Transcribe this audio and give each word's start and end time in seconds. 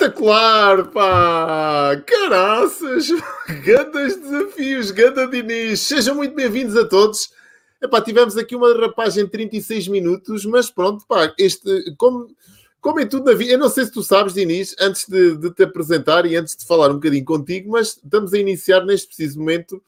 Espetacular, 0.00 0.86
pá! 0.86 2.02
Caraças! 2.06 3.08
Grandes 3.62 4.16
desafios, 4.16 4.90
ganda 4.92 5.26
Diniz! 5.26 5.80
Sejam 5.80 6.14
muito 6.14 6.34
bem-vindos 6.34 6.74
a 6.74 6.86
todos. 6.86 7.30
Epá, 7.82 8.00
tivemos 8.00 8.34
aqui 8.38 8.56
uma 8.56 8.72
derrapagem 8.72 9.26
de 9.26 9.30
36 9.30 9.88
minutos, 9.88 10.46
mas 10.46 10.70
pronto, 10.70 11.04
pá, 11.06 11.34
este, 11.38 11.94
como, 11.98 12.34
como 12.80 12.98
em 12.98 13.06
tudo 13.06 13.26
na 13.26 13.36
vida, 13.36 13.52
eu 13.52 13.58
não 13.58 13.68
sei 13.68 13.84
se 13.84 13.92
tu 13.92 14.02
sabes, 14.02 14.32
Diniz, 14.32 14.74
antes 14.80 15.06
de, 15.06 15.36
de 15.36 15.50
te 15.50 15.64
apresentar 15.64 16.24
e 16.24 16.34
antes 16.34 16.56
de 16.56 16.64
falar 16.64 16.90
um 16.90 16.94
bocadinho 16.94 17.24
contigo, 17.26 17.70
mas 17.70 18.00
estamos 18.02 18.32
a 18.32 18.38
iniciar 18.38 18.86
neste 18.86 19.08
preciso 19.08 19.38
momento 19.38 19.82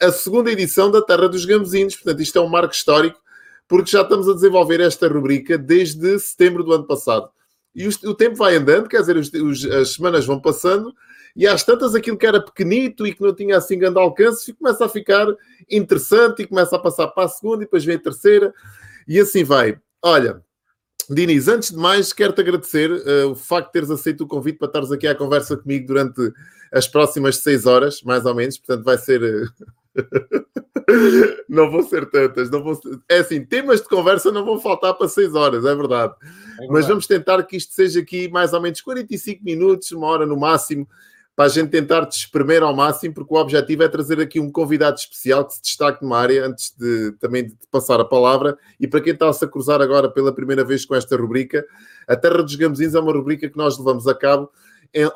a 0.00 0.12
segunda 0.12 0.52
edição 0.52 0.92
da 0.92 1.02
Terra 1.02 1.28
dos 1.28 1.44
Gambuzinos. 1.44 1.96
Portanto, 1.96 2.22
isto 2.22 2.38
é 2.38 2.40
um 2.40 2.48
marco 2.48 2.72
histórico, 2.72 3.20
porque 3.66 3.90
já 3.90 4.02
estamos 4.02 4.28
a 4.28 4.34
desenvolver 4.34 4.78
esta 4.78 5.08
rubrica 5.08 5.58
desde 5.58 6.20
setembro 6.20 6.62
do 6.62 6.72
ano 6.72 6.84
passado. 6.84 7.30
E 7.76 7.86
o, 7.86 7.90
o 8.10 8.14
tempo 8.14 8.34
vai 8.34 8.56
andando, 8.56 8.88
quer 8.88 9.00
dizer, 9.00 9.18
os, 9.18 9.30
os, 9.32 9.64
as 9.66 9.92
semanas 9.92 10.24
vão 10.24 10.40
passando, 10.40 10.94
e 11.36 11.46
às 11.46 11.62
tantas 11.62 11.94
aquilo 11.94 12.16
que 12.16 12.26
era 12.26 12.42
pequenito 12.42 13.06
e 13.06 13.14
que 13.14 13.20
não 13.20 13.34
tinha 13.34 13.58
assim 13.58 13.78
grande 13.78 13.98
alcance 13.98 14.54
começa 14.54 14.86
a 14.86 14.88
ficar 14.88 15.26
interessante 15.70 16.42
e 16.42 16.46
começa 16.46 16.74
a 16.74 16.78
passar 16.78 17.08
para 17.08 17.24
a 17.24 17.28
segunda 17.28 17.58
e 17.58 17.66
depois 17.66 17.84
vem 17.84 17.96
a 17.96 18.00
terceira 18.00 18.54
e 19.06 19.20
assim 19.20 19.44
vai. 19.44 19.78
Olha, 20.02 20.42
Diniz, 21.10 21.46
antes 21.46 21.70
de 21.70 21.76
mais, 21.76 22.12
quero-te 22.14 22.40
agradecer 22.40 22.90
uh, 22.90 23.30
o 23.30 23.34
facto 23.34 23.66
de 23.66 23.72
teres 23.74 23.90
aceito 23.90 24.24
o 24.24 24.26
convite 24.26 24.58
para 24.58 24.66
estares 24.66 24.90
aqui 24.90 25.06
à 25.06 25.14
conversa 25.14 25.56
comigo 25.56 25.86
durante 25.86 26.32
as 26.72 26.88
próximas 26.88 27.36
seis 27.36 27.66
horas, 27.66 28.02
mais 28.02 28.24
ou 28.24 28.34
menos. 28.34 28.56
Portanto, 28.56 28.84
vai 28.84 28.96
ser. 28.96 29.20
não 31.48 31.70
vão 31.70 31.82
ser 31.82 32.08
tantas. 32.10 32.50
Não 32.50 32.62
vão 32.62 32.74
ser... 32.74 32.98
É 33.08 33.18
assim, 33.18 33.44
temas 33.44 33.80
de 33.80 33.88
conversa 33.88 34.30
não 34.30 34.44
vão 34.44 34.60
faltar 34.60 34.94
para 34.94 35.08
seis 35.08 35.34
horas, 35.34 35.64
é 35.64 35.74
verdade. 35.74 36.14
é 36.14 36.58
verdade. 36.58 36.72
Mas 36.72 36.86
vamos 36.86 37.06
tentar 37.06 37.42
que 37.42 37.56
isto 37.56 37.74
seja 37.74 38.00
aqui 38.00 38.28
mais 38.28 38.52
ou 38.52 38.60
menos 38.60 38.80
45 38.80 39.44
minutos, 39.44 39.92
uma 39.92 40.06
hora 40.06 40.26
no 40.26 40.36
máximo, 40.36 40.86
para 41.34 41.44
a 41.44 41.48
gente 41.48 41.68
tentar 41.68 42.06
te 42.06 42.16
espremer 42.16 42.62
ao 42.62 42.74
máximo, 42.74 43.12
porque 43.12 43.34
o 43.34 43.36
objetivo 43.36 43.82
é 43.82 43.88
trazer 43.88 44.18
aqui 44.20 44.40
um 44.40 44.50
convidado 44.50 44.96
especial 44.96 45.44
que 45.44 45.54
se 45.54 45.62
destaque 45.62 46.02
numa 46.02 46.18
área, 46.18 46.46
antes 46.46 46.74
de 46.78 47.12
também 47.20 47.48
de 47.48 47.54
passar 47.70 48.00
a 48.00 48.04
palavra. 48.04 48.56
E 48.80 48.86
para 48.86 49.02
quem 49.02 49.12
está-se 49.12 49.44
a 49.44 49.48
cruzar 49.48 49.82
agora 49.82 50.10
pela 50.10 50.32
primeira 50.32 50.64
vez 50.64 50.86
com 50.86 50.94
esta 50.94 51.14
rubrica, 51.14 51.66
a 52.08 52.16
Terra 52.16 52.42
dos 52.42 52.54
Gambuzinos 52.54 52.94
é 52.94 53.00
uma 53.00 53.12
rubrica 53.12 53.50
que 53.50 53.56
nós 53.56 53.76
levamos 53.76 54.06
a 54.06 54.14
cabo 54.14 54.50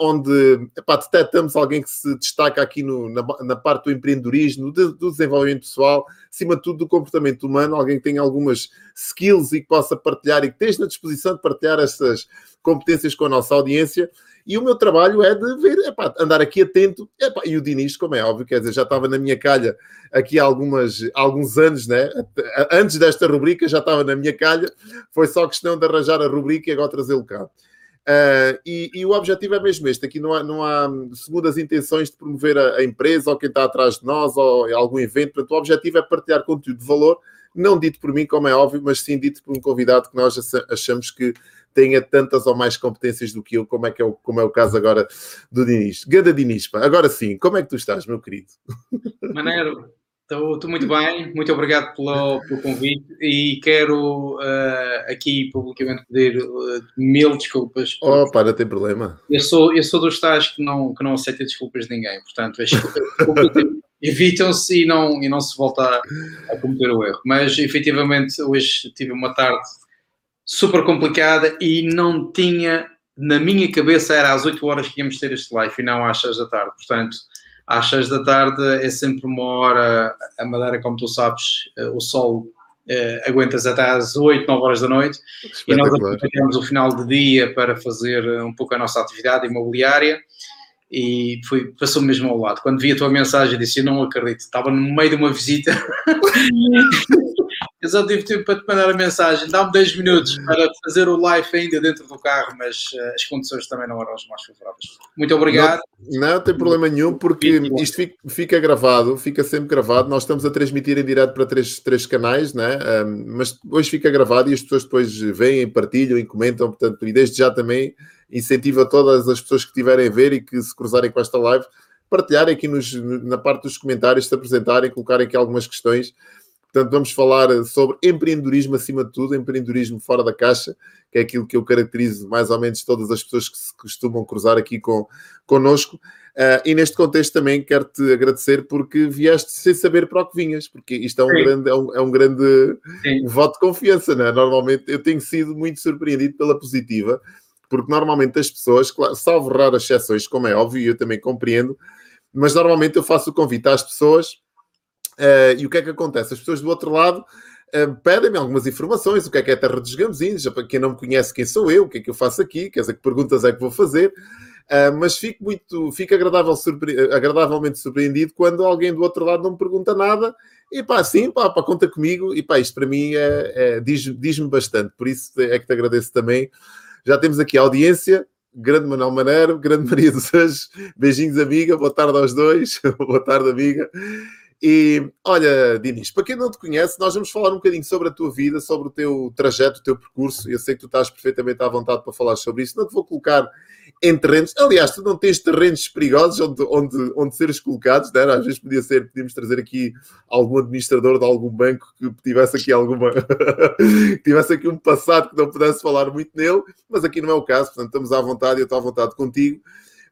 onde 0.01 0.69
epá, 0.77 0.97
detectamos 0.97 1.57
alguém 1.57 1.83
que 1.83 1.91
se 1.91 2.17
destaca 2.17 2.63
aqui 2.63 2.83
no, 2.83 3.09
na, 3.09 3.23
na, 3.41 3.57
parte 3.57 3.85
do 3.85 3.93
empreendedorismo, 3.93 4.73
do, 4.73 5.11
desenvolvimento 5.11 5.61
pessoal, 5.61 6.07
acima 6.33 6.57
de 6.57 6.63
tudo 6.63 6.79
do 6.79 6.89
comportamento 6.89 7.45
humano, 7.45 7.77
alguém 7.77 7.99
que 7.99 8.05
tenha 8.05 8.21
algumas 8.21 8.71
skills 8.95 9.53
e 9.53 9.61
que 9.61 9.67
possa 9.67 9.97
partilhar 9.97 10.45
e 10.45 10.49
que 10.49 10.55
esteja 10.55 10.81
na 10.81 10.87
disposição 10.87 11.35
de 11.35 11.43
partilhar 11.43 11.79
essas 11.79 12.29
competências 12.63 13.15
com 13.15 13.25
a 13.25 13.29
nossa 13.29 13.55
audiência. 13.55 14.11
E 14.47 14.57
o 14.57 14.63
meu 14.63 14.75
trabalho 14.75 15.23
é 15.23 15.35
de 15.35 15.57
ver, 15.59 15.79
epá, 15.87 16.13
andar 16.19 16.41
aqui 16.41 16.63
atento. 16.63 17.09
Epá, 17.21 17.43
e 17.45 17.57
o 17.57 17.61
Diniz, 17.61 17.97
como 17.97 18.15
é 18.15 18.25
óbvio, 18.25 18.47
quer 18.47 18.59
dizer, 18.59 18.73
já 18.73 18.83
estava 18.83 19.07
na 19.07 19.19
minha 19.19 19.39
calha 19.39 19.77
aqui 20.11 20.41
há 20.41 20.45
algumas, 20.45 21.09
alguns 21.15 21.57
anos, 21.59 21.87
né? 21.87 22.11
Antes 22.73 22.97
desta 22.99 23.27
rubrica 23.27 23.69
já 23.69 23.79
estava 23.79 24.03
na 24.03 24.17
minha 24.17 24.37
calha. 24.37 24.73
Foi 25.13 25.27
só 25.27 25.47
questão 25.47 25.79
de 25.79 25.87
arranjar 25.87 26.21
a 26.21 26.27
rubrica 26.27 26.71
e 26.71 26.73
agora 26.73 26.89
trazê-lo 26.89 27.25
cá. 27.25 27.49
Uh, 28.11 28.59
e, 28.67 28.91
e, 28.93 29.07
o 29.07 29.13
objetivo 29.13 29.55
é 29.55 29.61
mesmo 29.61 29.87
este: 29.87 30.05
aqui 30.05 30.19
não 30.19 30.35
há, 30.35 30.43
não 30.43 30.65
há 30.65 30.91
segundas 31.15 31.57
intenções 31.57 32.11
de 32.11 32.17
promover 32.17 32.59
a, 32.59 32.77
a, 32.77 32.85
empresa 32.85 33.31
ou 33.31 33.37
quem 33.37 33.49
está 33.49 33.63
atrás 33.63 34.01
de 34.01 34.05
nós 34.05 34.37
ou 34.37 34.75
algum 34.75 34.99
evento. 34.99 35.35
Portanto, 35.35 35.53
o 35.53 35.59
objetivo 35.59 35.99
é 35.99 36.03
partilhar 36.03 36.45
conteúdo 36.45 36.81
de 36.81 36.85
valor, 36.85 37.21
não 37.55 37.79
dito 37.79 38.01
por 38.01 38.13
mim, 38.13 38.27
como 38.27 38.49
é 38.49 38.55
óbvio, 38.55 38.83
mas 38.83 39.01
sim 39.01 39.17
dito 39.17 39.41
por 39.45 39.57
um 39.57 39.61
convidado 39.61 40.11
que 40.11 40.17
nós 40.17 40.37
achamos 40.69 41.13
que 41.13 41.35
tenha 41.73 42.03
tantas 42.03 42.49
ou 42.49 42.57
mais 42.57 42.77
competências 42.77 43.33
do 43.33 43.45
que 43.45 43.57
eu, 43.57 43.65
como 43.65 43.87
é, 43.87 43.93
que 43.93 44.03
é, 44.03 44.05
o, 44.05 44.13
como 44.13 44.41
é 44.41 44.45
o 44.45 44.51
caso 44.51 44.77
agora 44.77 45.07
do 45.53 45.65
Diniz. 45.65 46.03
Ganda 46.03 46.33
Diniz, 46.33 46.67
pá. 46.67 46.85
agora 46.85 47.09
sim, 47.09 47.39
como 47.39 47.59
é 47.59 47.63
que 47.63 47.69
tu 47.69 47.77
estás, 47.77 48.07
meu 48.07 48.21
querido? 48.21 48.49
Maneiro, 49.23 49.89
estou 50.31 50.71
muito 50.71 50.87
bem, 50.87 51.35
muito 51.35 51.53
obrigado 51.53 51.95
pelo, 51.97 52.41
pelo 52.43 52.63
convite 52.63 53.05
e 53.21 53.61
quero 53.63 54.37
uh, 54.37 55.11
aqui 55.11 55.51
publicamente 55.53 56.05
pedir 56.07 56.41
uh, 56.41 56.83
mil 56.97 57.37
desculpas. 57.37 57.99
Oh, 58.01 58.31
não 58.33 58.53
tem 58.53 58.67
problema. 58.67 59.21
Eu 59.29 59.41
sou, 59.41 59.75
eu 59.77 59.83
sou 59.83 60.01
dos 60.01 60.21
tais 60.21 60.49
que 60.49 60.63
não, 60.63 60.95
que 60.95 61.03
não 61.03 61.15
aceita 61.15 61.45
desculpas 61.45 61.87
de 61.87 61.97
ninguém, 61.97 62.21
portanto, 62.23 62.63
evitam-se 64.01 64.83
e 64.83 64.87
não, 64.87 65.23
e 65.23 65.29
não 65.29 65.41
se 65.41 65.57
volta 65.57 65.83
a, 65.83 66.53
a 66.53 66.57
cometer 66.59 66.91
o 66.91 67.05
erro. 67.05 67.21
Mas 67.25 67.59
efetivamente 67.59 68.41
hoje 68.41 68.93
tive 68.95 69.13
uma 69.13 69.35
tarde 69.35 69.61
super 70.47 70.85
complicada 70.85 71.57
e 71.61 71.83
não 71.83 72.31
tinha, 72.33 72.89
na 73.17 73.39
minha 73.39 73.71
cabeça 73.71 74.15
era 74.15 74.33
às 74.33 74.45
8 74.45 74.65
horas 74.65 74.89
que 74.89 75.01
íamos 75.01 75.19
ter 75.19 75.33
este 75.33 75.53
live 75.55 75.75
e 75.79 75.83
não 75.83 76.05
às 76.05 76.21
6 76.21 76.39
da 76.39 76.47
tarde. 76.47 76.73
Portanto, 76.77 77.17
às 77.71 77.89
6 77.89 78.09
da 78.09 78.25
tarde 78.25 78.85
é 78.85 78.91
sempre 78.91 79.25
uma 79.27 79.45
hora, 79.45 80.17
a 80.37 80.45
Madeira, 80.45 80.83
como 80.83 80.97
tu 80.97 81.07
sabes, 81.07 81.71
eh, 81.79 81.89
o 81.91 82.01
sol 82.01 82.49
uh, 82.89 83.29
aguentas 83.29 83.65
até 83.65 83.83
às 83.83 84.17
8, 84.17 84.45
9 84.45 84.63
horas 84.63 84.81
da 84.81 84.89
noite. 84.89 85.21
E 85.69 85.77
nós 85.77 85.87
aproveitamos 85.95 86.57
o 86.57 86.63
final 86.63 86.89
de 86.89 87.07
dia 87.07 87.55
para 87.55 87.77
fazer 87.77 88.43
um 88.43 88.53
pouco 88.53 88.75
a 88.75 88.79
nossa 88.79 89.01
atividade 89.01 89.47
imobiliária. 89.47 90.21
E 90.91 91.41
foi, 91.49 91.73
passou 91.79 92.03
mesmo 92.03 92.29
ao 92.29 92.39
lado. 92.39 92.61
Quando 92.61 92.81
vi 92.81 92.91
a 92.91 92.97
tua 92.97 93.09
mensagem, 93.09 93.57
disse: 93.57 93.79
Eu 93.79 93.85
não 93.85 94.03
acredito, 94.03 94.41
estava 94.41 94.69
no 94.69 94.93
meio 94.93 95.11
de 95.11 95.15
uma 95.15 95.33
visita 95.33 95.71
Eu 97.83 97.89
só 97.89 98.07
tive 98.07 98.23
tempo 98.25 98.45
para 98.45 98.61
te 98.61 98.67
mandar 98.69 98.91
a 98.91 98.95
mensagem. 98.95 99.49
Dá-me 99.49 99.73
10 99.73 99.97
minutos 99.97 100.37
para 100.45 100.69
fazer 100.85 101.09
o 101.09 101.17
live 101.17 101.49
ainda 101.55 101.81
dentro 101.81 102.07
do 102.07 102.19
carro, 102.19 102.55
mas 102.59 102.85
uh, 102.93 103.15
as 103.15 103.25
condições 103.25 103.67
também 103.67 103.89
não 103.89 104.01
eram 104.03 104.13
as 104.13 104.27
mais 104.27 104.43
favoráveis. 104.45 104.99
Muito 105.17 105.35
obrigado. 105.35 105.81
Não, 106.11 106.29
não 106.35 106.41
tem 106.41 106.55
problema 106.55 106.91
nenhum, 106.91 107.15
porque 107.15 107.49
isto 107.81 107.97
fica, 107.97 108.15
fica, 108.29 108.61
gravado, 108.61 109.17
fica 109.17 109.43
sempre 109.43 109.69
gravado. 109.69 110.11
Nós 110.11 110.25
estamos 110.25 110.45
a 110.45 110.51
transmitir 110.51 110.99
em 110.99 111.05
direto 111.05 111.33
para 111.33 111.47
três, 111.47 111.81
três 111.81 112.05
canais, 112.05 112.53
né? 112.53 112.79
Um, 113.03 113.25
mas 113.39 113.59
hoje 113.71 113.89
fica 113.89 114.11
gravado 114.11 114.51
e 114.51 114.55
as 114.55 114.61
pessoas 114.61 114.85
depois 114.85 115.19
veem, 115.19 115.67
partilham 115.67 116.19
e 116.19 116.25
comentam. 116.25 116.69
Portanto, 116.69 117.07
e 117.09 117.13
desde 117.15 117.39
já 117.39 117.51
também 117.51 117.95
incentivo 118.31 118.83
a 118.83 118.87
todas 118.87 119.27
as 119.27 119.41
pessoas 119.41 119.65
que 119.65 119.71
estiverem 119.71 120.07
a 120.07 120.11
ver 120.11 120.35
e 120.35 120.41
que 120.43 120.61
se 120.61 120.77
cruzarem 120.77 121.11
com 121.11 121.19
esta 121.19 121.39
live 121.39 121.65
partilharem 122.11 122.53
aqui 122.53 122.67
nos, 122.67 122.93
na 122.93 123.39
parte 123.39 123.63
dos 123.63 123.79
comentários, 123.79 124.27
se 124.27 124.35
apresentarem, 124.35 124.91
colocarem 124.91 125.27
aqui 125.27 125.37
algumas 125.37 125.67
questões 125.69 126.13
Portanto, 126.73 126.93
vamos 126.93 127.11
falar 127.11 127.65
sobre 127.65 127.99
empreendedorismo 128.03 128.77
acima 128.77 129.05
de 129.05 129.13
tudo, 129.13 129.35
empreendedorismo 129.35 129.99
fora 129.99 130.23
da 130.23 130.33
caixa, 130.33 130.77
que 131.11 131.19
é 131.19 131.23
aquilo 131.23 131.47
que 131.47 131.57
eu 131.57 131.65
caracterizo 131.65 132.29
mais 132.29 132.49
ou 132.49 132.61
menos 132.61 132.85
todas 132.85 133.11
as 133.11 133.25
pessoas 133.25 133.49
que 133.49 133.59
se 133.59 133.77
costumam 133.77 134.25
cruzar 134.25 134.57
aqui 134.57 134.79
com, 134.79 135.07
connosco. 135.45 135.97
Uh, 135.97 136.63
e 136.65 136.75
neste 136.77 136.97
contexto 136.97 137.33
também 137.33 137.61
quero-te 137.61 138.13
agradecer 138.13 138.69
porque 138.69 139.09
vieste 139.09 139.51
sem 139.51 139.75
saber 139.75 140.09
para 140.09 140.23
o 140.23 140.27
que 140.27 140.37
vinhas, 140.37 140.69
porque 140.69 140.95
isto 140.95 141.21
é 141.21 141.25
um 141.25 141.29
Sim. 141.29 141.45
grande, 141.45 141.71
é 141.71 141.75
um, 141.75 141.97
é 141.97 142.01
um 142.01 142.11
grande 142.11 142.79
voto 143.27 143.55
de 143.55 143.59
confiança, 143.59 144.15
não 144.15 144.27
é? 144.27 144.33
Normalmente 144.33 144.85
eu 144.87 145.03
tenho 145.03 145.21
sido 145.21 145.57
muito 145.57 145.81
surpreendido 145.81 146.37
pela 146.37 146.57
positiva, 146.57 147.21
porque 147.69 147.91
normalmente 147.91 148.39
as 148.39 148.49
pessoas, 148.49 148.93
claro, 148.93 149.17
salvo 149.17 149.49
raras 149.49 149.83
exceções, 149.83 150.29
como 150.29 150.47
é 150.47 150.55
óbvio, 150.55 150.87
eu 150.91 150.97
também 150.97 151.19
compreendo, 151.19 151.77
mas 152.33 152.55
normalmente 152.55 152.97
eu 152.97 153.03
faço 153.03 153.31
o 153.31 153.35
convite 153.35 153.69
às 153.69 153.83
pessoas 153.83 154.39
Uh, 155.21 155.53
e 155.59 155.67
o 155.67 155.71
que 155.71 155.77
é 155.77 155.83
que 155.83 155.91
acontece? 155.91 156.33
As 156.33 156.41
pessoas 156.41 156.63
do 156.63 156.69
outro 156.71 156.91
lado 156.91 157.19
uh, 157.21 157.95
pedem-me 158.03 158.39
algumas 158.39 158.67
informações, 158.67 159.27
o 159.27 159.31
que 159.31 159.37
é 159.37 159.43
que 159.43 159.51
é 159.51 159.55
a 159.55 159.57
Terra 159.57 159.79
dos 159.79 159.95
Gambuzinos, 159.95 160.49
para 160.49 160.67
quem 160.67 160.81
não 160.81 160.91
me 160.91 160.97
conhece 160.97 161.35
quem 161.35 161.45
sou 161.45 161.71
eu, 161.71 161.85
o 161.85 161.89
que 161.89 161.99
é 161.99 162.01
que 162.01 162.09
eu 162.09 162.15
faço 162.15 162.41
aqui, 162.41 162.71
quer 162.71 162.81
dizer, 162.81 162.95
que 162.95 163.03
perguntas 163.03 163.45
é 163.45 163.53
que 163.53 163.61
vou 163.61 163.71
fazer, 163.71 164.09
uh, 164.09 164.97
mas 164.99 165.19
fico 165.19 165.45
muito, 165.45 165.93
fico 165.93 166.15
agradável, 166.15 166.57
surpre 166.57 166.99
agradavelmente 167.13 167.79
surpreendido 167.79 168.33
quando 168.35 168.65
alguém 168.65 168.95
do 168.95 169.03
outro 169.03 169.23
lado 169.23 169.43
não 169.43 169.53
me 169.53 169.59
pergunta 169.59 169.95
nada, 169.95 170.35
e 170.73 170.83
pá, 170.83 171.05
sim, 171.05 171.31
pá, 171.31 171.51
pá 171.51 171.63
conta 171.63 171.87
comigo, 171.87 172.35
e 172.35 172.43
pá, 172.43 172.59
isto 172.59 172.75
para 172.75 172.87
mim 172.87 173.15
é, 173.15 173.53
é 173.55 173.81
diz-me 173.81 174.15
diz 174.15 174.39
bastante, 174.39 174.95
por 174.97 175.07
isso 175.07 175.33
é 175.39 175.59
que 175.59 175.67
te 175.67 175.73
agradeço 175.73 176.11
também. 176.13 176.51
Já 177.05 177.19
temos 177.19 177.39
aqui 177.39 177.59
a 177.59 177.63
audiência, 177.63 178.27
grande 178.55 178.87
Manuel 178.87 179.11
Maneiro, 179.11 179.59
grande 179.59 179.89
Maria 179.89 180.13
dos 180.13 180.33
Anjos, 180.33 180.71
beijinhos 180.97 181.39
amiga, 181.39 181.77
boa 181.77 181.93
tarde 181.93 182.17
aos 182.17 182.33
dois, 182.33 182.81
boa 182.99 183.23
tarde 183.23 183.51
amiga. 183.51 183.91
E 184.63 185.11
olha, 185.25 185.79
Dinis, 185.79 186.11
para 186.11 186.25
quem 186.25 186.37
não 186.37 186.51
te 186.51 186.59
conhece, 186.59 187.01
nós 187.01 187.15
vamos 187.15 187.31
falar 187.31 187.51
um 187.51 187.55
bocadinho 187.55 187.85
sobre 187.85 188.09
a 188.09 188.11
tua 188.11 188.31
vida, 188.31 188.61
sobre 188.61 188.89
o 188.89 188.91
teu 188.91 189.33
trajeto, 189.35 189.81
o 189.81 189.83
teu 189.83 189.97
percurso. 189.97 190.51
Eu 190.51 190.59
sei 190.59 190.75
que 190.75 190.81
tu 190.81 190.87
estás 190.87 191.09
perfeitamente 191.09 191.63
à 191.63 191.69
vontade 191.69 192.05
para 192.05 192.13
falar 192.13 192.37
sobre 192.37 192.63
isso. 192.63 192.77
Não 192.77 192.87
te 192.87 192.93
vou 192.93 193.05
colocar 193.05 193.49
em 194.03 194.17
terrenos. 194.17 194.55
Aliás, 194.59 194.93
tu 194.93 195.03
não 195.03 195.17
tens 195.17 195.39
terrenos 195.39 195.89
perigosos 195.89 196.41
onde, 196.41 196.63
onde, 196.69 197.13
onde 197.17 197.37
seres 197.37 197.61
colocados, 197.61 198.13
né? 198.13 198.23
às 198.25 198.45
vezes 198.45 198.59
podia 198.59 198.83
ser, 198.83 199.09
podíamos 199.09 199.35
trazer 199.35 199.59
aqui 199.59 199.93
algum 200.29 200.59
administrador 200.59 201.19
de 201.19 201.25
algum 201.25 201.51
banco 201.51 201.87
que 201.99 202.11
tivesse 202.23 202.57
aqui 202.57 202.73
alguma 202.73 203.11
tivesse 204.25 204.55
aqui 204.55 204.69
um 204.69 204.77
passado 204.77 205.31
que 205.31 205.37
não 205.37 205.51
pudesse 205.51 205.83
falar 205.83 206.11
muito 206.11 206.31
nele, 206.35 206.63
mas 206.89 207.05
aqui 207.05 207.21
não 207.21 207.31
é 207.31 207.35
o 207.35 207.43
caso, 207.43 207.67
portanto 207.67 207.87
estamos 207.87 208.13
à 208.13 208.21
vontade 208.21 208.61
eu 208.61 208.65
estou 208.65 208.79
à 208.79 208.81
vontade 208.81 209.15
contigo. 209.15 209.61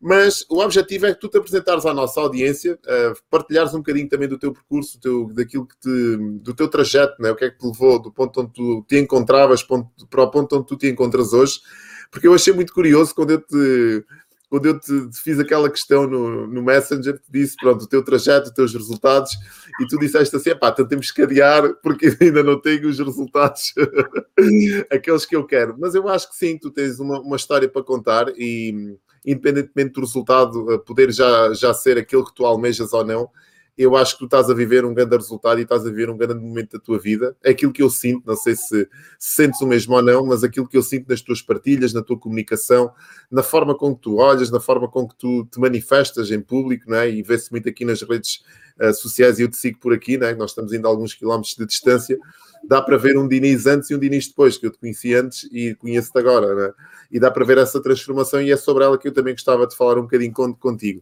Mas 0.01 0.45
o 0.49 0.61
objetivo 0.61 1.07
é 1.07 1.15
que 1.15 1.21
tu 1.21 1.29
te 1.29 1.39
apresentares 1.39 1.85
à 1.85 1.93
nossa 1.93 2.21
audiência, 2.21 2.75
uh, 2.75 3.21
partilhares 3.29 3.75
um 3.75 3.79
bocadinho 3.79 4.09
também 4.09 4.29
do 4.29 4.39
teu 4.39 4.53
percurso, 4.53 4.97
do 4.97 5.01
teu, 5.01 5.35
daquilo 5.35 5.67
que 5.67 5.77
te, 5.77 6.17
do 6.41 6.55
teu 6.55 6.69
trajeto, 6.69 7.21
né? 7.21 7.33
o 7.33 7.37
que 7.37 7.45
é 7.45 7.51
que 7.51 7.59
te 7.59 7.67
levou 7.67 8.01
do 8.01 8.13
ponto 8.13 8.41
onde 8.41 8.53
tu 8.53 8.85
te 8.87 8.97
encontravas 8.97 9.63
para 9.63 10.23
o 10.23 10.31
ponto 10.31 10.57
onde 10.57 10.67
tu 10.67 10.77
te 10.77 10.89
encontras 10.89 11.33
hoje, 11.33 11.59
porque 12.13 12.29
eu 12.29 12.35
achei 12.35 12.53
muito 12.53 12.73
curioso 12.73 13.13
quando 13.13 13.33
eu 13.33 13.41
te 13.41 14.05
quando 14.49 14.65
eu 14.65 14.81
te, 14.81 15.11
te, 15.11 15.21
fiz 15.21 15.39
aquela 15.39 15.69
questão 15.69 16.07
no, 16.07 16.47
no 16.47 16.63
Messenger, 16.63 17.19
te 17.19 17.31
disse, 17.31 17.55
pronto, 17.57 17.85
o 17.85 17.87
teu 17.87 18.03
trajeto, 18.03 18.49
os 18.49 18.55
teus 18.55 18.73
resultados, 18.73 19.33
e 19.79 19.87
tu 19.87 19.99
disseste 19.99 20.35
assim, 20.35 20.57
pá, 20.57 20.71
então 20.71 20.89
temos 20.89 21.11
que 21.11 21.23
adiar, 21.23 21.75
porque 21.83 22.17
ainda 22.19 22.43
não 22.43 22.59
tenho 22.59 22.89
os 22.89 22.99
resultados, 22.99 23.75
aqueles 24.91 25.27
que 25.27 25.37
eu 25.37 25.45
quero. 25.45 25.77
Mas 25.79 25.95
eu 25.95 26.09
acho 26.09 26.31
que 26.31 26.37
sim, 26.37 26.57
tu 26.57 26.71
tens 26.71 26.99
uma, 26.99 27.21
uma 27.21 27.37
história 27.37 27.69
para 27.69 27.83
contar 27.83 28.33
e, 28.39 28.97
independentemente 29.25 29.95
do 29.95 30.01
resultado, 30.01 30.73
eh, 30.73 30.79
poder 30.79 31.13
já, 31.13 31.53
já 31.55 31.75
ser 31.75 31.99
aquele 31.99 32.25
que 32.25 32.35
tu 32.35 32.45
almejas 32.45 32.93
ou 32.93 33.05
não, 33.05 33.31
eu 33.79 33.95
acho 33.95 34.15
que 34.15 34.19
tu 34.19 34.25
estás 34.25 34.51
a 34.51 34.55
viver 34.55 34.85
um 34.85 34.93
grande 34.93 35.15
resultado 35.15 35.61
e 35.61 35.63
estás 35.63 35.87
a 35.87 35.89
viver 35.89 36.11
um 36.11 36.17
grande 36.17 36.45
momento 36.45 36.77
da 36.77 36.83
tua 36.83 36.99
vida. 36.99 37.37
É 37.45 37.51
aquilo 37.51 37.73
que 37.73 37.81
eu 37.81 37.89
sinto, 37.89 38.27
não 38.27 38.35
sei 38.35 38.57
se, 38.57 38.67
se 38.67 38.89
sentes 39.37 39.61
o 39.61 39.67
mesmo 39.69 39.95
ou 39.95 40.03
não, 40.03 40.27
mas 40.27 40.43
aquilo 40.43 40.67
que 40.67 40.77
eu 40.77 40.83
sinto 40.83 41.09
nas 41.09 41.23
tuas 41.23 41.41
partilhas, 41.41 41.93
na 41.93 42.03
tua 42.03 42.19
comunicação, 42.19 42.93
na 43.31 43.41
forma 43.41 43.79
com 43.79 43.95
que 43.95 44.03
tu 44.03 44.17
olhas, 44.17 44.51
na 44.51 44.59
forma 44.59 44.89
com 44.89 45.07
que 45.07 45.15
tu 45.15 45.47
te 45.47 45.61
manifestas 45.61 46.29
em 46.33 46.41
público, 46.41 46.91
não 46.91 46.97
é? 46.99 47.09
e 47.09 47.23
vê-se 47.23 47.53
muito 47.53 47.69
aqui 47.69 47.85
nas 47.85 48.03
redes 48.03 48.43
uh, 48.81 48.93
sociais, 48.93 49.39
e 49.39 49.43
eu 49.43 49.49
te 49.49 49.57
sigo 49.57 49.79
por 49.79 49.93
aqui, 49.93 50.19
não 50.19 50.27
é? 50.27 50.35
nós 50.35 50.51
estamos 50.51 50.73
ainda 50.73 50.89
a 50.89 50.91
alguns 50.91 51.15
quilómetros 51.15 51.55
de 51.55 51.65
distância, 51.65 52.19
dá 52.69 52.83
para 52.83 52.97
ver 52.97 53.17
um 53.17 53.29
Diniz 53.29 53.65
antes 53.67 53.91
e 53.91 53.95
um 53.95 53.99
Diniz 54.01 54.27
depois, 54.27 54.59
que 54.59 54.67
eu 54.67 54.73
te 54.73 54.79
conheci 54.79 55.15
antes 55.15 55.49
e 55.53 55.77
conheço-te 55.77 56.19
agora, 56.19 56.53
não 56.53 56.65
é? 56.65 56.73
e 57.13 57.21
dá 57.21 57.31
para 57.31 57.45
ver 57.45 57.59
essa 57.59 57.81
transformação, 57.81 58.43
e 58.43 58.51
é 58.51 58.57
sobre 58.57 58.83
ela 58.83 58.99
que 58.99 59.07
eu 59.07 59.13
também 59.13 59.35
gostava 59.35 59.69
de 59.69 59.77
falar 59.77 59.99
um 59.99 60.03
bocadinho 60.03 60.33
contigo. 60.33 61.01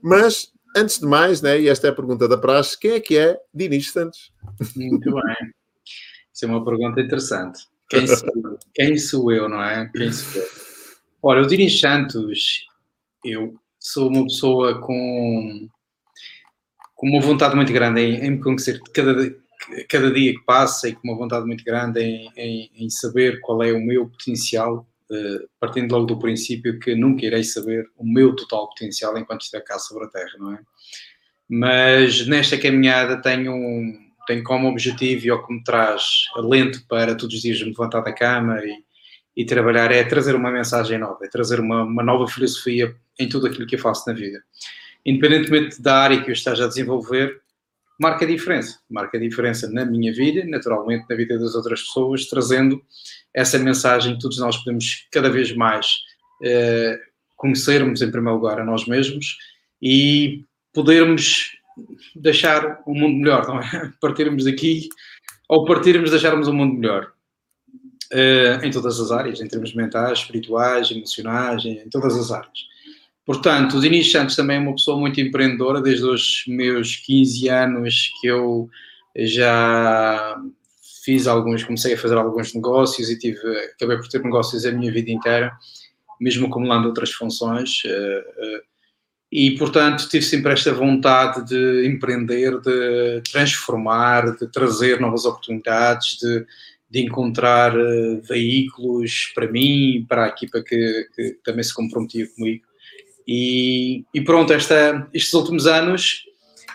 Mas 0.00 0.52
antes 0.76 0.98
de 0.98 1.06
mais, 1.06 1.42
né, 1.42 1.60
e 1.60 1.68
esta 1.68 1.86
é 1.86 1.90
a 1.90 1.94
pergunta 1.94 2.28
da 2.28 2.36
praxe, 2.36 2.78
quem 2.78 2.92
é 2.92 3.00
que 3.00 3.16
é 3.16 3.38
Dinis 3.52 3.90
Santos? 3.90 4.32
Muito 4.76 5.12
bem. 5.12 5.52
Isso 6.32 6.44
é 6.44 6.48
uma 6.48 6.64
pergunta 6.64 7.00
interessante. 7.00 7.66
Quem 7.88 8.06
sou, 8.06 8.58
quem 8.74 8.98
sou 8.98 9.32
eu, 9.32 9.48
não 9.48 9.62
é? 9.62 9.90
Quem 9.94 10.10
sou 10.10 10.40
eu? 10.40 10.48
Olha, 11.22 11.42
o 11.42 11.46
Dinis 11.46 11.78
Santos, 11.78 12.66
eu 13.24 13.54
sou 13.78 14.08
uma 14.08 14.24
pessoa 14.24 14.80
com, 14.80 15.68
com 16.94 17.06
uma 17.08 17.20
vontade 17.20 17.54
muito 17.54 17.72
grande 17.72 18.00
em, 18.00 18.30
me 18.30 18.40
conhecer 18.40 18.80
cada, 18.92 19.14
cada 19.88 20.10
dia 20.10 20.32
que 20.32 20.44
passa 20.44 20.88
e 20.88 20.94
com 20.94 21.08
uma 21.08 21.16
vontade 21.16 21.46
muito 21.46 21.62
grande 21.64 22.00
em, 22.00 22.32
em, 22.36 22.70
em 22.74 22.90
saber 22.90 23.40
qual 23.40 23.62
é 23.62 23.72
o 23.72 23.80
meu 23.80 24.08
potencial 24.08 24.86
partindo 25.60 25.92
logo 25.92 26.06
do 26.06 26.18
princípio 26.18 26.78
que 26.78 26.94
nunca 26.94 27.26
irei 27.26 27.44
saber 27.44 27.88
o 27.96 28.04
meu 28.04 28.34
total 28.34 28.68
potencial 28.68 29.16
enquanto 29.16 29.42
estiver 29.42 29.62
cá 29.62 29.78
sobre 29.78 30.04
a 30.04 30.08
Terra, 30.08 30.32
não 30.38 30.54
é? 30.54 30.60
Mas 31.48 32.26
nesta 32.26 32.56
caminhada 32.56 33.20
tenho, 33.20 33.54
tenho 34.26 34.42
como 34.42 34.68
objetivo 34.68 35.26
e 35.26 35.30
ao 35.30 35.46
que 35.46 35.52
me 35.52 35.62
traz 35.62 36.02
alento 36.34 36.86
para 36.88 37.14
todos 37.14 37.36
os 37.36 37.42
dias 37.42 37.60
me 37.60 37.66
levantar 37.66 38.00
da 38.00 38.12
cama 38.12 38.58
e, 38.64 38.82
e 39.36 39.44
trabalhar 39.44 39.92
é 39.92 40.02
trazer 40.04 40.34
uma 40.34 40.50
mensagem 40.50 40.98
nova, 40.98 41.18
é 41.24 41.28
trazer 41.28 41.60
uma, 41.60 41.82
uma 41.82 42.02
nova 42.02 42.26
filosofia 42.26 42.94
em 43.18 43.28
tudo 43.28 43.46
aquilo 43.46 43.66
que 43.66 43.74
eu 43.74 43.80
faço 43.80 44.08
na 44.08 44.14
vida. 44.14 44.42
Independentemente 45.04 45.82
da 45.82 45.98
área 45.98 46.22
que 46.22 46.30
eu 46.30 46.34
esteja 46.34 46.64
a 46.64 46.68
desenvolver, 46.68 47.42
marca 48.00 48.24
a 48.24 48.28
diferença. 48.28 48.78
Marca 48.90 49.16
a 49.16 49.20
diferença 49.20 49.70
na 49.70 49.84
minha 49.84 50.12
vida, 50.12 50.44
naturalmente 50.44 51.06
na 51.08 51.16
vida 51.16 51.38
das 51.38 51.54
outras 51.54 51.82
pessoas, 51.82 52.26
trazendo 52.26 52.82
essa 53.34 53.58
mensagem 53.58 54.14
que 54.14 54.20
todos 54.20 54.38
nós 54.38 54.56
podemos 54.58 55.06
cada 55.10 55.30
vez 55.30 55.54
mais 55.54 55.86
eh, 56.42 56.98
conhecermos, 57.36 58.02
em 58.02 58.10
primeiro 58.10 58.38
lugar, 58.38 58.60
a 58.60 58.64
nós 58.64 58.86
mesmos 58.86 59.36
e 59.80 60.44
podermos 60.72 61.52
deixar 62.14 62.82
um 62.86 62.94
mundo 62.94 63.18
melhor, 63.18 63.46
não 63.46 63.60
é? 63.60 63.92
Partirmos 64.00 64.44
daqui 64.44 64.88
ou 65.48 65.64
partirmos 65.64 66.10
deixarmos 66.10 66.48
um 66.48 66.52
mundo 66.52 66.74
melhor. 66.74 67.12
Eh, 68.14 68.60
em 68.62 68.70
todas 68.70 69.00
as 69.00 69.10
áreas, 69.10 69.40
em 69.40 69.48
termos 69.48 69.74
mentais, 69.74 70.18
espirituais, 70.18 70.90
emocionais, 70.90 71.64
em, 71.64 71.78
em 71.78 71.88
todas 71.88 72.14
as 72.14 72.30
áreas. 72.30 72.71
Portanto, 73.32 73.78
o 73.78 73.80
Dinis 73.80 74.12
Santos 74.12 74.36
também 74.36 74.58
é 74.58 74.60
uma 74.60 74.74
pessoa 74.74 75.00
muito 75.00 75.18
empreendedora, 75.18 75.80
desde 75.80 76.04
os 76.04 76.44
meus 76.46 76.96
15 76.96 77.48
anos 77.48 78.12
que 78.20 78.26
eu 78.26 78.68
já 79.16 80.36
fiz 81.02 81.26
alguns, 81.26 81.64
comecei 81.64 81.94
a 81.94 81.98
fazer 81.98 82.18
alguns 82.18 82.52
negócios 82.52 83.08
e 83.08 83.18
tive, 83.18 83.38
acabei 83.74 83.96
por 83.96 84.06
ter 84.06 84.22
negócios 84.22 84.66
a 84.66 84.70
minha 84.70 84.92
vida 84.92 85.10
inteira, 85.10 85.50
mesmo 86.20 86.46
acumulando 86.46 86.88
outras 86.88 87.10
funções. 87.10 87.80
Eh, 87.86 88.24
eh, 88.36 88.62
e, 89.32 89.52
portanto, 89.52 90.06
tive 90.10 90.26
sempre 90.26 90.52
esta 90.52 90.74
vontade 90.74 91.46
de 91.46 91.88
empreender, 91.88 92.60
de 92.60 93.22
transformar, 93.32 94.36
de 94.36 94.46
trazer 94.48 95.00
novas 95.00 95.24
oportunidades, 95.24 96.18
de, 96.18 96.44
de 96.90 97.00
encontrar 97.00 97.74
eh, 97.74 98.20
veículos 98.28 99.32
para 99.34 99.50
mim, 99.50 100.04
para 100.06 100.26
a 100.26 100.28
equipa 100.28 100.62
que, 100.62 101.08
que 101.16 101.38
também 101.42 101.64
se 101.64 101.72
comprometia 101.72 102.28
comigo 102.36 102.71
e, 103.26 104.04
e 104.12 104.20
pronto, 104.20 104.52
esta, 104.52 105.08
estes 105.12 105.32
últimos 105.34 105.66
anos 105.66 106.24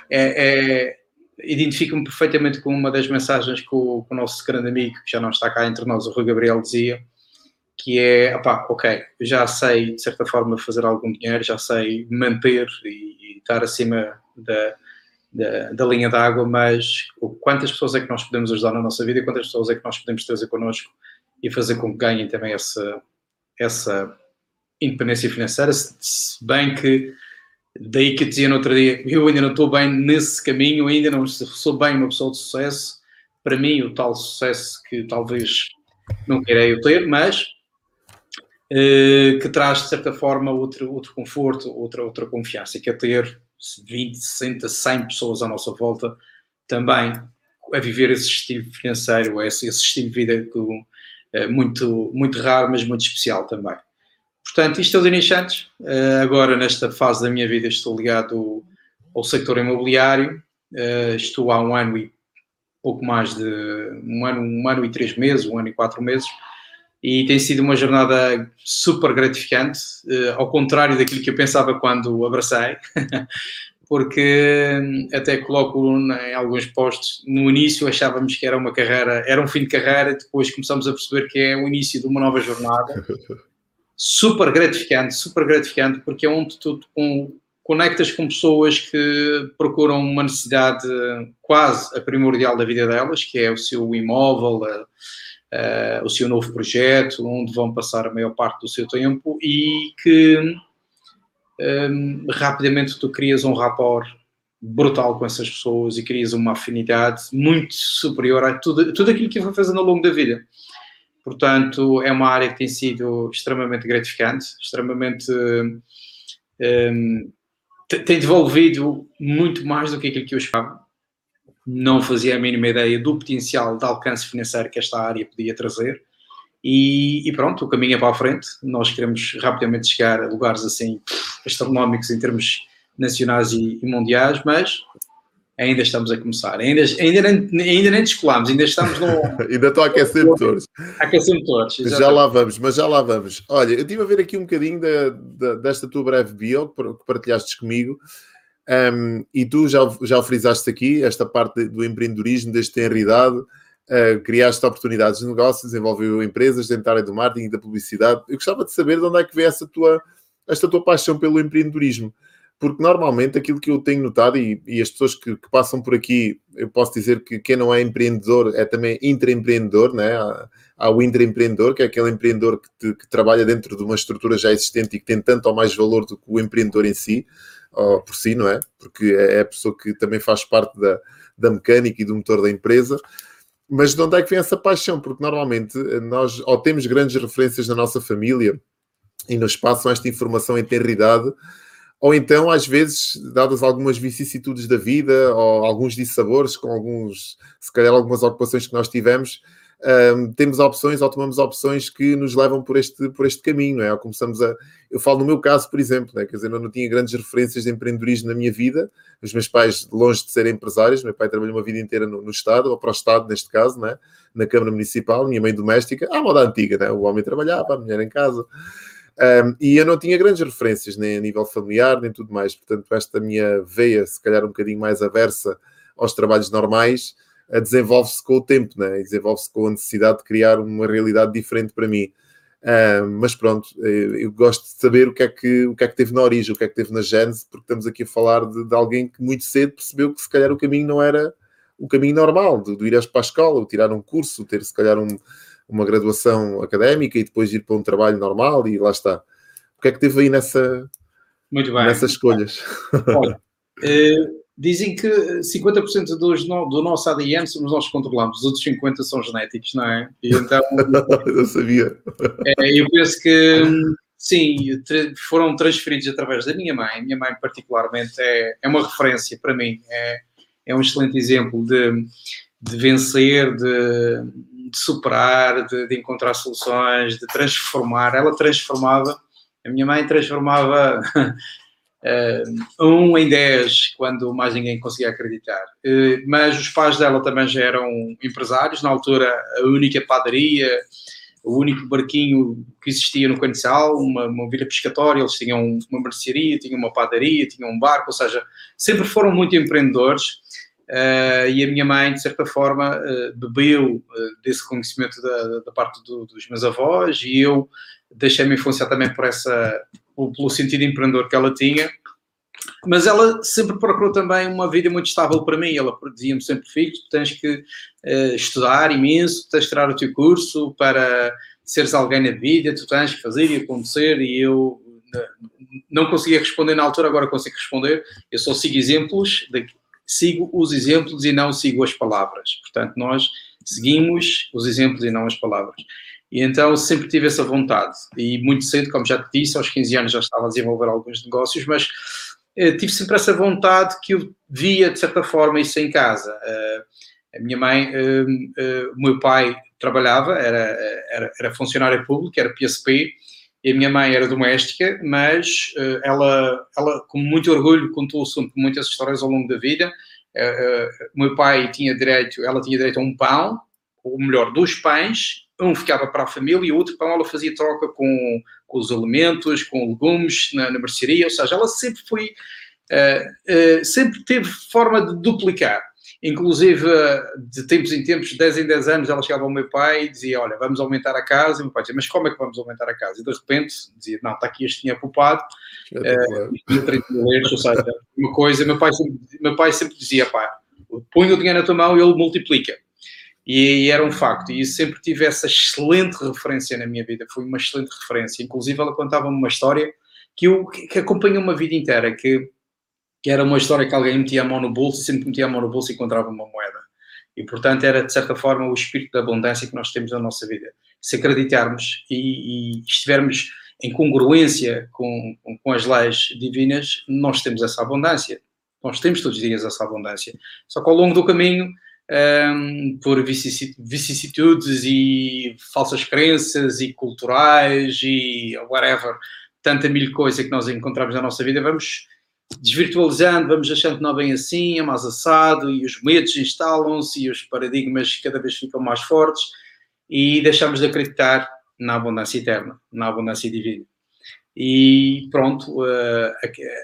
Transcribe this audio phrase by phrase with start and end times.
[0.10, 0.98] é, é,
[1.44, 5.20] identifico-me perfeitamente com uma das mensagens que o, que o, nosso grande amigo, que já
[5.20, 7.02] não está cá entre nós, o Rui Gabriel, dizia,
[7.78, 12.68] que é, opá, ok, já sei de certa forma fazer algum dinheiro, já sei manter
[12.84, 14.76] e, e estar acima da,
[15.32, 17.08] da, da linha d'água, mas
[17.42, 19.84] quantas pessoas é que nós podemos ajudar na nossa vida e quantas pessoas é que
[19.84, 20.92] nós podemos trazer connosco
[21.44, 23.02] e fazer com que ganhem também essa,
[23.60, 24.18] essa
[24.82, 27.14] independência financeira, se bem que
[27.80, 31.12] daí que eu dizia no outro dia, eu ainda não estou bem nesse caminho, ainda
[31.12, 33.00] não sou bem uma pessoa de sucesso,
[33.44, 35.69] para mim o tal sucesso que talvez
[36.28, 37.44] não queira ter, mas
[38.72, 43.40] uh, que traz de certa forma outro, outro conforto, outra, outra confiança, que é ter
[43.86, 46.16] 20, 60, 100 pessoas à nossa volta
[46.68, 47.14] também
[47.74, 52.72] a viver esse estilo financeiro, esse, esse estilo de vida que, uh, muito, muito raro,
[52.72, 53.76] mas muito especial também.
[54.57, 55.69] Portanto, isto é o Dinis Santos.
[55.80, 58.64] Uh, agora, nesta fase da minha vida, estou ligado
[59.16, 60.42] ao setor imobiliário.
[60.73, 62.11] Uh, estou há um ano e
[62.81, 63.44] pouco mais de
[64.04, 66.26] um ano, um ano e três meses, um ano e quatro meses,
[67.04, 72.26] e tem sido uma jornada super gratificante, uh, ao contrário daquilo que eu pensava quando
[72.26, 72.78] abracei,
[73.87, 79.40] porque hum, até coloco em alguns postos, no início achávamos que era uma carreira, era
[79.40, 82.42] um fim de carreira, depois começamos a perceber que é o início de uma nova
[82.42, 83.06] jornada.
[83.97, 90.21] super gratificante, super gratificante, porque é onde tu com, conectas com pessoas que procuram uma
[90.21, 90.87] necessidade
[91.42, 94.85] quase a primordial da vida delas, que é o seu imóvel, a,
[95.51, 99.92] a, o seu novo projeto, onde vão passar a maior parte do seu tempo e
[100.04, 100.56] que
[101.59, 104.07] um, rapidamente tu crias um rapport
[104.61, 109.39] brutal com essas pessoas e crias uma afinidade muito superior a tudo, tudo aquilo que
[109.39, 110.44] vou fazendo ao longo da vida.
[111.28, 115.30] Portanto, é uma área que tem sido extremamente gratificante, extremamente.
[115.30, 117.31] Um,
[118.06, 120.80] tem devolvido muito mais do que aquilo que eu esperava.
[121.66, 126.02] Não fazia a mínima ideia do potencial de alcance financeiro que esta área podia trazer.
[126.64, 128.48] E, e, pronto, o caminho é para a frente.
[128.64, 131.02] Nós queremos rapidamente chegar a lugares assim
[131.46, 132.66] astronómicos em termos
[132.98, 134.80] nacionais e, e mundiais, mas
[135.57, 136.59] ainda estamos a começar.
[136.59, 139.07] Ainda, ainda, nem, ainda nem descolamos, ainda estamos no.
[139.49, 140.66] ainda estou a aquecer motores.
[140.99, 141.76] Aquecer motores.
[141.76, 143.44] Já lá vamos, mas já lá vamos.
[143.49, 147.06] Olha, eu estive a ver aqui um bocadinho da, da, desta tua breve bio que
[147.06, 147.97] partilhaste comigo.
[148.69, 154.19] Um, e tu já, já frisaste aqui, esta parte do empreendedorismo, desde ter idade, uh,
[154.26, 158.21] criaste oportunidades de negócio, desenvolveu empresas dentro da área do marketing e da publicidade.
[158.28, 160.02] Eu gostava de saber de onde é que vem essa tua,
[160.47, 162.14] esta tua paixão pelo empreendedorismo
[162.59, 165.94] porque normalmente aquilo que eu tenho notado, e, e as pessoas que, que, passam por
[165.94, 170.18] aqui, eu posso dizer que quem não é empreendedor é também intraempreendedor, né?
[170.18, 173.95] há, há o intraempreendedor, que é aquele empreendedor que, te, que, trabalha dentro de uma
[173.95, 176.95] estrutura já existente e que tem tanto ou mais valor do que o empreendedor em
[176.95, 177.28] si,
[177.71, 178.59] ou por si, não é?
[178.80, 180.99] Porque é, é a pessoa que também faz parte da,
[181.37, 182.97] da mecânica e do motor da empresa.
[183.69, 184.99] Mas de onde é que vem essa paixão?
[184.99, 188.59] Porque normalmente nós ou temos grandes referências na nossa família
[189.28, 191.31] e nos passam esta informação em tenridade,
[191.99, 197.71] ou então, às vezes, dadas algumas vicissitudes da vida, ou alguns dissabores, com alguns, se
[197.71, 199.42] calhar, algumas ocupações que nós tivemos,
[200.16, 203.92] um, temos opções ou tomamos opções que nos levam por este, por este caminho, é?
[203.92, 204.56] Ou começamos a.
[204.89, 206.25] Eu falo no meu caso, por exemplo, né?
[206.25, 208.89] quer dizer, eu não tinha grandes referências de empreendedorismo na minha vida,
[209.21, 212.31] os meus pais, longe de serem empresários, meu pai trabalhou uma vida inteira no, no
[212.31, 213.99] Estado, ou para o Estado, neste caso, né?
[214.33, 216.92] na Câmara Municipal, minha mãe doméstica, à moda antiga, né?
[216.92, 218.45] o homem trabalhava, a mulher em casa.
[219.19, 222.56] Um, e eu não tinha grandes referências, nem a nível familiar, nem tudo mais.
[222.56, 225.57] Portanto, esta minha veia, se calhar um bocadinho mais aversa
[225.97, 227.16] aos trabalhos normais,
[227.62, 229.02] desenvolve-se com o tempo, né?
[229.02, 232.12] desenvolve-se com a necessidade de criar uma realidade diferente para mim.
[233.19, 235.95] mas pronto, eh, eu gosto de saber o que, é que, o que é que
[235.95, 238.45] teve na origem, o que é que teve na gênese, porque estamos aqui a falar
[238.45, 241.33] de, de alguém que muito cedo percebeu que se calhar o caminho não era
[241.78, 245.07] o caminho normal, de ir para a escola, tirar um curso, ter se calhar um,
[245.68, 249.21] uma graduação académica e depois ir para um trabalho normal e lá está.
[249.78, 250.90] O que é que teve aí nessa,
[251.52, 252.64] nessas escolhas?
[253.07, 253.40] Olha,
[253.83, 258.64] eh, dizem que 50% dos no, do nosso ADN somos nós que controlamos, os outros
[258.64, 260.09] 50% são genéticos, não é?
[260.24, 260.62] E então,
[261.28, 261.95] eu sabia.
[262.45, 263.62] É, eu penso que
[264.18, 264.57] sim,
[265.30, 267.04] foram transferidos através da minha mãe.
[267.04, 270.18] Minha mãe, particularmente, é, é uma referência para mim, é,
[270.66, 272.04] é um excelente exemplo de,
[272.59, 274.24] de vencer, de,
[274.69, 278.16] de superar, de, de, encontrar soluções, de transformar.
[278.16, 279.19] Ela transformava,
[279.66, 281.00] a minha mãe transformava
[282.80, 285.64] uh, um em dez, quando mais ninguém conseguia acreditar.
[285.86, 287.88] Uh, mas os pais dela também já eram
[288.24, 290.69] empresários, na altura a única padaria,
[291.44, 296.59] o único barquinho que existia no Canissal, uma, uma vila pescatória, eles tinham uma mercearia,
[296.59, 298.44] tinham uma padaria, tinham um barco, ou seja,
[298.78, 300.42] sempre foram muito empreendedores
[300.90, 305.72] Uh, e a minha mãe, de certa forma, uh, bebeu uh, desse conhecimento da, da
[305.72, 307.70] parte do, dos meus avós e eu
[308.10, 309.82] deixei-me influenciar também por essa,
[310.16, 311.90] pelo sentido empreendedor que ela tinha.
[312.86, 315.76] Mas ela sempre procurou também uma vida muito estável para mim.
[315.76, 317.64] Ela dizia-me sempre: Filho, tens que
[318.36, 323.14] estudar imenso, tens que tirar o teu curso para seres alguém na vida, tu tens
[323.14, 324.20] que fazer e acontecer.
[324.20, 324.82] E eu
[325.90, 328.04] não conseguia responder na altura, agora consigo responder.
[328.32, 329.48] Eu só sigo exemplos
[330.07, 332.49] sigo os exemplos e não sigo as palavras.
[332.64, 333.28] Portanto, nós
[333.66, 335.76] seguimos os exemplos e não as palavras.
[336.31, 337.95] E então sempre tive essa vontade.
[338.18, 341.23] E muito cedo, como já te disse, aos 15 anos já estava a desenvolver alguns
[341.23, 341.90] negócios, mas
[342.56, 346.31] eh, tive sempre essa vontade que eu via, de certa forma, isso em casa.
[346.31, 350.78] Uh, a minha mãe, uh, uh, o meu pai trabalhava, era,
[351.11, 353.14] era, era funcionário público, era PSP,
[353.68, 358.54] e a minha mãe era doméstica, mas uh, ela, ela, com muito orgulho, contou sempre
[358.56, 359.92] muitas histórias ao longo da vida.
[360.33, 363.59] Uh, uh, meu pai tinha direito, ela tinha direito a um pão,
[364.06, 367.54] ou melhor, dois pães, um ficava para a família e o outro pão ela fazia
[367.54, 372.30] troca com, com os alimentos, com legumes na, na mercearia, ou seja, ela sempre foi,
[373.83, 375.81] sempre teve forma de duplicar.
[376.21, 376.88] Inclusive,
[377.52, 380.09] de tempos em tempos, de 10 em 10 anos, ela chegava ao meu pai e
[380.09, 381.59] dizia: Olha, vamos aumentar a casa.
[381.59, 383.21] E o meu pai dizia: Mas como é que vamos aumentar a casa?
[383.21, 385.44] E de repente dizia: Não, está aqui este dinheiro poupado,
[385.94, 387.52] uh, e 30 mil euros.
[387.52, 387.86] Ou seja,
[388.18, 390.52] uma coisa, meu pai sempre, meu pai sempre dizia: Pá,
[391.14, 392.76] põe o dinheiro na tua mão e ele multiplica.
[393.45, 397.45] E, e, era um facto, e sempre tive essa excelente referência na minha vida, foi
[397.45, 398.44] uma excelente referência.
[398.44, 399.90] Inclusive, ela contava-me uma história
[400.36, 402.50] que, eu, que acompanhou uma vida inteira, que
[403.28, 405.50] que era uma história que alguém metia a mão no bolso sempre que metia a
[405.50, 406.80] mão no bolso encontrava uma moeda.
[407.36, 410.48] E, portanto, era, de certa forma, o espírito da abundância que nós temos na nossa
[410.48, 410.72] vida.
[411.02, 413.50] Se acreditarmos e, e estivermos
[413.84, 418.40] em congruência com, com, as leis divinas, nós temos essa abundância.
[418.81, 420.34] Nós temos todos os dias essa abundância.
[420.66, 421.68] Só que ao longo do caminho,
[422.10, 429.18] um, por vicissitudes e falsas crenças e culturais e whatever,
[429.62, 432.07] tanta mil coisa que nós encontramos na nossa vida, vamos
[432.61, 437.23] desvirtualizando, vamos achando que não é bem assim, é mais assado, e os medos instalam-se
[437.23, 439.44] e os paradigmas cada vez ficam mais fortes,
[440.09, 441.49] e deixamos de acreditar
[441.80, 443.85] na abundância eterna, na abundância divina.
[444.59, 446.33] E pronto, uh,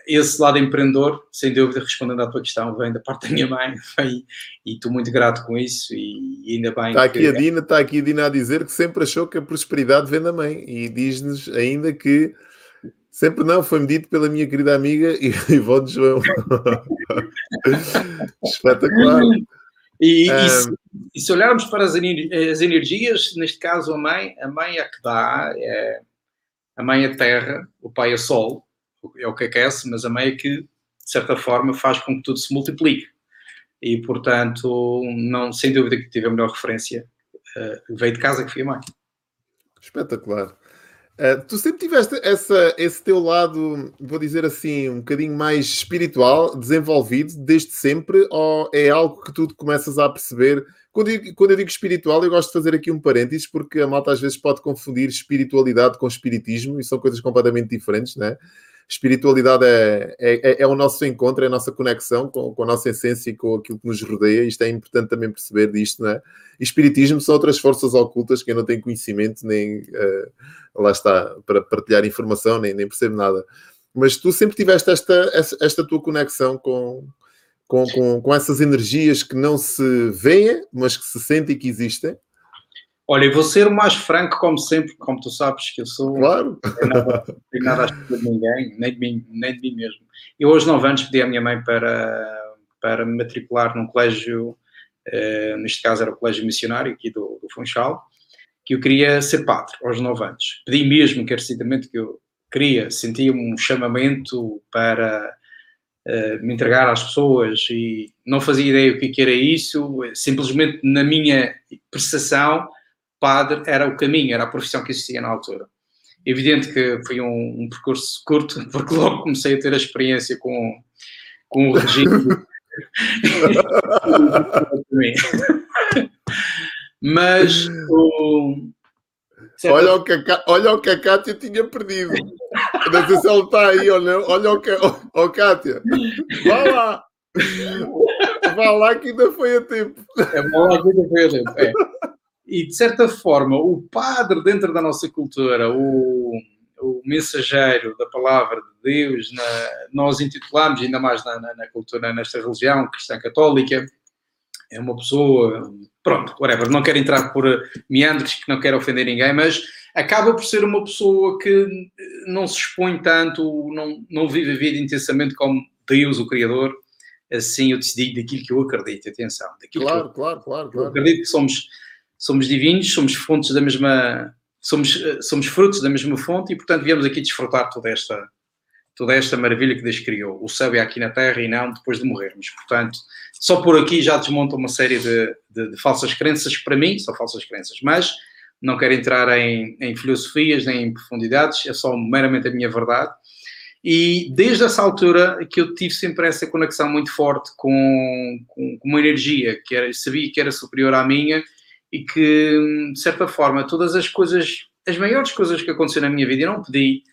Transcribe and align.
esse 0.05 0.39
lado 0.39 0.60
empreendedor, 0.60 1.24
sem 1.32 1.51
dúvida, 1.51 1.79
respondendo 1.79 2.22
à 2.22 2.29
tua 2.29 2.41
questão, 2.41 2.77
vem 2.77 2.93
da 2.93 3.00
parte 3.00 3.27
da 3.27 3.34
minha 3.34 3.48
mãe 3.48 3.74
vem, 3.98 4.24
e 4.63 4.75
estou 4.75 4.91
muito 4.91 5.12
grato 5.12 5.43
com 5.43 5.58
isso 5.58 5.91
e, 5.96 6.55
ainda 6.55 6.72
bem. 6.72 6.89
Está 6.89 7.05
aqui 7.05 7.20
que... 7.22 7.27
a 7.27 7.32
Dina, 7.32 7.60
está 7.62 7.79
aqui 7.79 7.98
a 7.98 8.03
Dina 8.03 8.25
a 8.27 8.29
dizer 8.29 8.63
que 8.63 8.72
sempre 8.72 9.01
achou 9.03 9.25
que 9.25 9.39
a 9.39 9.41
prosperidade 9.41 10.12
vem 10.12 10.22
da 10.22 10.32
mãe 10.32 10.63
e 10.67 10.88
diz-nos 10.88 11.50
ainda 11.50 11.91
que 11.91 12.36
sempre 13.13 13.43
não, 13.43 13.62
foi-me 13.62 13.86
dito 13.86 14.10
pela 14.10 14.27
minha 14.27 14.48
querida 14.48 14.75
amiga 14.75 15.15
Ivone 15.48 15.88
João. 15.88 16.20
Espetacular. 18.43 19.22
E, 20.01 20.29
e, 20.29 20.50
se, 20.50 20.74
e, 21.13 21.22
se, 21.22 21.32
olharmos 21.32 21.65
para 21.65 21.84
as, 21.84 21.93
as, 21.93 22.62
energias, 22.62 23.36
neste 23.38 23.60
caso 23.60 23.93
a 23.93 23.98
mãe, 23.98 24.36
a 24.41 24.48
mãe 24.48 24.79
é 24.79 24.84
que 24.84 25.01
dá, 25.03 25.53
é, 25.55 26.01
a 26.75 26.84
mãe 26.84 27.05
é 27.05 27.15
terra, 27.15 27.65
o 27.82 27.89
pai 27.89 28.12
é 28.12 28.17
sol, 28.17 28.67
é 29.17 29.27
o 29.27 29.36
que 29.36 29.46
aquece, 29.46 29.89
mas 29.89 30.03
a 30.03 30.10
mãe 30.10 30.29
é 30.29 30.36
que, 30.36 30.62
de 30.62 30.67
certa 31.05 31.38
forma, 31.38 31.74
faz 31.74 32.00
com 32.00 32.17
que 32.17 32.24
tudo 32.24 32.39
se 32.39 32.53
multiplique. 32.53 33.08
E, 33.82 34.01
portanto, 34.01 35.01
não, 35.15 35.53
sem 35.53 35.72
dúvida 35.72 35.98
que 35.98 36.10
tive 36.10 36.27
a 36.27 36.32
melhor 36.32 36.50
referência. 36.50 37.05
Uh, 37.55 37.96
veio 37.96 38.13
de 38.13 38.20
casa 38.20 38.43
que 38.43 38.51
fui 38.51 38.63
a 38.63 38.65
mãe. 38.65 38.79
Espetacular. 39.79 40.58
Uh, 41.20 41.46
tu 41.48 41.58
sempre 41.58 41.79
tiveste 41.79 42.20
essa, 42.24 42.74
esse 42.77 43.03
teu 43.03 43.20
lado, 43.20 43.93
vou 44.00 44.17
dizer 44.17 44.46
assim, 44.46 44.89
um 44.89 44.98
bocadinho 44.98 45.38
mais 45.38 45.65
espiritual, 45.65 46.58
desenvolvido 46.58 47.34
desde 47.38 47.72
sempre, 47.72 48.27
ou 48.32 48.70
é 48.74 48.89
algo 48.89 49.22
que 49.22 49.32
tu 49.32 49.48
começas 49.55 50.00
a 50.00 50.10
perceber 50.10 50.65
quando 50.93 51.10
eu, 51.10 51.34
quando 51.34 51.51
eu 51.51 51.58
digo 51.58 51.70
espiritual, 51.70 52.24
eu 52.24 52.29
gosto 52.29 52.50
de 52.50 52.53
fazer 52.53 52.75
aqui 52.75 52.91
um 52.91 53.00
parênteses, 53.00 53.48
porque 53.48 53.82
a 53.82 53.88
malta 53.88 54.12
às 54.12 54.22
vezes 54.22 54.38
pode 54.38 54.62
confundir 54.62 55.10
espiritualidade 55.10 55.98
com 55.98 56.08
espiritismo 56.08 56.79
e 56.79 56.84
são 56.84 57.00
coisas 57.00 57.20
completamente 57.20 57.67
diferentes, 57.67 58.15
né? 58.15 58.38
Espiritualidade 58.88 59.66
é, 59.66 60.16
é, 60.20 60.62
é 60.62 60.68
o 60.68 60.75
nosso 60.75 61.06
encontro, 61.06 61.44
é 61.44 61.48
a 61.48 61.50
nossa 61.50 61.72
conexão 61.72 62.30
com, 62.30 62.54
com, 62.54 62.63
a 62.63 62.66
nossa 62.66 62.90
essência 62.90 63.32
e 63.32 63.36
com 63.36 63.56
aquilo 63.56 63.80
que 63.80 63.88
nos 63.88 64.02
rodeia. 64.02 64.44
Isto 64.44 64.63
é 64.63 64.70
importante 64.70 65.10
também 65.10 65.32
perceber 65.32 65.72
disto, 65.72 66.04
né? 66.04 66.22
E 66.60 66.63
espiritismo 66.63 67.20
são 67.20 67.34
outras 67.34 67.58
forças 67.58 67.94
ocultas 67.94 68.44
que 68.44 68.52
eu 68.52 68.56
não 68.56 68.66
tenho 68.66 68.82
conhecimento, 68.82 69.46
nem 69.48 69.80
uh, 69.80 70.32
lá 70.75 70.92
está, 70.92 71.36
para 71.46 71.62
partilhar 71.62 72.06
informação, 72.06 72.60
nem, 72.60 72.74
nem 72.74 72.88
percebo 72.88 73.16
nada. 73.16 73.44
Mas 73.94 74.18
tu 74.18 74.32
sempre 74.32 74.56
tiveste 74.56 74.90
esta, 74.90 75.32
esta 75.62 75.88
tua 75.88 76.02
conexão 76.02 76.58
com, 76.58 77.08
com, 77.68 77.86
com, 77.88 78.22
com 78.22 78.34
essas 78.34 78.60
energias 78.60 79.24
que 79.24 79.36
não 79.36 79.58
se 79.58 80.10
veem, 80.12 80.66
mas 80.74 80.98
que 80.98 81.06
se 81.06 81.20
sentem 81.20 81.58
que 81.58 81.68
existem? 81.68 82.18
Olha, 83.08 83.26
eu 83.26 83.34
vou 83.34 83.44
ser 83.44 83.68
o 83.68 83.72
mais 83.72 83.96
franco, 83.96 84.40
como 84.40 84.58
sempre, 84.58 84.96
como 84.96 85.20
tu 85.20 85.30
sabes 85.30 85.72
que 85.76 85.82
eu 85.82 85.86
sou. 85.86 86.16
Claro. 86.16 86.60
Não 86.64 87.24
tenho 87.52 87.64
nada, 87.64 87.84
a 87.84 87.86
espera 87.86 88.18
de 88.18 88.30
ninguém, 88.30 88.80
nem 88.80 88.94
de, 88.94 89.00
mim, 89.00 89.26
nem 89.30 89.54
de 89.54 89.62
mim 89.62 89.76
mesmo. 89.76 90.02
Eu, 90.40 90.50
aos 90.50 90.66
9 90.66 90.88
anos, 90.88 91.04
pedi 91.04 91.22
à 91.22 91.28
minha 91.28 91.42
mãe 91.42 91.62
para, 91.64 92.56
para 92.82 93.06
me 93.06 93.18
matricular 93.18 93.76
num 93.76 93.88
colégio, 93.88 94.58
eh, 95.06 95.58
neste 95.58 95.82
caso 95.82 96.02
era 96.02 96.12
o 96.12 96.16
Colégio 96.16 96.46
Missionário, 96.46 96.94
aqui 96.94 97.12
do, 97.12 97.40
do 97.42 97.48
Funchal, 97.54 98.02
que 98.66 98.74
eu 98.74 98.80
queria 98.80 99.22
ser 99.22 99.44
padre, 99.44 99.76
aos 99.84 100.00
9 100.00 100.24
anos. 100.24 100.64
Pedi 100.66 100.86
mesmo, 100.86 101.22
encarecidamente, 101.22 101.89
que 101.89 102.00
eu 102.00 102.22
queria, 102.54 102.89
sentia 102.89 103.34
um 103.34 103.58
chamamento 103.58 104.62
para 104.72 105.36
uh, 106.08 106.46
me 106.46 106.54
entregar 106.54 106.88
às 106.88 107.04
pessoas 107.04 107.68
e 107.70 108.13
não 108.26 108.39
fazia 108.39 108.70
ideia 108.70 108.94
o 108.94 109.00
que, 109.00 109.22
era 109.22 109.32
isso, 109.32 110.00
simplesmente 110.13 110.80
na 110.84 111.04
minha 111.04 111.54
percepção, 111.92 112.68
padre 113.24 113.64
era 113.68 113.88
o 113.88 113.96
caminho, 113.96 114.34
era 114.34 114.44
a 114.44 114.48
profissão 114.48 114.84
que 114.84 114.92
existia 114.92 115.22
na 115.22 115.30
altura. 115.30 115.66
Evidente 116.26 116.74
que 116.74 117.00
foi 117.08 117.22
um, 117.22 117.62
um 117.62 117.70
percurso 117.70 118.22
curto, 118.26 118.68
porque 118.70 118.94
logo 118.94 119.24
comecei 119.24 119.56
a 119.56 119.60
ter 119.62 119.74
a 119.74 119.78
experiência 119.78 120.38
com, 120.38 120.84
com 121.48 121.70
o 121.70 121.78
regime. 121.78 122.26
Mas 127.02 127.68
o, 127.90 128.70
Olha 129.66 129.94
o, 129.94 130.04
que 130.04 130.12
a, 130.12 130.44
olha 130.48 130.74
o 130.74 130.82
que 130.82 130.90
a 130.90 131.00
Kátia 131.00 131.34
tinha 131.34 131.64
perdido. 131.64 132.12
Não 132.92 133.08
sei 133.08 133.18
se 133.18 133.30
ele 133.30 133.44
está 133.44 133.70
aí 133.70 133.90
ou 133.90 134.02
não. 134.02 134.22
Olha 134.28 134.52
o 134.52 134.60
que. 134.60 134.72
Oh, 135.14 135.30
Kátia, 135.30 135.82
vá 136.46 136.64
lá. 136.64 137.06
Vá 138.56 138.72
lá 138.72 138.96
que 138.96 139.10
ainda 139.10 139.32
foi 139.32 139.58
a 139.58 139.62
tempo. 139.62 140.02
É, 140.18 140.50
vá 140.50 140.60
lá 140.60 140.82
que 140.82 140.90
ainda 140.90 141.10
foi 141.10 141.26
a 141.26 141.30
tempo. 141.30 141.54
É. 141.58 141.72
E 142.54 142.68
de 142.68 142.76
certa 142.76 143.10
forma, 143.10 143.58
o 143.58 143.82
padre 143.89 144.44
dentro 144.44 144.72
da 144.72 144.80
nossa 144.80 145.10
cultura, 145.10 145.72
o, 145.72 146.32
o 146.80 147.02
mensageiro 147.04 147.98
da 147.98 148.06
palavra 148.06 148.62
de 148.62 148.68
Deus, 148.84 149.34
na, 149.34 149.44
nós 149.92 150.20
intitulamos, 150.20 150.80
ainda 150.80 151.00
mais 151.00 151.26
na, 151.26 151.39
na, 151.39 151.56
na 151.56 151.68
cultura, 151.70 152.13
nesta 152.13 152.39
religião 152.39 152.88
cristã 152.92 153.18
católica, 153.18 153.84
é 154.72 154.80
uma 154.80 154.96
pessoa, 154.96 155.74
pronto, 156.04 156.36
whatever, 156.39 156.70
não 156.70 156.84
quero 156.84 157.00
entrar 157.00 157.34
por 157.34 157.44
meandros 157.89 158.36
que 158.36 158.48
não 158.48 158.60
quero 158.60 158.78
ofender 158.78 159.08
ninguém, 159.08 159.34
mas 159.34 159.63
acaba 159.96 160.32
por 160.36 160.44
ser 160.44 160.63
uma 160.63 160.84
pessoa 160.84 161.39
que 161.39 161.68
não 162.28 162.46
se 162.46 162.60
expõe 162.60 163.02
tanto, 163.02 163.42
não, 163.74 164.06
não 164.12 164.30
vive 164.30 164.52
a 164.52 164.58
vida 164.58 164.78
intensamente 164.78 165.34
como 165.34 165.60
Deus, 165.89 166.20
o 166.20 166.28
Criador. 166.28 166.72
Assim 167.32 167.72
eu 167.72 167.80
decidi 167.80 168.13
daquilo 168.13 168.44
que 168.46 168.54
eu 168.54 168.62
acredito, 168.62 169.10
atenção. 169.10 169.48
Daquilo 169.60 169.86
claro, 169.86 170.06
eu, 170.06 170.10
claro, 170.10 170.39
claro, 170.42 170.70
claro. 170.70 170.86
Eu 170.86 170.89
acredito 170.89 171.22
que 171.22 171.26
somos, 171.26 171.68
somos 172.24 172.48
divinos, 172.48 172.94
somos 172.94 173.16
fontes 173.16 173.54
da 173.54 173.60
mesma, 173.60 174.34
somos, 174.62 174.98
somos 175.22 175.46
frutos 175.48 175.82
da 175.82 175.90
mesma 175.90 176.16
fonte 176.16 176.54
e, 176.54 176.56
portanto, 176.56 176.82
viemos 176.82 177.06
aqui 177.06 177.20
desfrutar 177.20 177.70
toda 177.70 177.90
esta, 177.90 178.30
toda 178.96 179.14
esta 179.14 179.36
maravilha 179.36 179.76
que 179.76 179.82
Deus 179.82 180.00
criou. 180.00 180.42
O 180.42 180.48
céu 180.48 180.74
é 180.74 180.80
aqui 180.80 181.02
na 181.02 181.10
terra 181.10 181.42
e 181.42 181.50
não 181.50 181.74
depois 181.74 182.00
de 182.00 182.06
morrermos. 182.06 182.50
Portanto, 182.52 182.98
só 183.34 183.62
por 183.62 183.78
aqui 183.78 184.02
já 184.02 184.16
desmonta 184.16 184.56
uma 184.56 184.70
série 184.70 185.00
de, 185.00 185.36
de, 185.50 185.72
de, 185.72 185.82
falsas 185.82 186.14
crenças, 186.14 186.56
para 186.56 186.78
mim 186.78 186.98
são 186.98 187.14
falsas 187.14 187.44
crenças, 187.44 187.78
mas 187.84 188.14
não 188.62 188.78
quero 188.78 188.94
entrar 188.94 189.38
em, 189.38 189.76
em, 189.82 189.94
filosofias 189.94 190.66
nem 190.66 190.84
em 190.84 190.94
profundidades, 190.94 191.66
é 191.66 191.74
só 191.74 191.98
meramente 191.98 192.48
a 192.48 192.52
minha 192.52 192.70
verdade. 192.70 193.14
E 193.84 194.32
desde 194.34 194.64
essa 194.64 194.82
altura 194.82 195.46
que 195.52 195.60
eu 195.60 195.76
tive 195.76 195.94
sempre 195.94 196.26
essa 196.26 196.48
conexão 196.48 196.88
muito 196.88 197.12
forte 197.12 197.52
com, 197.58 198.40
com, 198.48 198.78
com 198.80 198.88
uma 198.88 199.02
energia 199.02 199.62
que 199.66 199.76
era, 199.76 199.92
sabia 199.92 200.32
que 200.32 200.40
era 200.40 200.54
superior 200.54 200.94
à 200.94 201.04
minha 201.04 201.44
e 201.93 202.03
que, 202.03 202.91
de 202.91 202.99
certa 202.99 203.27
forma, 203.27 203.67
todas 203.67 203.95
as 203.95 204.10
coisas, 204.10 204.65
as 204.88 204.97
maiores 204.97 205.32
coisas 205.32 205.62
que 205.62 205.69
aconteceram 205.69 206.10
na 206.10 206.15
minha 206.15 206.27
vida, 206.27 206.41
eu 206.41 206.51
não 206.51 206.63
pedi, 206.63 207.03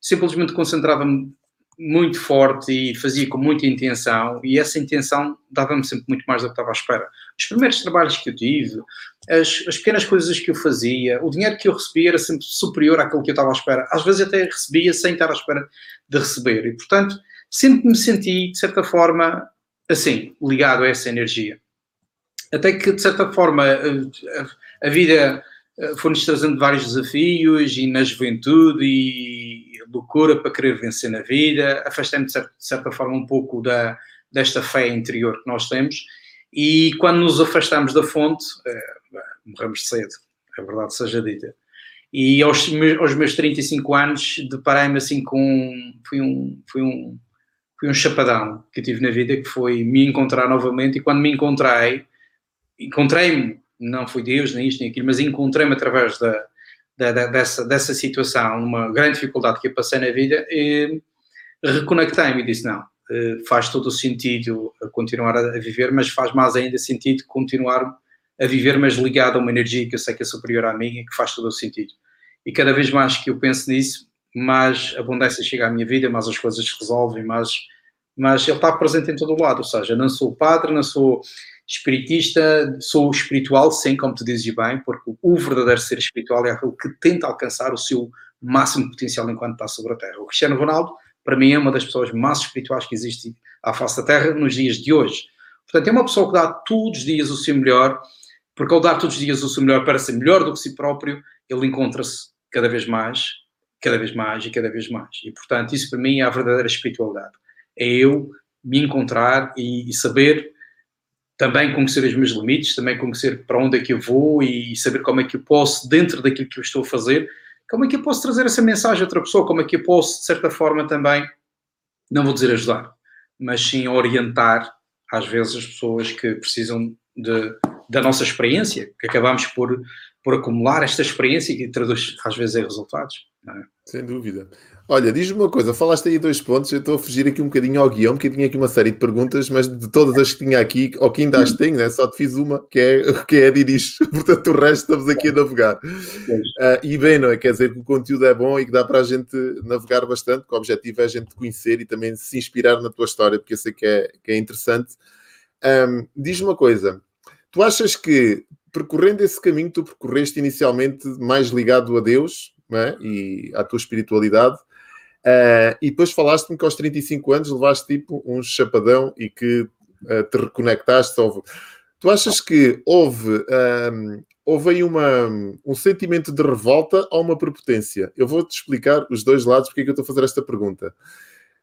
simplesmente 0.00 0.54
concentrava-me 0.54 1.30
muito 1.78 2.18
forte 2.18 2.72
e 2.72 2.94
fazia 2.94 3.28
com 3.28 3.36
muita 3.36 3.66
intenção, 3.66 4.40
e 4.42 4.58
essa 4.58 4.78
intenção 4.78 5.36
dava-me 5.50 5.84
sempre 5.84 6.06
muito 6.08 6.24
mais 6.26 6.40
do 6.40 6.48
que 6.48 6.52
estava 6.52 6.70
à 6.70 6.72
espera. 6.72 7.06
Os 7.38 7.46
primeiros 7.46 7.82
trabalhos 7.82 8.16
que 8.16 8.30
eu 8.30 8.34
tive, 8.34 8.80
as, 9.28 9.62
as, 9.68 9.76
pequenas 9.76 10.06
coisas 10.06 10.40
que 10.40 10.50
eu 10.50 10.54
fazia, 10.54 11.22
o 11.22 11.30
dinheiro 11.30 11.58
que 11.58 11.68
eu 11.68 11.74
recebia 11.74 12.10
era 12.10 12.18
sempre 12.18 12.44
superior 12.44 12.98
àquilo 12.98 13.22
que 13.22 13.30
eu 13.30 13.34
estava 13.34 13.50
à 13.50 13.52
espera. 13.52 13.86
Às 13.92 14.04
vezes 14.04 14.22
até 14.22 14.44
recebia 14.44 14.94
sem 14.94 15.12
estar 15.12 15.28
à 15.28 15.34
espera 15.34 15.68
de 16.08 16.18
receber, 16.18 16.64
e 16.66 16.76
portanto 16.76 17.14
sempre 17.50 17.88
me 17.88 17.96
senti, 17.96 18.52
de 18.52 18.58
certa 18.58 18.82
forma, 18.82 19.46
assim, 19.88 20.34
ligado 20.40 20.84
a 20.84 20.88
essa 20.88 21.10
energia. 21.10 21.60
Até 22.52 22.72
que, 22.72 22.92
de 22.92 23.00
certa 23.00 23.32
forma, 23.32 23.64
a, 24.82 24.88
vida 24.88 25.44
eh, 25.78 25.94
foi-nos 25.96 26.24
trazendo 26.24 26.58
vários 26.58 26.86
desafios 26.86 27.76
e 27.76 27.86
na 27.86 28.02
juventude 28.02 28.84
e 28.84 29.78
loucura 29.92 30.36
para 30.36 30.50
querer 30.50 30.80
vencer 30.80 31.10
na 31.10 31.22
vida, 31.22 31.82
afastando 31.86 32.26
de 32.26 32.32
de 32.32 32.48
certa 32.58 32.90
forma 32.90 33.16
um 33.16 33.26
pouco 33.26 33.60
da, 33.62 33.98
desta 34.32 34.62
fé 34.62 34.88
interior 34.88 35.42
que 35.42 35.50
nós 35.50 35.68
temos 35.68 36.04
e 36.52 36.92
quando 36.98 37.20
nos 37.20 37.40
afastamos 37.40 37.94
da 37.94 38.02
fonte, 38.02 38.44
é, 38.66 38.80
morremos 39.46 39.88
cedo, 39.88 40.10
a 40.58 40.62
verdade 40.62 40.94
seja 40.94 41.22
dita. 41.22 41.54
E 42.12 42.42
aos, 42.42 42.68
aos 42.98 43.14
meus 43.14 43.36
35 43.36 43.94
anos 43.94 44.36
deparei-me 44.50 44.96
assim 44.96 45.22
com. 45.22 45.94
Foi 46.08 46.20
um, 46.20 46.60
foi, 46.66 46.82
um, 46.82 47.16
foi 47.78 47.88
um 47.88 47.94
chapadão 47.94 48.64
que 48.72 48.82
tive 48.82 49.00
na 49.00 49.10
vida, 49.10 49.36
que 49.36 49.48
foi 49.48 49.84
me 49.84 50.06
encontrar 50.06 50.48
novamente. 50.48 50.98
E 50.98 51.00
quando 51.00 51.20
me 51.20 51.32
encontrei, 51.32 52.04
encontrei-me, 52.80 53.60
não 53.78 54.08
foi 54.08 54.22
Deus, 54.22 54.54
nem 54.54 54.66
isto 54.66 54.80
nem 54.80 54.90
aquilo, 54.90 55.06
mas 55.06 55.20
encontrei-me 55.20 55.72
através 55.72 56.18
da, 56.18 56.44
da, 56.96 57.12
da, 57.12 57.26
dessa, 57.26 57.64
dessa 57.66 57.94
situação, 57.94 58.62
uma 58.62 58.90
grande 58.92 59.14
dificuldade 59.14 59.60
que 59.60 59.68
eu 59.68 59.74
passei 59.74 59.98
na 59.98 60.10
vida, 60.10 60.46
e 60.50 61.00
reconectei-me 61.62 62.42
e 62.42 62.46
disse: 62.46 62.64
não, 62.64 62.82
eh, 63.10 63.38
faz 63.48 63.68
todo 63.68 63.86
o 63.86 63.90
sentido 63.90 64.72
continuar 64.92 65.36
a 65.36 65.58
viver, 65.58 65.92
mas 65.92 66.08
faz 66.08 66.32
mais 66.32 66.56
ainda 66.56 66.78
sentido 66.78 67.24
continuar 67.26 67.96
a 68.40 68.46
viver, 68.46 68.78
mas 68.78 68.94
ligado 68.94 69.38
a 69.38 69.42
uma 69.42 69.50
energia 69.50 69.88
que 69.88 69.94
eu 69.94 69.98
sei 69.98 70.14
que 70.14 70.22
é 70.22 70.26
superior 70.26 70.64
à 70.64 70.76
minha 70.76 71.02
e 71.02 71.04
que 71.04 71.14
faz 71.14 71.34
todo 71.34 71.48
o 71.48 71.52
sentido. 71.52 71.92
E 72.44 72.52
cada 72.52 72.72
vez 72.72 72.90
mais 72.90 73.18
que 73.18 73.28
eu 73.28 73.38
penso 73.38 73.70
nisso, 73.70 74.08
mais 74.34 74.94
abundância 74.96 75.44
chega 75.44 75.66
à 75.66 75.70
minha 75.70 75.86
vida, 75.86 76.08
mais 76.08 76.26
as 76.26 76.38
coisas 76.38 76.64
se 76.64 76.74
resolvem, 76.80 77.24
mais 77.24 77.50
mas 78.16 78.46
ele 78.46 78.56
está 78.58 78.72
presente 78.72 79.10
em 79.10 79.16
todo 79.16 79.32
o 79.32 79.40
lado, 79.40 79.58
ou 79.58 79.64
seja, 79.64 79.96
não 79.96 80.08
sou 80.08 80.34
padre, 80.34 80.74
não 80.74 80.82
sou 80.82 81.22
espiritista, 81.70 82.76
sou 82.80 83.08
espiritual, 83.12 83.70
sim, 83.70 83.96
como 83.96 84.12
tu 84.12 84.24
dizes 84.24 84.52
bem, 84.52 84.80
porque 84.80 85.12
o 85.22 85.36
verdadeiro 85.36 85.80
ser 85.80 85.98
espiritual 85.98 86.44
é 86.44 86.50
aquele 86.50 86.72
que 86.72 86.88
tenta 87.00 87.28
alcançar 87.28 87.72
o 87.72 87.78
seu 87.78 88.10
máximo 88.42 88.90
potencial 88.90 89.30
enquanto 89.30 89.52
está 89.52 89.68
sobre 89.68 89.92
a 89.92 89.96
Terra. 89.96 90.18
O 90.18 90.26
Cristiano 90.26 90.56
Ronaldo, 90.56 90.92
para 91.24 91.36
mim, 91.36 91.52
é 91.52 91.58
uma 91.58 91.70
das 91.70 91.84
pessoas 91.84 92.10
mais 92.12 92.38
espirituais 92.38 92.86
que 92.86 92.94
existe 92.94 93.36
à 93.62 93.72
face 93.72 93.98
da 93.98 94.02
Terra 94.04 94.34
nos 94.34 94.54
dias 94.54 94.78
de 94.78 94.92
hoje. 94.92 95.22
Portanto, 95.64 95.86
é 95.86 95.92
uma 95.92 96.04
pessoa 96.04 96.26
que 96.26 96.32
dá 96.32 96.52
todos 96.52 96.98
os 96.98 97.04
dias 97.04 97.30
o 97.30 97.36
seu 97.36 97.54
melhor, 97.54 98.02
porque 98.56 98.74
ao 98.74 98.80
dar 98.80 98.98
todos 98.98 99.14
os 99.14 99.20
dias 99.20 99.44
o 99.44 99.48
seu 99.48 99.62
melhor 99.62 99.84
para 99.84 99.98
ser 99.98 100.12
melhor 100.12 100.42
do 100.42 100.52
que 100.52 100.58
si 100.58 100.74
próprio, 100.74 101.22
ele 101.48 101.66
encontra-se 101.68 102.30
cada 102.50 102.68
vez 102.68 102.84
mais, 102.84 103.26
cada 103.80 103.96
vez 103.96 104.12
mais 104.12 104.44
e 104.44 104.50
cada 104.50 104.68
vez 104.68 104.88
mais. 104.90 105.08
E, 105.24 105.30
portanto, 105.30 105.72
isso 105.72 105.88
para 105.88 106.00
mim 106.00 106.18
é 106.18 106.24
a 106.24 106.30
verdadeira 106.30 106.66
espiritualidade. 106.66 107.32
É 107.78 107.86
eu 107.86 108.28
me 108.64 108.80
encontrar 108.80 109.54
e, 109.56 109.88
e 109.88 109.94
saber 109.94 110.52
também 111.40 111.72
conhecer 111.72 112.04
os 112.04 112.14
meus 112.14 112.32
limites, 112.32 112.74
também 112.74 112.98
conhecer 112.98 113.46
para 113.46 113.56
onde 113.56 113.78
é 113.78 113.80
que 113.80 113.94
eu 113.94 113.98
vou 113.98 114.42
e 114.42 114.76
saber 114.76 115.00
como 115.00 115.22
é 115.22 115.24
que 115.24 115.36
eu 115.36 115.40
posso, 115.40 115.88
dentro 115.88 116.20
daquilo 116.20 116.50
que 116.50 116.58
eu 116.58 116.62
estou 116.62 116.82
a 116.82 116.84
fazer, 116.84 117.30
como 117.70 117.86
é 117.86 117.88
que 117.88 117.96
eu 117.96 118.02
posso 118.02 118.20
trazer 118.20 118.44
essa 118.44 118.60
mensagem 118.60 119.00
a 119.00 119.06
outra 119.06 119.22
pessoa, 119.22 119.46
como 119.46 119.62
é 119.62 119.64
que 119.64 119.74
eu 119.76 119.82
posso, 119.82 120.18
de 120.18 120.26
certa 120.26 120.50
forma, 120.50 120.86
também, 120.86 121.26
não 122.10 122.24
vou 122.24 122.34
dizer 122.34 122.52
ajudar, 122.52 122.92
mas 123.38 123.62
sim 123.62 123.88
orientar, 123.88 124.70
às 125.10 125.26
vezes, 125.26 125.56
as 125.56 125.66
pessoas 125.66 126.12
que 126.12 126.34
precisam 126.34 126.94
de, 127.16 127.54
da 127.88 128.02
nossa 128.02 128.22
experiência, 128.22 128.92
que 129.00 129.06
acabamos 129.06 129.46
por, 129.46 129.80
por 130.22 130.34
acumular 130.34 130.82
esta 130.82 131.00
experiência 131.00 131.54
e 131.54 131.70
traduz, 131.70 132.16
às 132.22 132.36
vezes, 132.36 132.56
em 132.56 132.64
resultados. 132.64 133.16
É? 133.48 133.52
Sem 133.86 134.04
dúvida. 134.04 134.46
Olha, 134.92 135.12
diz-me 135.12 135.38
uma 135.38 135.48
coisa, 135.48 135.72
falaste 135.72 136.08
aí 136.08 136.18
dois 136.18 136.42
pontos, 136.42 136.72
eu 136.72 136.80
estou 136.80 136.96
a 136.96 136.98
fugir 136.98 137.24
aqui 137.28 137.40
um 137.40 137.44
bocadinho 137.44 137.80
ao 137.80 137.88
guião, 137.88 138.14
porque 138.14 138.26
eu 138.26 138.32
tinha 138.32 138.46
aqui 138.46 138.56
uma 138.56 138.66
série 138.66 138.90
de 138.90 138.98
perguntas, 138.98 139.48
mas 139.48 139.68
de 139.68 139.88
todas 139.88 140.18
as 140.18 140.32
que 140.32 140.44
tinha 140.44 140.58
aqui, 140.58 140.90
ou 140.98 141.12
que 141.12 141.22
ainda 141.22 141.40
as 141.40 141.52
tenho, 141.52 141.76
né, 141.76 141.88
só 141.88 142.08
te 142.08 142.16
fiz 142.16 142.34
uma, 142.34 142.58
que 142.66 142.80
é, 142.80 143.02
que 143.22 143.36
é 143.36 143.52
dirige, 143.52 143.98
portanto 144.10 144.50
o 144.50 144.60
resto 144.60 144.90
estamos 144.90 145.08
aqui 145.08 145.28
a 145.28 145.32
navegar. 145.32 145.76
Uh, 145.76 146.82
e 146.82 146.98
bem, 146.98 147.20
não 147.20 147.30
é? 147.30 147.36
Quer 147.36 147.52
dizer 147.52 147.72
que 147.72 147.78
o 147.78 147.84
conteúdo 147.84 148.26
é 148.26 148.34
bom 148.34 148.58
e 148.58 148.66
que 148.66 148.72
dá 148.72 148.84
para 148.84 148.98
a 148.98 149.04
gente 149.04 149.36
navegar 149.62 150.04
bastante, 150.06 150.44
que 150.44 150.52
o 150.52 150.58
objetivo 150.58 151.02
é 151.02 151.04
a 151.04 151.08
gente 151.08 151.36
conhecer 151.36 151.80
e 151.80 151.84
também 151.84 152.16
se 152.16 152.36
inspirar 152.36 152.82
na 152.82 152.90
tua 152.90 153.04
história, 153.04 153.38
porque 153.38 153.54
eu 153.54 153.58
sei 153.58 153.72
que 153.72 153.86
é, 153.86 154.10
que 154.24 154.32
é 154.32 154.36
interessante. 154.36 154.96
Um, 155.88 156.04
diz-me 156.16 156.48
uma 156.48 156.56
coisa, 156.56 157.00
tu 157.52 157.62
achas 157.62 157.94
que 157.94 158.44
percorrendo 158.72 159.22
esse 159.22 159.40
caminho 159.40 159.68
que 159.68 159.74
tu 159.74 159.84
percorreste 159.84 160.40
inicialmente 160.40 161.06
mais 161.20 161.50
ligado 161.50 161.96
a 161.96 162.00
Deus 162.00 162.52
é? 162.72 162.96
e 163.00 163.52
à 163.54 163.62
tua 163.62 163.76
espiritualidade, 163.76 164.58
Uh, 165.26 165.76
e 165.82 165.90
depois 165.90 166.12
falaste-me 166.12 166.56
que 166.56 166.64
aos 166.64 166.74
35 166.74 167.32
anos 167.32 167.50
levaste 167.50 167.86
tipo 167.86 168.22
um 168.24 168.42
chapadão 168.42 169.12
e 169.18 169.28
que 169.28 169.62
uh, 169.62 170.22
te 170.30 170.38
reconectaste. 170.38 171.20
Houve... 171.20 171.42
Tu 171.98 172.08
achas 172.08 172.40
que 172.40 172.82
houve, 172.86 173.44
um, 173.92 174.22
houve 174.44 174.70
aí 174.70 174.82
uma, 174.82 175.28
um 175.66 175.74
sentimento 175.74 176.32
de 176.32 176.42
revolta 176.42 177.06
ou 177.10 177.20
uma 177.20 177.36
prepotência? 177.36 178.10
Eu 178.16 178.26
vou-te 178.26 178.56
explicar 178.56 179.06
os 179.10 179.22
dois 179.22 179.44
lados 179.44 179.68
porque 179.68 179.82
é 179.82 179.84
que 179.84 179.90
eu 179.90 179.92
estou 179.92 180.04
a 180.04 180.06
fazer 180.06 180.24
esta 180.24 180.40
pergunta. 180.40 180.94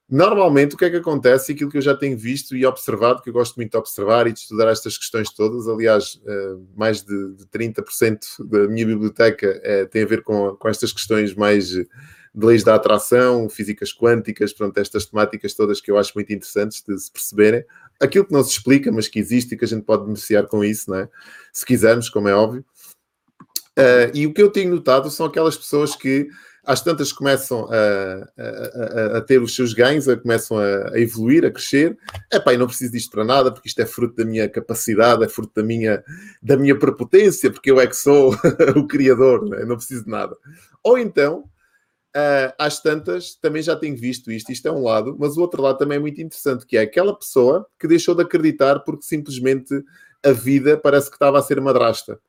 Normalmente, 0.10 0.76
o 0.76 0.78
que 0.78 0.86
é 0.86 0.90
que 0.90 0.98
acontece? 0.98 1.52
Aquilo 1.52 1.72
que 1.72 1.78
eu 1.78 1.82
já 1.82 1.94
tenho 1.94 2.18
visto 2.18 2.56
e 2.56 2.66
observado, 2.66 3.22
que 3.22 3.30
eu 3.30 3.34
gosto 3.34 3.56
muito 3.56 3.72
de 3.72 3.78
observar 3.78 4.28
e 4.28 4.32
de 4.32 4.40
estudar 4.40 4.70
estas 4.70 4.98
questões 4.98 5.34
todas, 5.34 5.68
aliás, 5.68 6.22
mais 6.78 7.04
de, 7.04 7.34
de 7.34 7.46
30% 7.48 8.20
da 8.48 8.68
minha 8.70 8.86
biblioteca 8.86 9.60
eh, 9.64 9.86
tem 9.86 10.04
a 10.04 10.06
ver 10.06 10.22
com, 10.22 10.56
com 10.56 10.70
estas 10.70 10.94
questões 10.94 11.36
mais 11.36 11.74
de 12.38 12.46
leis 12.46 12.64
da 12.64 12.76
atração, 12.76 13.50
físicas 13.50 13.92
quânticas, 13.92 14.54
pronto, 14.54 14.78
estas 14.78 15.08
temáticas 15.08 15.56
todas 15.56 15.82
que 15.82 15.90
eu 15.90 15.98
acho 15.98 16.12
muito 16.14 16.32
interessantes 16.32 16.84
de 16.88 16.96
se 17.00 17.12
perceberem. 17.12 17.66
Aquilo 18.00 18.26
que 18.26 18.32
não 18.32 18.44
se 18.44 18.52
explica, 18.52 18.92
mas 18.92 19.08
que 19.08 19.18
existe 19.18 19.56
e 19.56 19.58
que 19.58 19.66
a 19.66 19.68
gente 19.68 19.84
pode 19.84 20.04
beneficiar 20.04 20.46
com 20.46 20.64
isso, 20.64 20.92
não 20.92 21.00
é? 21.00 21.10
Se 21.52 21.66
quisermos, 21.66 22.10
como 22.10 22.28
é 22.28 22.36
óbvio. 22.36 22.64
Uh, 23.76 24.14
e 24.14 24.28
o 24.28 24.34
que 24.34 24.42
eu 24.42 24.52
tenho 24.52 24.70
notado 24.70 25.10
são 25.10 25.26
aquelas 25.26 25.58
pessoas 25.58 25.96
que 25.96 26.28
às 26.64 26.80
tantas 26.80 27.12
começam 27.12 27.68
a, 27.72 28.30
a, 28.38 29.18
a, 29.18 29.22
ter 29.22 29.42
os 29.42 29.56
seus 29.56 29.74
ganhos, 29.74 30.08
a, 30.08 30.16
começam 30.16 30.60
a, 30.60 31.00
evoluir, 31.00 31.44
a 31.44 31.50
crescer. 31.50 31.98
Epá, 32.32 32.54
e 32.54 32.58
não 32.58 32.68
preciso 32.68 32.92
disto 32.92 33.10
para 33.10 33.26
nada, 33.26 33.52
porque 33.52 33.70
isto 33.70 33.82
é 33.82 33.86
fruto 33.88 34.16
da 34.16 34.26
minha 34.26 34.48
capacidade, 34.48 35.24
é 35.24 35.28
fruto 35.28 35.54
da 35.56 35.64
minha, 35.64 36.04
da 36.40 36.56
minha 36.56 36.78
prepotência, 36.78 37.50
porque 37.50 37.72
eu 37.72 37.80
é 37.80 37.88
que 37.88 37.96
sou 37.96 38.36
o 38.78 38.86
criador, 38.86 39.60
é? 39.60 39.66
não 39.66 39.78
preciso 39.78 40.04
de 40.04 40.12
nada. 40.12 40.38
Ou 40.84 41.00
então, 41.00 41.46
uh, 42.18 42.54
às 42.58 42.82
tantas, 42.82 43.36
também 43.36 43.62
já 43.62 43.76
tenho 43.76 43.96
visto 43.96 44.32
isto, 44.32 44.52
isto 44.52 44.68
é 44.68 44.72
um 44.72 44.82
lado, 44.82 45.16
mas 45.20 45.38
o 45.38 45.42
outro 45.42 45.62
lado 45.62 45.78
também 45.78 45.98
é 45.98 46.02
muito 46.02 46.20
interessante, 46.20 46.66
que 46.66 46.76
é 46.76 46.82
aquela 46.82 47.18
pessoa 47.18 47.68
que 47.80 47.88
deixou 47.88 48.16
de 48.16 48.24
acreditar 48.24 48.80
porque 48.80 49.04
simplesmente 49.04 49.84
a 50.26 50.32
vida 50.32 50.78
parece 50.78 51.10
que 51.10 51.16
estava 51.16 51.38
a 51.38 51.44
ser 51.44 51.62
madrasta. 51.62 52.20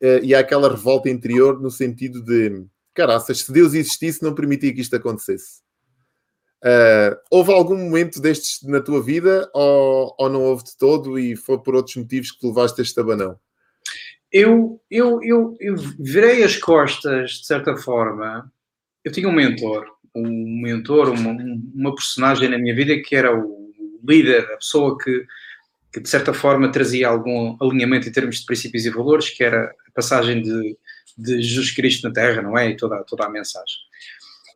Uh, 0.00 0.22
e 0.22 0.34
há 0.34 0.40
aquela 0.40 0.68
revolta 0.68 1.08
interior 1.08 1.60
no 1.60 1.70
sentido 1.70 2.22
de, 2.22 2.64
caraças, 2.94 3.40
se 3.40 3.52
Deus 3.52 3.74
existisse, 3.74 4.22
não 4.22 4.34
permitia 4.34 4.72
que 4.72 4.80
isto 4.80 4.96
acontecesse. 4.96 5.60
Uh, 6.64 7.18
houve 7.28 7.52
algum 7.52 7.76
momento 7.76 8.20
destes 8.20 8.62
na 8.62 8.80
tua 8.80 9.02
vida 9.02 9.50
ou, 9.52 10.14
ou 10.16 10.30
não 10.30 10.42
houve 10.42 10.62
de 10.62 10.76
todo 10.76 11.18
e 11.18 11.34
foi 11.34 11.58
por 11.58 11.74
outros 11.74 11.96
motivos 11.96 12.30
que 12.30 12.38
tu 12.38 12.48
levaste 12.48 12.80
este 12.80 13.00
abanão? 13.00 13.36
Eu, 14.30 14.80
eu, 14.88 15.20
eu, 15.22 15.56
eu 15.58 15.74
virei 15.98 16.44
as 16.44 16.56
costas, 16.56 17.32
de 17.32 17.46
certa 17.46 17.76
forma, 17.76 18.50
eu 19.04 19.12
tinha 19.12 19.28
um 19.28 19.32
mentor, 19.32 19.86
um 20.14 20.62
mentor, 20.62 21.10
uma, 21.10 21.36
uma 21.74 21.94
personagem 21.94 22.48
na 22.48 22.58
minha 22.58 22.74
vida 22.74 23.00
que 23.00 23.16
era 23.16 23.34
o 23.34 23.72
líder, 24.06 24.44
a 24.52 24.56
pessoa 24.56 24.96
que, 24.98 25.24
que 25.92 26.00
de 26.00 26.08
certa 26.08 26.34
forma 26.34 26.70
trazia 26.70 27.08
algum 27.08 27.56
alinhamento 27.60 28.08
em 28.08 28.12
termos 28.12 28.40
de 28.40 28.46
princípios 28.46 28.84
e 28.84 28.90
valores, 28.90 29.30
que 29.30 29.42
era 29.42 29.64
a 29.64 29.90
passagem 29.94 30.42
de, 30.42 30.76
de 31.16 31.42
Jesus 31.42 31.70
Cristo 31.70 32.08
na 32.08 32.14
Terra, 32.14 32.42
não 32.42 32.56
é? 32.56 32.70
E 32.70 32.76
toda, 32.76 33.02
toda 33.04 33.24
a 33.24 33.30
mensagem. 33.30 33.76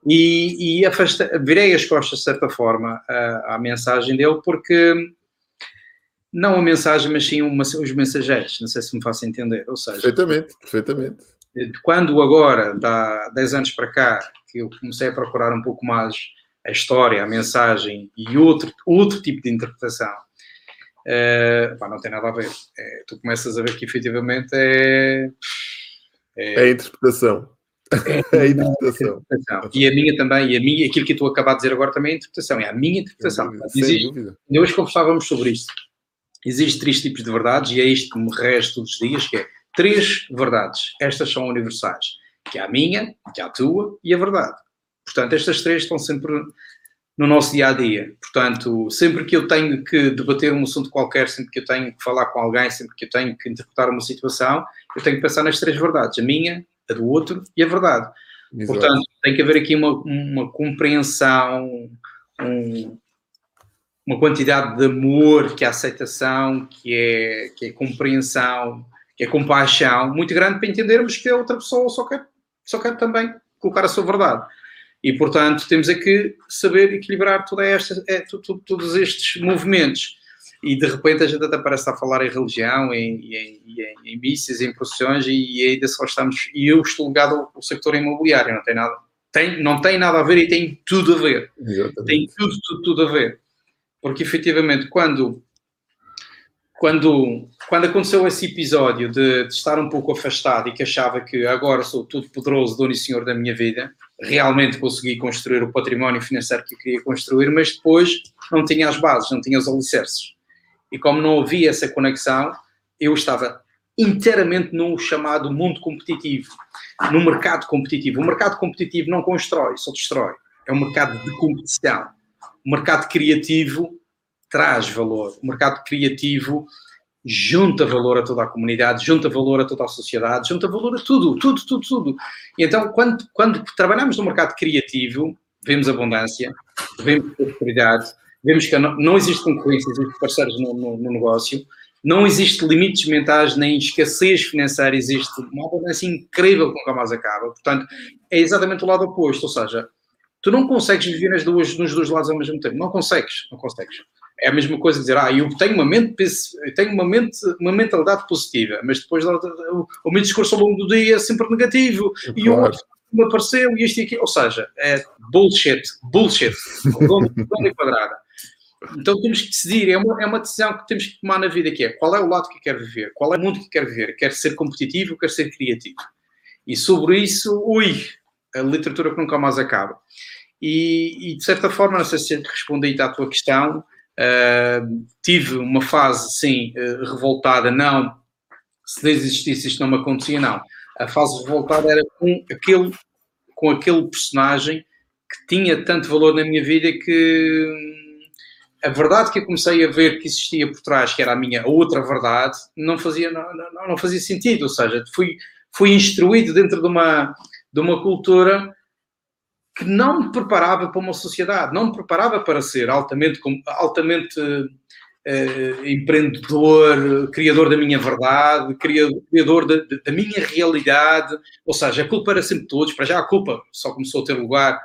E, 0.06 0.80
e 0.80 0.86
afasta, 0.86 1.38
virei 1.44 1.74
as 1.74 1.84
costas, 1.84 2.20
de 2.20 2.24
certa 2.24 2.48
forma, 2.48 3.02
à, 3.08 3.54
à, 3.54 3.58
mensagem 3.58 4.16
dele, 4.16 4.40
porque 4.44 4.94
não 6.32 6.56
a 6.56 6.62
mensagem, 6.62 7.10
mas 7.10 7.26
sim 7.26 7.42
uma, 7.42 7.62
os 7.62 7.92
mensageiros, 7.92 8.58
não 8.60 8.68
sei 8.68 8.82
se 8.82 8.94
me 8.94 9.02
faço 9.02 9.26
entender. 9.26 9.64
Ou 9.68 9.76
seja, 9.76 10.00
perfeitamente, 10.00 10.54
perfeitamente. 10.60 11.35
Quando 11.82 12.20
agora, 12.20 12.74
dá 12.78 13.30
10 13.34 13.54
anos 13.54 13.70
para 13.70 13.90
cá, 13.90 14.18
que 14.50 14.58
eu 14.58 14.70
comecei 14.80 15.08
a 15.08 15.12
procurar 15.12 15.54
um 15.54 15.62
pouco 15.62 15.84
mais 15.84 16.16
a 16.66 16.70
história, 16.70 17.22
a 17.22 17.26
mensagem 17.26 18.10
e 18.16 18.36
outro, 18.36 18.72
outro 18.84 19.22
tipo 19.22 19.40
de 19.42 19.50
interpretação, 19.50 20.12
uh, 21.06 21.78
pá, 21.78 21.88
não 21.88 21.98
tem 21.98 22.10
nada 22.10 22.28
a 22.28 22.32
ver. 22.32 22.50
É, 22.78 23.04
tu 23.06 23.20
começas 23.20 23.56
a 23.56 23.62
ver 23.62 23.76
que 23.76 23.84
efetivamente 23.84 24.50
é. 24.52 25.30
É, 26.36 26.54
é 26.54 26.60
a 26.60 26.70
interpretação. 26.70 27.48
É, 27.92 28.18
a 28.40 28.46
interpretação. 28.46 29.22
E 29.72 29.86
a 29.86 29.90
minha 29.90 30.16
também, 30.16 30.50
e 30.50 30.56
a 30.56 30.60
minha, 30.60 30.86
aquilo 30.86 31.06
que 31.06 31.12
eu 31.12 31.14
estou 31.14 31.28
a 31.28 31.30
acabar 31.30 31.54
de 31.54 31.58
dizer 31.58 31.72
agora 31.72 31.92
também 31.92 32.12
é 32.12 32.14
a 32.14 32.18
interpretação, 32.18 32.60
é 32.60 32.68
a 32.68 32.72
minha 32.72 33.00
interpretação. 33.00 33.46
Dúvida, 33.46 33.66
Existe. 33.74 34.58
Hoje 34.58 34.74
conversávamos 34.74 35.26
sobre 35.26 35.50
isto. 35.50 35.72
Existem 36.44 36.80
três 36.80 37.00
tipos 37.00 37.24
de 37.24 37.30
verdades 37.30 37.72
e 37.72 37.80
é 37.80 37.84
isto 37.84 38.12
que 38.12 38.18
me 38.18 38.30
resta 38.36 38.74
todos 38.74 38.92
os 38.92 38.98
dias, 38.98 39.26
que 39.26 39.36
é 39.36 39.46
três 39.76 40.26
verdades. 40.30 40.94
Estas 41.00 41.30
são 41.30 41.46
universais 41.46 42.16
que 42.50 42.58
é 42.58 42.62
a 42.62 42.68
minha, 42.68 43.14
que 43.34 43.40
é 43.40 43.44
a 43.44 43.48
tua 43.48 43.98
e 44.02 44.14
a 44.14 44.18
verdade. 44.18 44.56
Portanto, 45.04 45.34
estas 45.34 45.62
três 45.62 45.82
estão 45.82 45.98
sempre 45.98 46.32
no 47.16 47.26
nosso 47.26 47.52
dia 47.52 47.68
a 47.68 47.72
dia. 47.72 48.14
Portanto, 48.20 48.90
sempre 48.90 49.24
que 49.24 49.36
eu 49.36 49.48
tenho 49.48 49.82
que 49.84 50.10
debater 50.10 50.52
um 50.52 50.62
assunto 50.62 50.90
qualquer, 50.90 51.28
sempre 51.28 51.50
que 51.50 51.60
eu 51.60 51.64
tenho 51.64 51.96
que 51.96 52.02
falar 52.02 52.26
com 52.26 52.40
alguém, 52.40 52.70
sempre 52.70 52.94
que 52.96 53.06
eu 53.06 53.10
tenho 53.10 53.36
que 53.36 53.48
interpretar 53.48 53.88
uma 53.88 54.00
situação, 54.00 54.64
eu 54.96 55.02
tenho 55.02 55.16
que 55.16 55.22
pensar 55.22 55.42
nas 55.42 55.60
três 55.60 55.78
verdades: 55.78 56.18
a 56.18 56.22
minha, 56.22 56.64
a 56.90 56.94
do 56.94 57.06
outro 57.06 57.42
e 57.56 57.62
a 57.62 57.66
verdade. 57.66 58.10
Exato. 58.52 58.78
Portanto, 58.78 59.02
tem 59.22 59.34
que 59.34 59.42
haver 59.42 59.56
aqui 59.56 59.74
uma, 59.74 59.90
uma 59.90 60.52
compreensão, 60.52 61.90
um, 62.40 62.98
uma 64.06 64.20
quantidade 64.20 64.76
de 64.76 64.86
amor, 64.86 65.54
que 65.56 65.64
é 65.64 65.68
aceitação, 65.68 66.66
que 66.66 66.94
é, 66.94 67.48
que 67.56 67.66
é 67.66 67.72
compreensão, 67.72 68.86
que 69.16 69.24
é 69.24 69.26
compaixão 69.26 70.14
muito 70.14 70.34
grande 70.34 70.58
para 70.60 70.68
entendermos 70.68 71.16
que 71.16 71.28
a 71.28 71.36
outra 71.36 71.56
pessoa 71.56 71.88
só 71.88 72.06
quer 72.06 72.26
só 72.66 72.78
quero 72.80 72.98
também 72.98 73.32
colocar 73.58 73.84
a 73.84 73.88
sua 73.88 74.04
verdade. 74.04 74.44
E, 75.02 75.12
portanto, 75.12 75.68
temos 75.68 75.88
é 75.88 75.94
saber 76.48 76.92
equilibrar 76.92 77.44
toda 77.44 77.64
esta, 77.64 78.02
é, 78.08 78.24
todos 78.66 78.96
estes 78.96 79.40
movimentos. 79.40 80.18
E, 80.62 80.76
de 80.76 80.86
repente, 80.86 81.22
a 81.22 81.26
gente 81.28 81.44
até 81.44 81.56
parece 81.58 81.82
estar 81.82 81.92
a 81.92 81.96
falar 81.96 82.26
em 82.26 82.28
religião, 82.28 82.92
em, 82.92 83.20
em, 83.32 83.62
em, 83.66 84.14
em 84.14 84.18
missas, 84.18 84.60
em 84.60 84.74
procissões, 84.74 85.26
e, 85.26 85.32
e 85.32 85.68
ainda 85.68 85.86
só 85.86 86.04
estamos... 86.04 86.50
E 86.52 86.66
eu 86.66 86.80
estou 86.80 87.06
ligado 87.06 87.48
ao 87.54 87.62
sector 87.62 87.94
imobiliário, 87.94 88.54
não 88.54 88.62
tem 88.64 88.74
nada... 88.74 88.96
Tem, 89.30 89.62
não 89.62 89.80
tem 89.80 89.98
nada 89.98 90.18
a 90.18 90.22
ver 90.22 90.38
e 90.38 90.48
tem 90.48 90.80
tudo 90.86 91.14
a 91.14 91.18
ver. 91.18 91.52
Exatamente. 91.60 92.04
Tem 92.04 92.26
tudo, 92.36 92.58
tudo, 92.64 92.82
tudo 92.82 93.02
a 93.02 93.12
ver. 93.12 93.38
Porque, 94.00 94.22
efetivamente, 94.22 94.88
quando 94.88 95.42
quando, 96.78 97.48
quando 97.68 97.86
aconteceu 97.86 98.26
esse 98.26 98.46
episódio 98.46 99.10
de, 99.10 99.44
de, 99.44 99.54
estar 99.54 99.78
um 99.78 99.88
pouco 99.88 100.12
afastado 100.12 100.68
e 100.68 100.72
que 100.72 100.82
achava 100.82 101.20
que 101.20 101.46
agora 101.46 101.82
sou 101.82 102.04
todo 102.04 102.28
poderoso, 102.28 102.76
dono 102.76 102.92
e 102.92 102.96
senhor 102.96 103.24
da 103.24 103.34
minha 103.34 103.54
vida, 103.54 103.92
realmente 104.20 104.78
consegui 104.78 105.16
construir 105.16 105.62
o 105.62 105.72
património 105.72 106.20
financeiro 106.20 106.64
que 106.64 106.74
eu 106.74 106.78
queria 106.78 107.02
construir, 107.02 107.50
mas 107.50 107.76
depois 107.76 108.22
não 108.52 108.64
tinha 108.64 108.88
as 108.88 108.98
bases, 108.98 109.30
não 109.30 109.40
tinha 109.40 109.58
os 109.58 109.68
alicerces. 109.68 110.34
E 110.92 110.98
como 110.98 111.20
não 111.20 111.40
havia 111.40 111.70
essa 111.70 111.88
conexão, 111.88 112.52
eu 113.00 113.14
estava 113.14 113.60
inteiramente 113.98 114.74
no 114.74 114.98
chamado 114.98 115.50
mundo 115.50 115.80
competitivo, 115.80 116.50
no 117.10 117.24
mercado 117.24 117.66
competitivo. 117.66 118.20
O 118.20 118.26
mercado 118.26 118.58
competitivo 118.58 119.10
não 119.10 119.22
constrói, 119.22 119.76
só 119.78 119.90
destrói. 119.90 120.34
É 120.68 120.72
um 120.72 120.80
mercado 120.80 121.18
de 121.24 121.30
competição. 121.38 122.06
O 122.66 122.70
mercado 122.70 123.08
criativo 123.08 123.98
traz 124.50 124.88
valor. 124.88 125.36
O 125.42 125.46
mercado 125.46 125.82
criativo 125.84 126.66
junta 127.26 127.84
valor 127.84 128.18
a 128.18 128.22
toda 128.22 128.44
a 128.44 128.46
comunidade, 128.46 129.04
junta 129.04 129.28
valor 129.28 129.60
a 129.60 129.64
toda 129.64 129.84
a 129.84 129.88
sociedade, 129.88 130.48
junta 130.48 130.68
valor 130.68 130.94
a 130.94 131.02
tudo, 131.02 131.34
tudo, 131.36 131.66
tudo, 131.66 131.86
tudo. 131.86 132.16
E 132.56 132.64
então, 132.64 132.88
quando, 132.92 133.26
quando 133.34 133.64
trabalhamos 133.76 134.16
no 134.16 134.24
mercado 134.24 134.54
criativo, 134.54 135.36
vemos 135.64 135.88
abundância, 135.88 136.54
vemos 137.00 137.34
prosperidade, 137.34 138.06
vemos 138.44 138.66
que 138.66 138.78
não, 138.78 139.16
existe 139.16 139.42
concorrência, 139.42 139.90
existem 139.90 140.18
parceiros 140.20 140.60
no, 140.60 140.72
no, 140.72 140.96
no, 140.96 141.10
negócio, 141.10 141.66
não 142.04 142.24
existe 142.24 142.64
limites 142.64 143.04
mentais 143.06 143.56
nem 143.56 143.76
escassez 143.76 144.44
financeira, 144.44 144.94
existe 144.94 145.40
uma 145.52 145.66
abundância 145.66 146.06
incrível 146.06 146.72
que 146.72 146.78
nunca 146.78 146.94
mais 146.94 147.10
acaba. 147.10 147.46
Portanto, 147.46 147.84
é 148.30 148.38
exatamente 148.38 148.84
o 148.84 148.86
lado 148.86 149.02
oposto, 149.02 149.42
ou 149.42 149.48
seja, 149.48 149.88
tu 150.40 150.52
não 150.52 150.68
consegues 150.68 151.06
viver 151.06 151.30
nas 151.30 151.42
duas, 151.42 151.76
nos 151.76 151.92
dois 151.92 152.08
lados 152.08 152.30
ao 152.30 152.38
mesmo 152.38 152.60
tempo, 152.60 152.76
não 152.76 152.88
consegues, 152.88 153.48
não 153.50 153.58
consegues. 153.58 153.96
É 154.40 154.48
a 154.48 154.52
mesma 154.52 154.78
coisa 154.78 155.00
dizer, 155.00 155.16
ah, 155.16 155.32
eu 155.32 155.48
tenho 155.56 155.74
uma 155.74 155.84
mente, 155.84 156.14
tenho 156.74 156.92
uma 156.92 157.04
mente, 157.04 157.38
uma 157.60 157.72
mentalidade 157.72 158.26
positiva, 158.28 158.80
mas 158.84 159.00
depois 159.00 159.24
o, 159.24 159.88
o 160.04 160.10
meu 160.10 160.20
discurso 160.20 160.54
ao 160.54 160.60
longo 160.60 160.76
do 160.76 160.88
dia 160.88 161.16
é 161.16 161.18
sempre 161.18 161.48
negativo 161.48 162.12
claro. 162.12 162.38
e 162.38 162.48
o 162.48 162.58
outro 162.58 162.80
me 163.12 163.24
apareceu 163.24 163.76
e 163.76 163.84
isto 163.84 164.00
e 164.00 164.02
aqui, 164.04 164.18
ou 164.18 164.26
seja, 164.26 164.68
é 164.78 165.02
bullshit, 165.30 165.82
bullshit, 166.02 166.54
redonda 166.84 167.74
quadrada. 167.74 168.16
Então 168.98 169.20
temos 169.20 169.40
que 169.40 169.48
decidir, 169.48 169.90
é 169.90 169.96
uma, 169.96 170.22
é 170.22 170.26
uma 170.26 170.38
decisão 170.38 170.76
que 170.76 170.86
temos 170.86 171.06
que 171.06 171.20
tomar 171.20 171.38
na 171.38 171.48
vida, 171.48 171.70
que 171.70 171.84
é 171.84 171.88
qual 171.90 172.14
é 172.14 172.20
o 172.20 172.28
lado 172.28 172.48
que 172.48 172.60
quer 172.60 172.78
viver, 172.78 173.12
qual 173.14 173.34
é 173.34 173.38
o 173.38 173.40
mundo 173.40 173.58
que 173.58 173.70
quer 173.70 173.86
viver, 173.86 174.16
quer 174.16 174.32
ser 174.32 174.54
competitivo, 174.54 175.16
quer 175.16 175.30
ser 175.30 175.50
criativo. 175.50 175.96
E 176.66 176.76
sobre 176.76 177.18
isso, 177.18 177.62
ui, 177.64 178.06
a 178.54 178.60
literatura 178.60 179.10
que 179.10 179.16
nunca 179.16 179.38
mais 179.38 179.58
acaba. 179.58 179.98
E, 180.60 181.32
e 181.32 181.36
de 181.36 181.44
certa 181.44 181.70
forma, 181.70 181.98
não 181.98 182.04
sei 182.04 182.18
se 182.18 182.34
respondi 182.36 183.00
à 183.00 183.08
tua 183.08 183.28
questão, 183.28 183.82
Uh, 184.18 185.06
tive 185.22 185.58
uma 185.58 185.82
fase, 185.82 186.38
sim, 186.38 186.72
uh, 186.76 187.04
revoltada, 187.04 187.70
não, 187.70 188.14
se 188.84 189.04
não 189.04 189.10
existisse 189.10 189.68
isto 189.68 189.80
não 189.80 189.88
me 189.88 189.96
acontecia, 189.98 190.40
não. 190.40 190.60
A 190.98 191.06
fase 191.06 191.42
revoltada 191.42 191.90
era 191.90 192.02
com 192.18 192.44
aquele, 192.50 192.92
com 193.54 193.70
aquele 193.70 194.08
personagem 194.08 194.84
que 195.28 195.56
tinha 195.56 195.84
tanto 195.84 196.08
valor 196.08 196.34
na 196.34 196.44
minha 196.44 196.64
vida 196.64 196.90
que 196.92 197.66
hum, 197.68 198.06
a 198.84 198.90
verdade 198.90 199.32
que 199.32 199.40
eu 199.40 199.44
comecei 199.44 199.84
a 199.84 199.90
ver 199.90 200.18
que 200.18 200.28
existia 200.28 200.70
por 200.70 200.80
trás, 200.80 201.12
que 201.12 201.20
era 201.20 201.32
a 201.32 201.36
minha 201.36 201.66
outra 201.66 202.00
verdade, 202.00 202.56
não 202.76 202.96
fazia, 202.96 203.30
não, 203.30 203.42
não, 203.54 203.88
não 203.88 203.98
fazia 203.98 204.20
sentido. 204.20 204.62
Ou 204.62 204.68
seja, 204.68 205.02
fui, 205.14 205.36
fui 205.72 205.92
instruído 205.92 206.54
dentro 206.54 206.80
de 206.80 206.86
uma, 206.86 207.34
de 207.72 207.80
uma 207.80 208.02
cultura 208.02 208.74
que 209.76 209.84
não 209.84 210.20
me 210.20 210.32
preparava 210.32 210.88
para 210.88 211.00
uma 211.00 211.12
sociedade, 211.12 211.74
não 211.74 211.86
me 211.86 211.92
preparava 211.92 212.40
para 212.40 212.62
ser 212.62 212.88
altamente, 212.88 213.38
altamente 213.66 214.40
uh, 214.40 215.86
empreendedor, 215.86 217.30
criador 217.30 217.68
da 217.68 217.76
minha 217.76 217.98
verdade, 217.98 218.74
criador 218.76 219.66
da, 219.66 219.76
da, 220.02 220.12
minha 220.12 220.46
realidade. 220.46 221.36
Ou 221.66 221.74
seja, 221.74 222.02
a 222.02 222.08
culpa 222.08 222.30
era 222.30 222.42
sempre 222.42 222.66
todos. 222.66 222.94
Para 222.94 223.04
já 223.04 223.18
a 223.18 223.28
culpa 223.28 223.60
só 223.70 223.92
começou 223.92 224.22
a 224.22 224.24
ter 224.24 224.32
lugar 224.32 224.80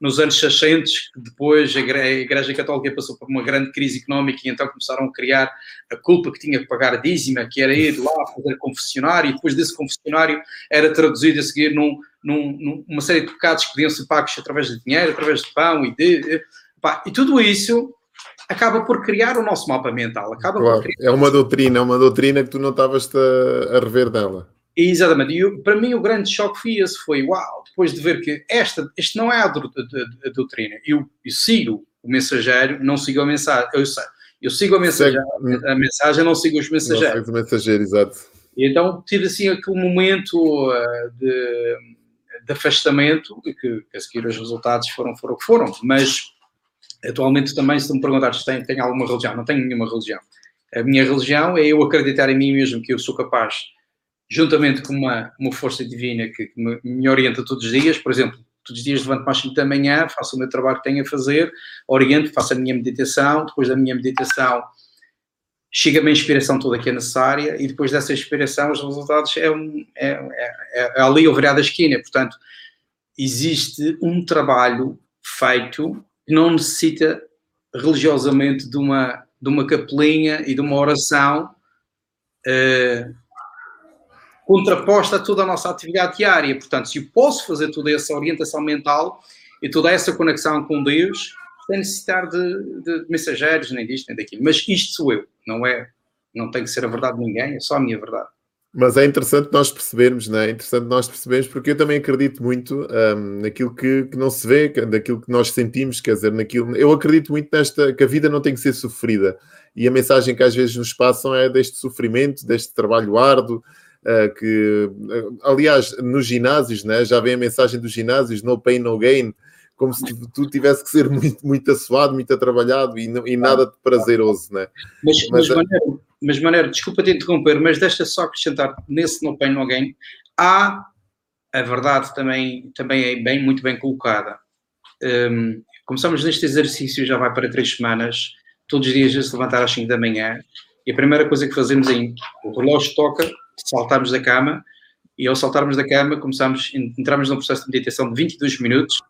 nos 0.00 0.20
anos 0.20 0.38
60, 0.38 0.84
que 0.84 1.20
depois 1.20 1.76
a 1.76 1.80
Igreja 1.80 2.54
Católica 2.54 2.94
passou 2.94 3.18
por 3.18 3.28
uma 3.28 3.42
grande 3.42 3.72
crise 3.72 4.00
económica 4.00 4.40
e 4.44 4.48
então 4.48 4.68
começaram 4.68 5.06
a 5.06 5.12
criar 5.12 5.52
a 5.90 5.96
culpa 5.96 6.30
que 6.32 6.38
tinha 6.38 6.58
que 6.58 6.66
pagar 6.66 6.94
a 6.94 6.96
dízima, 6.96 7.48
que 7.50 7.60
era 7.60 7.74
ir 7.74 7.98
lá 7.98 8.26
fazer 8.34 8.56
confessionário, 8.58 9.30
e 9.30 9.34
depois 9.34 9.54
desse 9.54 9.76
confessionário 9.76 10.40
era 10.70 10.92
traduzido 10.92 11.40
a 11.40 11.42
seguir 11.42 11.74
num 11.74 11.98
num, 12.24 12.84
numa 12.88 13.02
série 13.02 13.20
de 13.20 13.32
pecados 13.32 13.66
que 13.66 13.72
podiam 13.72 13.90
ser 13.90 14.06
pagos 14.06 14.34
através 14.38 14.68
de 14.68 14.82
dinheiro, 14.82 15.12
através 15.12 15.42
de 15.42 15.52
pão 15.52 15.84
e 15.84 15.94
de. 15.94 16.42
Pá, 16.80 17.02
e 17.06 17.10
tudo 17.10 17.40
isso 17.40 17.94
acaba 18.48 18.84
por 18.84 19.02
criar 19.02 19.36
o 19.36 19.42
nosso 19.42 19.68
mapa 19.68 19.92
mental. 19.92 20.32
Acaba 20.32 20.58
claro, 20.58 20.82
criar... 20.82 21.08
É 21.08 21.10
uma 21.10 21.30
doutrina, 21.30 21.78
é 21.78 21.82
uma 21.82 21.98
doutrina 21.98 22.42
que 22.42 22.50
tu 22.50 22.58
não 22.58 22.70
estavas 22.70 23.10
a, 23.14 23.78
rever 23.80 24.08
dela. 24.08 24.48
Exatamente. 24.76 25.34
E 25.34 25.62
para 25.62 25.76
mim 25.76 25.94
o 25.94 26.00
grande 26.00 26.30
choque 26.30 26.58
foi 26.60 26.76
esse, 26.76 26.96
foi 27.04 27.22
uau, 27.22 27.63
depois 27.74 27.92
de 27.92 28.00
ver 28.00 28.20
que 28.20 28.44
esta, 28.48 28.88
este 28.96 29.16
não 29.16 29.32
é 29.32 29.42
a, 29.42 29.48
doutrina. 29.48 30.76
Eu, 30.86 31.08
eu, 31.24 31.32
sigo 31.32 31.84
o 32.02 32.08
mensageiro, 32.08 32.82
não 32.82 32.96
sigo 32.96 33.20
a 33.20 33.26
mensagem. 33.26 33.68
Eu 33.74 33.84
sei. 33.84 34.04
Eu 34.40 34.50
sigo 34.50 34.76
a 34.76 34.80
mensagem, 34.80 35.18
a 35.66 35.74
mensagem, 35.74 36.22
não 36.22 36.34
sigo 36.34 36.58
os 36.58 36.70
mensageiros. 36.70 37.26
Não 37.26 37.34
o 37.34 37.36
mensageiro, 37.36 37.82
exato. 37.82 38.18
E 38.56 38.68
então 38.68 39.02
tive 39.06 39.26
assim 39.26 39.48
aquele 39.48 39.80
momento 39.80 40.36
uh, 40.70 41.10
de 41.18 41.78
de 42.44 42.52
afastamento 42.52 43.40
que, 43.42 43.54
que 43.54 43.96
a 43.96 44.00
seguir 44.00 44.26
os 44.26 44.36
resultados 44.36 44.88
foram, 44.90 45.16
foram 45.16 45.34
o 45.34 45.38
que 45.38 45.44
foram. 45.44 45.72
Mas 45.82 46.32
atualmente 47.04 47.54
também, 47.54 47.78
se 47.80 47.92
me 47.92 48.00
perguntares 48.00 48.40
se 48.40 48.44
tenho, 48.44 48.64
tenho 48.64 48.84
alguma 48.84 49.06
religião, 49.06 49.36
não 49.36 49.44
tenho 49.44 49.64
nenhuma 49.64 49.88
religião. 49.88 50.20
A 50.74 50.82
minha 50.82 51.04
religião 51.04 51.56
é 51.56 51.66
eu 51.66 51.82
acreditar 51.82 52.28
em 52.28 52.36
mim 52.36 52.52
mesmo 52.52 52.82
que 52.82 52.92
eu 52.92 52.98
sou 52.98 53.14
capaz, 53.14 53.54
juntamente 54.30 54.82
com 54.82 54.94
uma, 54.94 55.32
uma 55.38 55.52
força 55.52 55.84
divina 55.84 56.28
que, 56.28 56.46
que 56.46 56.80
me, 56.82 57.08
orienta 57.08 57.44
todos 57.44 57.64
os 57.64 57.70
dias, 57.70 57.98
por 57.98 58.10
exemplo, 58.10 58.38
todos 58.64 58.80
os 58.80 58.84
dias 58.84 59.00
levanto 59.00 59.24
mais 59.24 59.38
5 59.38 59.54
da 59.54 59.64
manhã, 59.64 60.08
faço 60.08 60.36
o 60.36 60.38
meu 60.38 60.48
trabalho 60.48 60.78
que 60.78 60.84
tenho 60.84 61.02
a 61.02 61.06
fazer, 61.06 61.52
oriento, 61.86 62.32
faço 62.32 62.54
a 62.54 62.56
minha 62.56 62.74
meditação, 62.74 63.44
depois 63.46 63.68
da 63.68 63.76
minha 63.76 63.94
meditação 63.94 64.62
chega-me 65.76 66.08
a 66.08 66.12
inspiração 66.12 66.56
toda 66.56 66.78
que 66.78 66.88
é 66.88 66.92
necessária 66.92 67.60
e 67.60 67.66
depois 67.66 67.90
dessa 67.90 68.12
inspiração 68.12 68.70
os 68.70 68.80
resultados 68.80 69.36
é, 69.36 69.50
um, 69.50 69.84
é, 69.96 70.10
é, 70.72 70.92
é 70.96 71.00
ali 71.02 71.26
o 71.26 71.34
virado 71.34 71.56
da 71.56 71.62
esquina. 71.62 72.00
Portanto, 72.00 72.36
existe 73.18 73.98
um 74.00 74.24
trabalho 74.24 74.96
feito 75.20 76.04
que 76.24 76.32
não 76.32 76.52
necessita 76.52 77.20
religiosamente 77.74 78.70
de 78.70 78.76
uma, 78.76 79.24
de 79.42 79.48
uma 79.48 79.66
capelinha 79.66 80.42
e 80.46 80.54
de 80.54 80.60
uma 80.60 80.76
oração 80.76 81.50
uh, 82.46 83.14
contraposta 84.46 85.16
a 85.16 85.18
toda 85.18 85.42
a 85.42 85.46
nossa 85.46 85.70
atividade 85.70 86.18
diária. 86.18 86.54
Portanto, 86.54 86.88
se 86.88 86.98
eu 86.98 87.04
posso 87.12 87.46
fazer 87.46 87.70
toda 87.70 87.90
essa 87.90 88.14
orientação 88.14 88.60
mental 88.60 89.20
e 89.62 89.70
toda 89.70 89.90
essa 89.90 90.12
conexão 90.12 90.64
com 90.64 90.82
Deus, 90.82 91.34
sem 91.66 91.78
necessitar 91.78 92.28
de, 92.28 92.82
de, 92.82 93.06
mensageiros, 93.08 93.70
nem 93.72 93.86
disto, 93.86 94.08
nem 94.08 94.16
daquilo. 94.16 94.42
Mas 94.44 94.56
isto 94.68 94.94
sou 94.94 95.12
eu, 95.12 95.24
não 95.46 95.66
é? 95.66 95.88
Não 96.34 96.50
tem 96.50 96.62
que 96.62 96.70
ser 96.70 96.84
a 96.84 96.88
verdade 96.88 97.18
de 97.18 97.24
ninguém, 97.24 97.56
é 97.56 97.60
só 97.60 97.76
a 97.76 97.80
minha 97.80 97.98
verdade. 97.98 98.28
Mas 98.76 98.96
é 98.96 99.04
interessante 99.04 99.50
nós 99.52 99.70
percebermos, 99.70 100.26
não 100.26 100.40
é? 100.40 100.48
É 100.48 100.50
interessante 100.50 100.86
nós 100.86 101.06
percebermos, 101.06 101.46
porque 101.46 101.70
eu 101.70 101.76
também 101.76 101.98
acredito 101.98 102.42
muito 102.42 102.88
um, 102.90 103.40
naquilo 103.40 103.72
que, 103.72 104.04
que, 104.06 104.18
não 104.18 104.28
se 104.28 104.44
vê, 104.48 104.72
naquilo 104.84 105.20
que 105.20 105.30
nós 105.30 105.52
sentimos, 105.52 106.00
quer 106.00 106.14
dizer, 106.14 106.32
naquilo. 106.32 106.74
Eu 106.76 106.90
acredito 106.90 107.30
muito 107.30 107.48
nesta 107.52 107.94
que 107.94 108.02
a 108.02 108.06
vida 108.06 108.28
não 108.28 108.40
tem 108.40 108.52
que 108.52 108.60
ser 108.60 108.72
sofrida. 108.72 109.38
E 109.76 109.86
a 109.86 109.92
mensagem 109.92 110.34
que 110.34 110.42
às 110.42 110.56
vezes 110.56 110.74
nos 110.74 110.92
passam 110.92 111.32
é 111.34 111.48
deste 111.48 111.76
sofrimento, 111.76 112.44
deste 112.44 112.74
trabalho 112.74 113.16
árduo, 113.16 113.62
que, 114.38 114.90
aliás, 115.42 115.96
nos 115.98 116.26
ginásios, 116.26 116.84
né, 116.84 117.04
já 117.04 117.20
vem 117.20 117.34
a 117.34 117.38
mensagem 117.38 117.80
dos 117.80 117.92
ginásios, 117.92 118.42
no 118.42 118.60
pain, 118.60 118.78
no 118.78 118.98
gain 118.98 119.34
como 119.76 119.92
se 119.92 120.04
tu 120.32 120.48
tivesse 120.48 120.84
que 120.84 120.90
ser 120.90 121.08
muito, 121.10 121.44
muito 121.46 121.70
assoado, 121.70 122.14
muito 122.14 122.32
atrabalhado 122.32 122.98
e, 122.98 123.06
e 123.26 123.36
nada 123.36 123.66
de 123.66 123.72
prazeroso, 123.82 124.52
né? 124.52 124.68
Mas, 125.02 125.28
mas, 125.30 125.48
mas, 125.48 125.56
Manero, 125.56 126.02
mas 126.22 126.40
Manero, 126.40 126.70
desculpa 126.70 127.02
te 127.02 127.10
interromper, 127.10 127.60
mas 127.60 127.78
deixa 127.78 128.04
só 128.04 128.22
acrescentar 128.22 128.74
nesse 128.88 129.24
No 129.24 129.36
Pain 129.36 129.52
No 129.52 129.66
Gain, 129.66 129.94
há 130.38 130.84
a 131.52 131.62
verdade 131.62 132.14
também, 132.14 132.70
também 132.74 133.04
é 133.04 133.16
bem, 133.16 133.42
muito 133.42 133.62
bem 133.62 133.78
colocada. 133.78 134.38
Um, 135.02 135.62
começamos 135.84 136.24
neste 136.24 136.44
exercício, 136.44 137.06
já 137.06 137.16
vai 137.16 137.32
para 137.32 137.50
três 137.50 137.76
semanas, 137.76 138.32
todos 138.68 138.88
os 138.88 138.94
dias 138.94 139.16
a 139.16 139.22
se 139.22 139.32
levantar 139.32 139.62
às 139.62 139.72
5 139.72 139.86
da 139.86 139.98
manhã, 139.98 140.38
e 140.86 140.92
a 140.92 140.94
primeira 140.94 141.28
coisa 141.28 141.46
que 141.46 141.54
fazemos 141.54 141.88
é, 141.88 141.94
o 142.44 142.58
relógio 142.58 142.94
toca, 142.94 143.28
saltamos 143.56 144.10
da 144.10 144.20
cama, 144.20 144.64
e 145.16 145.28
ao 145.28 145.36
saltarmos 145.36 145.76
da 145.76 145.86
cama, 145.86 146.18
começamos, 146.18 146.72
entramos 146.74 147.28
num 147.28 147.36
processo 147.36 147.64
de 147.66 147.70
meditação 147.70 148.12
de 148.12 148.22
22 148.22 148.60
minutos, 148.60 149.00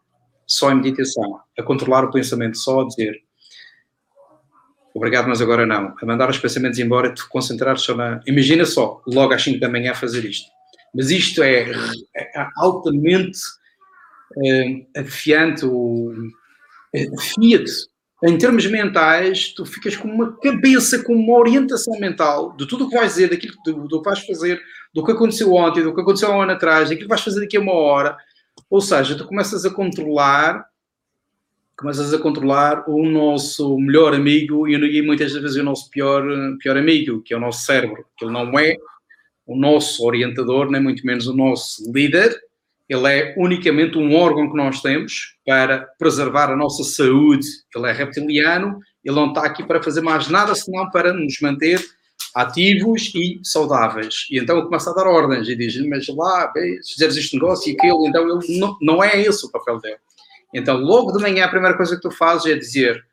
só 0.47 0.71
em 0.71 0.77
meditação, 0.77 1.41
a 1.59 1.63
controlar 1.63 2.05
o 2.05 2.11
pensamento, 2.11 2.59
só 2.59 2.83
a 2.83 2.87
dizer 2.87 3.23
obrigado, 4.95 5.29
mas 5.29 5.43
agora 5.43 5.67
não, 5.67 5.95
a 6.01 6.07
mandar 6.07 6.31
os 6.31 6.39
pensamentos 6.39 6.79
embora, 6.79 7.13
te 7.13 7.29
concentrar 7.29 7.77
só 7.79 7.95
na. 7.95 8.21
Imagina 8.27 8.65
só, 8.65 9.03
logo 9.07 9.35
às 9.35 9.43
5 9.43 9.59
da 9.59 9.69
manhã 9.69 9.93
fazer 9.93 10.25
isto. 10.25 10.49
Mas 10.95 11.11
isto 11.11 11.43
é, 11.43 11.73
é 12.17 12.47
altamente 12.57 13.41
é, 14.45 15.01
afiante, 15.01 15.67
afia-te, 17.19 17.73
em 18.27 18.39
termos 18.39 18.65
mentais, 18.67 19.53
tu 19.53 19.67
ficas 19.67 19.95
com 19.97 20.09
uma 20.09 20.33
cabeça, 20.39 21.05
com 21.05 21.15
uma 21.15 21.39
orientação 21.39 21.99
mental 22.01 22.57
de 22.57 22.67
tudo 22.67 22.87
o 22.87 22.89
que 22.89 22.97
vais 22.97 23.13
dizer, 23.13 23.29
daquilo 23.29 23.55
do, 23.67 23.87
do 23.87 24.01
que 24.01 24.09
vais 24.09 24.25
fazer, 24.25 24.63
do 24.95 25.05
que 25.05 25.13
aconteceu 25.13 25.53
ontem, 25.53 25.83
do 25.83 25.95
que 25.95 26.01
aconteceu 26.01 26.33
há 26.33 26.39
um 26.39 26.41
ano 26.41 26.53
atrás, 26.53 26.89
daquilo 26.89 27.07
que 27.07 27.11
vais 27.11 27.21
fazer 27.21 27.41
daqui 27.41 27.59
a 27.59 27.61
uma 27.61 27.75
hora. 27.75 28.17
Ou 28.71 28.81
seja, 28.81 29.15
tu 29.15 29.27
começas 29.27 29.67
a 29.67 29.71
controlar, 29.71 30.65
começas 31.77 32.15
a 32.15 32.19
controlar 32.19 32.89
o 32.89 33.05
nosso 33.05 33.79
melhor 33.79 34.15
amigo 34.15 34.67
e, 34.67 35.03
muitas 35.03 35.35
vezes 35.35 35.57
o 35.59 35.63
nosso 35.63 35.91
pior, 35.91 36.25
pior 36.61 36.79
amigo, 36.79 37.21
que 37.21 37.35
é 37.35 37.37
o 37.37 37.41
nosso 37.41 37.67
cérebro, 37.67 38.07
que 38.17 38.25
ele 38.25 38.33
não 38.33 38.59
é 38.59 38.75
o 39.47 39.55
nosso 39.55 40.03
orientador, 40.03 40.71
nem 40.71 40.83
muito 40.83 41.05
menos 41.05 41.27
o 41.27 41.37
nosso 41.37 41.93
líder, 41.93 42.35
ele 42.89 43.09
é 43.09 43.35
unicamente 43.39 43.97
um 43.97 44.15
órgão 44.15 44.51
que 44.51 44.57
nós 44.57 44.83
temos 44.83 45.37
para 45.47 45.87
preservar 45.99 46.51
a 46.51 46.57
nossa 46.57 46.85
saúde. 46.85 47.47
Ele 47.75 47.89
é 47.89 47.93
reptiliano, 47.93 48.79
ele 49.03 49.17
não 49.17 49.29
está 49.29 49.45
aqui 49.45 49.65
para 49.65 49.83
fazer 49.83 50.03
mais 50.03 50.29
nada 50.29 50.55
senão 50.55 50.91
para 50.91 51.13
nos 51.13 51.41
manter 51.41 51.83
ativos 52.35 53.11
e 53.15 53.41
saudáveis. 53.43 54.27
E 54.31 54.39
então 54.39 54.57
ele 54.57 54.67
começa 54.67 54.91
a 54.91 54.95
dar 54.95 55.07
ordens 55.07 55.49
e 55.49 55.57
diz: 55.57 55.77
Mas 55.87 56.07
lá, 56.09 56.53
se 56.83 56.93
fizeres 56.95 57.17
este 57.17 57.37
negócio 57.37 57.71
e 57.71 57.77
aquilo, 57.77 58.07
então 58.07 58.29
ele 58.29 58.59
não, 58.59 58.77
não 58.81 59.05
é 59.05 59.21
esse 59.21 59.47
o 59.47 59.51
papel 59.51 59.81
dele. 59.81 59.99
Então, 60.53 60.77
logo 60.77 61.13
de 61.13 61.21
manhã, 61.21 61.47
a 61.47 61.51
primeira 61.51 61.77
coisa 61.77 61.97
que 61.97 62.03
tu 62.03 62.11
fazes 62.11 62.47
é 62.47 62.57
dizer 62.57 63.05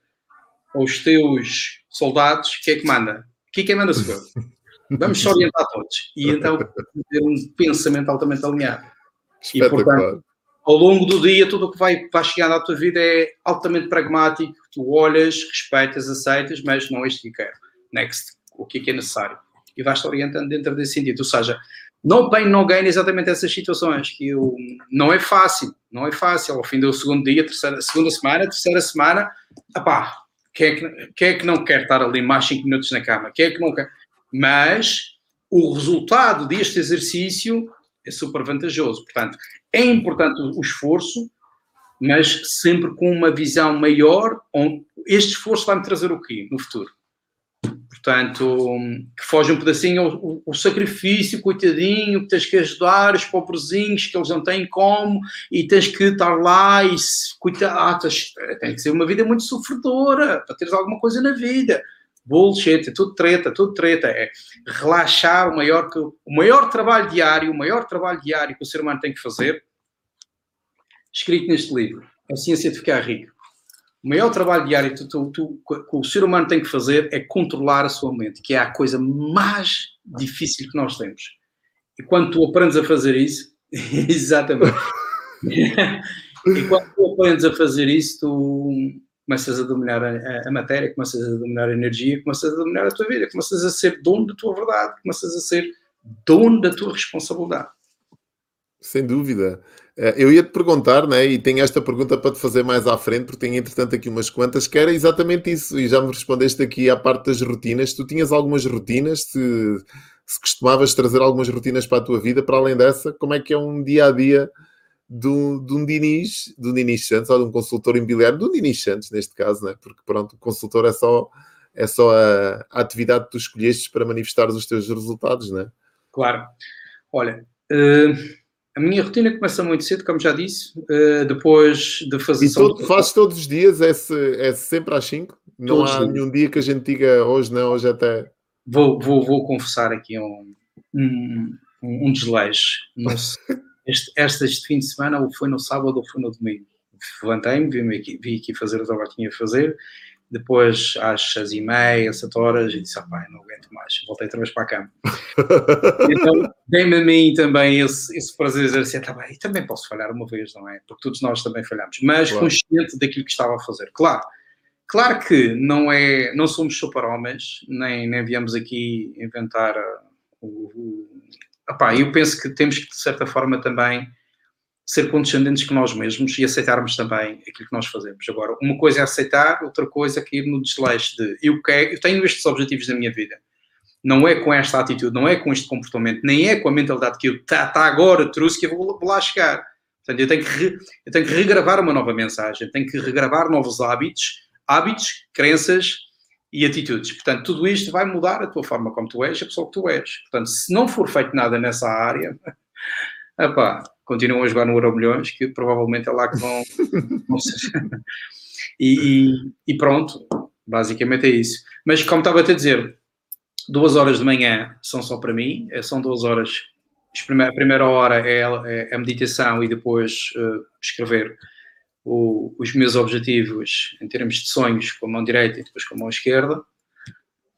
aos 0.75 0.99
teus 0.99 1.81
soldados: 1.89 2.49
o 2.49 2.63
que 2.63 2.71
é 2.71 2.75
que 2.75 2.86
manda? 2.86 3.25
O 3.47 3.51
que 3.51 3.62
é 3.62 3.63
que 3.63 3.75
manda, 3.75 3.93
senhor? 3.93 4.21
Vamos 4.91 5.21
só 5.21 5.31
orientar 5.31 5.65
todos. 5.71 6.12
E 6.17 6.29
então, 6.29 6.57
ter 7.10 7.23
um 7.23 7.36
pensamento 7.55 8.10
altamente 8.10 8.45
alinhado. 8.45 8.86
E, 9.54 9.69
portanto, 9.69 10.23
ao 10.63 10.75
longo 10.75 11.06
do 11.06 11.21
dia, 11.21 11.49
tudo 11.49 11.65
o 11.65 11.71
que 11.71 11.77
vai, 11.77 12.08
vai 12.12 12.23
chegando 12.23 12.54
à 12.54 12.60
tua 12.60 12.75
vida 12.75 12.99
é 12.99 13.32
altamente 13.43 13.88
pragmático. 13.88 14.54
Tu 14.71 14.88
olhas, 14.91 15.43
respeitas, 15.43 16.08
aceitas, 16.08 16.62
mas 16.62 16.89
não 16.91 17.04
é 17.04 17.08
isto 17.08 17.21
que 17.21 17.32
quero. 17.32 17.58
Next. 17.91 18.34
O 18.56 18.65
que 18.65 18.77
é 18.77 18.82
que 18.82 18.89
é 18.91 18.93
necessário? 18.93 19.38
E 19.75 19.82
vais-te 19.82 20.06
orientando 20.06 20.47
dentro 20.47 20.75
desse 20.75 20.93
sentido. 20.93 21.19
Ou 21.19 21.25
seja, 21.25 21.58
no 22.04 22.30
pain, 22.30 22.45
no 22.45 22.65
gain, 22.65 22.86
exatamente 22.86 23.30
essas 23.30 23.51
situações. 23.51 24.12
Que 24.12 24.30
eu, 24.30 24.56
não 24.91 25.12
é 25.12 25.19
fácil. 25.19 25.73
Não 25.91 26.06
é 26.06 26.12
fácil. 26.12 26.56
Ao 26.56 26.63
fim 26.63 26.80
do 26.80 26.93
segundo 26.93 27.23
dia, 27.23 27.43
terceira, 27.43 27.82
segunda 27.82 28.12
semana, 28.12 28.43
terceira 28.43 28.82
semana, 28.82 29.32
apá, 29.73 30.15
quem 30.54 30.67
é, 30.67 30.75
que, 30.75 31.13
quem 31.15 31.27
é 31.30 31.34
que 31.36 31.45
não 31.45 31.63
quer 31.63 31.84
estar 31.84 32.01
ali 32.04 32.21
mais 32.21 32.45
5 32.45 32.63
minutos 32.63 32.91
na 32.91 33.01
cama? 33.01 33.32
Quem 33.34 33.45
é 33.47 33.51
que 33.51 33.60
não 33.60 33.73
quer? 33.73 33.89
Mas 34.32 35.15
o 35.49 35.73
resultado 35.73 36.47
deste 36.47 36.80
exercício 36.80 37.69
é 38.05 38.11
super 38.11 38.43
vantajoso. 38.43 39.03
Portanto, 39.03 39.37
é 39.71 39.83
importante 39.83 40.41
o 40.41 40.61
esforço, 40.61 41.29
mas 41.99 42.41
sempre 42.59 42.95
com 42.95 43.11
uma 43.11 43.31
visão 43.31 43.77
maior. 43.77 44.39
Este 45.07 45.31
esforço 45.31 45.65
vai-me 45.65 45.83
trazer 45.83 46.11
o 46.11 46.21
quê 46.21 46.47
no 46.51 46.59
futuro? 46.59 46.89
Portanto, 47.89 48.67
que 49.15 49.23
foge 49.23 49.51
um 49.51 49.59
pedacinho 49.59 50.15
o, 50.15 50.41
o, 50.43 50.53
sacrifício, 50.55 51.39
coitadinho, 51.39 52.21
que 52.21 52.29
tens 52.29 52.47
que 52.47 52.57
ajudar 52.57 53.13
os 53.13 53.25
pobrezinhos, 53.25 54.07
que 54.07 54.17
eles 54.17 54.29
não 54.29 54.43
têm 54.43 54.67
como, 54.67 55.19
e 55.51 55.67
tens 55.67 55.87
que 55.87 56.05
estar 56.05 56.35
lá 56.35 56.83
e 56.83 56.95
cuidar. 57.39 57.75
Ah, 57.75 57.99
tens, 57.99 58.33
tem 58.59 58.73
que 58.73 58.81
ser 58.81 58.89
uma 58.89 59.05
vida 59.05 59.23
muito 59.23 59.43
sofredora 59.43 60.39
para 60.39 60.55
teres 60.55 60.73
alguma 60.73 60.99
coisa 60.99 61.21
na 61.21 61.33
vida 61.33 61.83
bullshit, 62.25 62.89
é 62.89 62.93
tudo 62.93 63.13
treta, 63.13 63.53
tudo 63.53 63.73
treta. 63.73 64.07
É 64.07 64.29
relaxar 64.67 65.51
o 65.51 65.55
maior, 65.55 65.89
que, 65.89 65.99
o 65.99 66.36
maior 66.36 66.69
trabalho 66.69 67.10
diário, 67.10 67.51
o 67.51 67.57
maior 67.57 67.86
trabalho 67.86 68.21
diário 68.21 68.55
que 68.55 68.63
o 68.63 68.65
ser 68.65 68.81
humano 68.81 68.99
tem 68.99 69.13
que 69.13 69.19
fazer, 69.19 69.63
escrito 71.13 71.47
neste 71.47 71.73
livro, 71.73 72.07
A 72.31 72.36
Ciência 72.36 72.71
de 72.71 72.77
Ficar 72.77 73.01
Rico. 73.01 73.31
O 74.03 74.10
maior 74.10 74.31
trabalho 74.31 74.65
diário 74.65 74.95
que, 74.95 75.07
tu, 75.07 75.31
tu, 75.31 75.62
que 75.67 75.95
o 75.95 76.03
ser 76.03 76.23
humano 76.23 76.47
tem 76.47 76.60
que 76.60 76.67
fazer 76.67 77.10
é 77.13 77.19
controlar 77.19 77.86
a 77.86 77.89
sua 77.89 78.12
mente, 78.15 78.41
que 78.41 78.53
é 78.53 78.57
a 78.57 78.71
coisa 78.71 78.97
mais 78.99 79.89
difícil 80.03 80.67
que 80.71 80.77
nós 80.77 80.97
temos. 80.97 81.21
E 81.99 82.03
quando 82.03 82.31
tu 82.31 82.43
aprendes 82.43 82.75
a 82.75 82.84
fazer 82.84 83.15
isso, 83.15 83.51
exatamente. 83.71 84.75
e 85.43 86.67
quando 86.67 86.93
tu 86.95 87.13
aprendes 87.13 87.45
a 87.45 87.53
fazer 87.53 87.88
isso, 87.88 88.21
tu 88.21 89.00
começas 89.25 89.60
a 89.60 89.63
dominar 89.63 90.03
a, 90.03 90.47
a, 90.47 90.51
matéria, 90.51 90.93
começas 90.93 91.21
a 91.21 91.31
dominar 91.31 91.69
a 91.69 91.73
energia, 91.73 92.21
começas 92.23 92.53
a 92.53 92.55
dominar 92.55 92.88
a 92.88 92.91
tua 92.91 93.07
vida, 93.07 93.29
começas 93.29 93.63
a 93.63 93.69
ser 93.69 94.01
dono 94.01 94.27
da 94.27 94.36
tua 94.36 94.53
verdade, 94.53 95.01
começas 95.01 95.36
a 95.36 95.39
ser 95.39 95.65
dono 96.25 96.62
da 96.62 96.71
tua 96.71 96.93
responsabilidade. 96.93 97.69
Sem 98.81 99.05
dúvida. 99.05 99.62
Eh, 99.95 100.15
eu 100.17 100.31
ia 100.31 100.41
te 100.41 100.49
perguntar, 100.49 101.07
né, 101.07 101.25
e 101.25 101.38
tenho 101.38 101.63
esta 101.63 101.79
pergunta 101.79 102.17
para 102.17 102.31
te 102.31 102.39
fazer 102.39 102.63
mais 102.63 102.88
à 102.88 102.97
frente, 102.97 103.25
porque 103.25 103.45
tenho 103.45 103.55
entretanto 103.55 103.95
aqui 103.95 104.10
umas 104.10 104.29
quantas, 104.29 104.67
que 104.67 104.79
era 104.79 104.91
exatamente 104.91 105.51
isso, 105.51 105.79
e 105.79 105.88
já 105.88 106.01
me 106.01 106.07
respondeste 106.07 106.63
aqui 106.63 106.89
à 106.89 106.95
parte 106.95 107.27
das 107.27 107.41
rotinas. 107.41 107.93
Tu 107.93 108.05
tinhas 108.07 108.31
algumas 108.31 108.65
rotinas, 108.65 109.25
se, 109.25 109.77
se 110.25 110.39
costumavas 110.41 110.95
trazer 110.95 111.21
algumas 111.21 111.47
rotinas 111.47 111.86
para 111.86 111.99
a 111.99 112.03
tua 112.03 112.19
vida, 112.19 112.41
para 112.41 112.57
além 112.57 112.75
dessa, 112.75 113.13
como 113.13 113.34
é 113.34 113.39
que 113.39 113.53
é 113.53 113.57
um 113.57 113.84
dia 113.84 114.07
a 114.07 114.12
dia 114.12 114.49
do, 115.13 115.60
de 115.60 115.74
um 115.74 115.86
Diniz, 115.86 116.56
do 116.58 116.74
Diniz 116.74 117.06
Santos, 117.06 117.30
ou 117.30 117.39
de 117.39 117.43
um 117.43 117.52
consultor 117.52 117.97
imobiliário, 117.97 118.38
do 118.38 118.50
Diniz 118.50 118.82
Santos, 118.82 119.12
neste 119.12 119.36
caso, 119.36 119.65
né? 119.65 119.76
porque 119.82 120.02
pronto, 120.06 120.38
o 120.38 120.39
consultor 120.39 120.86
é 120.86 120.93
só, 120.93 121.30
é 121.76 121.86
só 121.86 122.15
a, 122.15 122.65
a 122.71 122.80
atividade 122.80 123.26
que 123.26 123.32
tu 123.32 123.38
escolheste 123.38 123.91
para 123.91 124.06
manifestar 124.06 124.47
os 124.47 124.65
teus 124.65 124.88
resultados, 124.88 125.52
né? 125.52 125.69
Claro. 126.13 126.45
Olha, 127.12 127.45
uh, 127.74 128.39
a 128.78 128.80
minha 128.80 129.04
rotina 129.04 129.34
começa 129.34 129.62
muito 129.65 129.84
cedo, 129.84 130.06
como 130.06 130.17
já 130.17 130.32
disse, 130.32 130.80
uh, 130.80 131.26
depois 131.28 132.06
de 132.10 132.17
fazer... 132.17 132.45
E 132.45 132.54
todo, 132.54 132.86
fazes 132.86 133.12
todos 133.12 133.38
os 133.38 133.47
dias? 133.50 133.82
É, 133.82 133.89
é 134.47 134.54
sempre 134.54 134.95
às 134.95 135.04
5? 135.04 135.38
Não 135.60 135.76
todos 135.76 135.91
há 135.91 136.08
nenhum 136.08 136.32
dia 136.32 136.50
que 136.50 136.60
a 136.60 136.62
gente 136.62 136.86
diga 136.86 137.26
hoje 137.26 137.52
não, 137.52 137.74
hoje 137.74 137.89
até... 137.89 138.32
Vou, 138.65 138.97
vou, 138.97 139.26
vou 139.26 139.45
confessar 139.45 139.91
aqui 139.91 140.17
um, 140.17 140.56
um, 140.95 141.58
um 141.84 142.13
desleixo. 142.13 142.78
Não 142.95 143.12
sei. 143.17 143.60
Este, 143.85 144.11
este, 144.15 144.45
este 144.45 144.67
fim 144.67 144.79
de 144.79 144.85
semana, 144.85 145.19
ou 145.19 145.33
foi 145.33 145.49
no 145.49 145.59
sábado 145.59 145.97
ou 145.97 146.07
foi 146.07 146.21
no 146.21 146.31
domingo. 146.31 146.65
Levantei-me, 147.23 147.69
vim 147.69 147.95
aqui, 147.95 148.19
vim 148.21 148.37
aqui 148.37 148.55
fazer 148.55 148.81
o 148.81 148.85
trabalho 148.85 149.09
que 149.09 149.15
tinha 149.15 149.29
a 149.29 149.31
fazer, 149.31 149.75
depois 150.31 150.93
às 151.01 151.33
seis 151.33 151.51
e 151.51 151.59
meia, 151.59 152.13
sete 152.13 152.39
horas, 152.39 152.73
e 152.73 152.81
disse, 152.81 152.97
ah, 152.97 153.03
pai, 153.03 153.25
não 153.29 153.41
aguento 153.41 153.67
mais, 153.71 154.01
voltei 154.07 154.27
outra 154.27 154.39
vez 154.39 154.51
para 154.51 154.63
a 154.63 154.65
cama. 154.65 154.91
então, 156.09 156.53
vem-me 156.69 156.95
a 156.95 157.05
mim 157.05 157.33
também 157.33 157.81
esse, 157.81 158.17
esse 158.17 158.35
prazer 158.37 158.61
de 158.61 158.67
dizer 158.67 158.79
assim, 158.79 159.01
tá 159.01 159.13
bem, 159.13 159.37
também 159.37 159.65
posso 159.67 159.89
falhar 159.89 160.09
uma 160.09 160.25
vez, 160.25 160.53
não 160.55 160.69
é? 160.69 160.79
Porque 160.87 161.01
todos 161.01 161.21
nós 161.21 161.43
também 161.43 161.63
falhamos, 161.65 161.99
mas 162.01 162.29
claro. 162.29 162.45
consciente 162.45 162.97
daquilo 162.97 163.25
que 163.25 163.31
estava 163.31 163.55
a 163.55 163.59
fazer. 163.59 163.91
Claro, 163.93 164.23
claro 164.87 165.19
que 165.19 165.53
não 165.53 165.91
é, 165.91 166.33
não 166.33 166.47
somos 166.47 166.77
super-homens, 166.77 167.65
nem, 167.67 168.07
nem 168.07 168.23
viemos 168.23 168.55
aqui 168.55 169.13
inventar 169.17 169.75
uh, 169.77 170.47
o, 170.47 171.11
Epá, 171.69 171.95
eu 171.95 172.12
penso 172.12 172.41
que 172.41 172.50
temos 172.50 172.78
que, 172.78 172.88
de 172.88 172.95
certa 172.95 173.26
forma, 173.26 173.62
também 173.62 174.08
ser 174.86 175.10
condescendentes 175.10 175.63
com 175.63 175.74
nós 175.74 175.93
mesmos 175.93 176.38
e 176.38 176.43
aceitarmos 176.43 176.95
também 176.95 177.41
aquilo 177.47 177.69
que 177.69 177.76
nós 177.76 177.88
fazemos. 177.88 178.26
Agora, 178.28 178.58
uma 178.62 178.78
coisa 178.78 179.00
é 179.00 179.04
aceitar, 179.04 179.63
outra 179.63 179.88
coisa 179.88 180.19
é 180.19 180.24
cair 180.24 180.45
no 180.45 180.62
desleixo 180.62 181.15
de 181.15 181.38
eu, 181.41 181.62
quero, 181.62 181.93
eu 181.93 182.00
tenho 182.02 182.24
estes 182.26 182.45
objetivos 182.45 182.88
na 182.89 182.95
minha 182.95 183.12
vida. 183.12 183.38
Não 184.04 184.28
é 184.28 184.36
com 184.36 184.54
esta 184.54 184.80
atitude, 184.80 185.13
não 185.13 185.28
é 185.28 185.36
com 185.36 185.54
este 185.54 185.67
comportamento, 185.67 186.21
nem 186.24 186.50
é 186.50 186.60
com 186.60 186.67
a 186.67 186.71
mentalidade 186.71 187.17
que 187.19 187.30
eu 187.30 187.36
está 187.36 187.67
tá 187.67 187.86
agora 187.86 188.32
trouxe 188.32 188.60
que 188.60 188.65
eu 188.65 188.71
vou, 188.71 189.00
vou 189.00 189.08
lá 189.08 189.21
chegar. 189.21 189.63
Portanto, 190.04 190.19
eu 190.19 190.28
tenho, 190.28 190.43
que 190.43 190.50
re, 190.50 190.78
eu 191.06 191.12
tenho 191.12 191.26
que 191.26 191.34
regravar 191.34 191.80
uma 191.80 191.93
nova 191.93 192.13
mensagem, 192.13 192.69
tenho 192.71 192.88
que 192.88 193.00
regravar 193.00 193.50
novos 193.50 193.80
hábitos, 193.80 194.41
hábitos, 194.67 195.26
crenças, 195.32 196.00
e 196.51 196.65
atitudes. 196.65 197.13
Portanto, 197.13 197.45
tudo 197.45 197.67
isto 197.67 197.91
vai 197.91 198.05
mudar 198.05 198.41
a 198.41 198.47
tua 198.47 198.63
forma 198.63 198.93
como 198.93 199.07
tu 199.07 199.23
és, 199.23 199.41
a 199.41 199.45
pessoa 199.45 199.67
que 199.67 199.73
tu 199.73 199.89
és. 199.89 200.17
Portanto, 200.23 200.49
se 200.49 200.73
não 200.73 200.87
for 200.87 201.07
feito 201.07 201.35
nada 201.35 201.57
nessa 201.57 201.87
área, 201.87 202.37
continuam 204.03 204.43
a 204.43 204.47
jogar 204.47 204.65
no 204.65 204.73
Euro 204.73 204.95
Milhões, 204.95 205.31
que 205.31 205.47
provavelmente 205.47 206.09
é 206.09 206.11
lá 206.11 206.27
que 206.27 206.37
vão. 206.37 206.61
e, 208.79 209.31
e, 209.67 209.77
pronto, 209.77 210.28
basicamente 210.67 211.26
é 211.26 211.30
isso. 211.30 211.63
Mas 211.86 212.03
como 212.03 212.19
estava 212.19 212.41
a 212.41 212.43
te 212.43 212.53
dizer, 212.53 212.97
duas 213.69 213.95
horas 213.95 214.19
de 214.19 214.26
manhã 214.26 214.76
são 214.82 215.01
só 215.01 215.17
para 215.17 215.34
mim, 215.34 215.67
é, 215.71 215.82
são 215.82 216.01
duas 216.01 216.23
horas. 216.23 216.51
A 217.39 217.53
primeira 217.53 217.86
hora 217.86 218.28
é, 218.28 218.41
é 218.41 218.95
a 218.95 218.97
meditação 218.97 219.63
e 219.63 219.67
depois 219.67 220.30
uh, 220.38 220.65
escrever 220.82 221.38
o, 222.04 222.56
os 222.60 222.74
meus 222.74 222.95
objetivos 222.95 223.97
em 224.02 224.08
termos 224.08 224.36
de 224.36 224.49
sonhos 224.49 224.91
com 224.93 225.06
a 225.08 225.10
mão 225.10 225.24
direita 225.24 225.60
e 225.60 225.64
depois 225.64 225.86
com 225.86 225.95
a 225.95 225.97
mão 225.97 226.10
esquerda, 226.10 226.62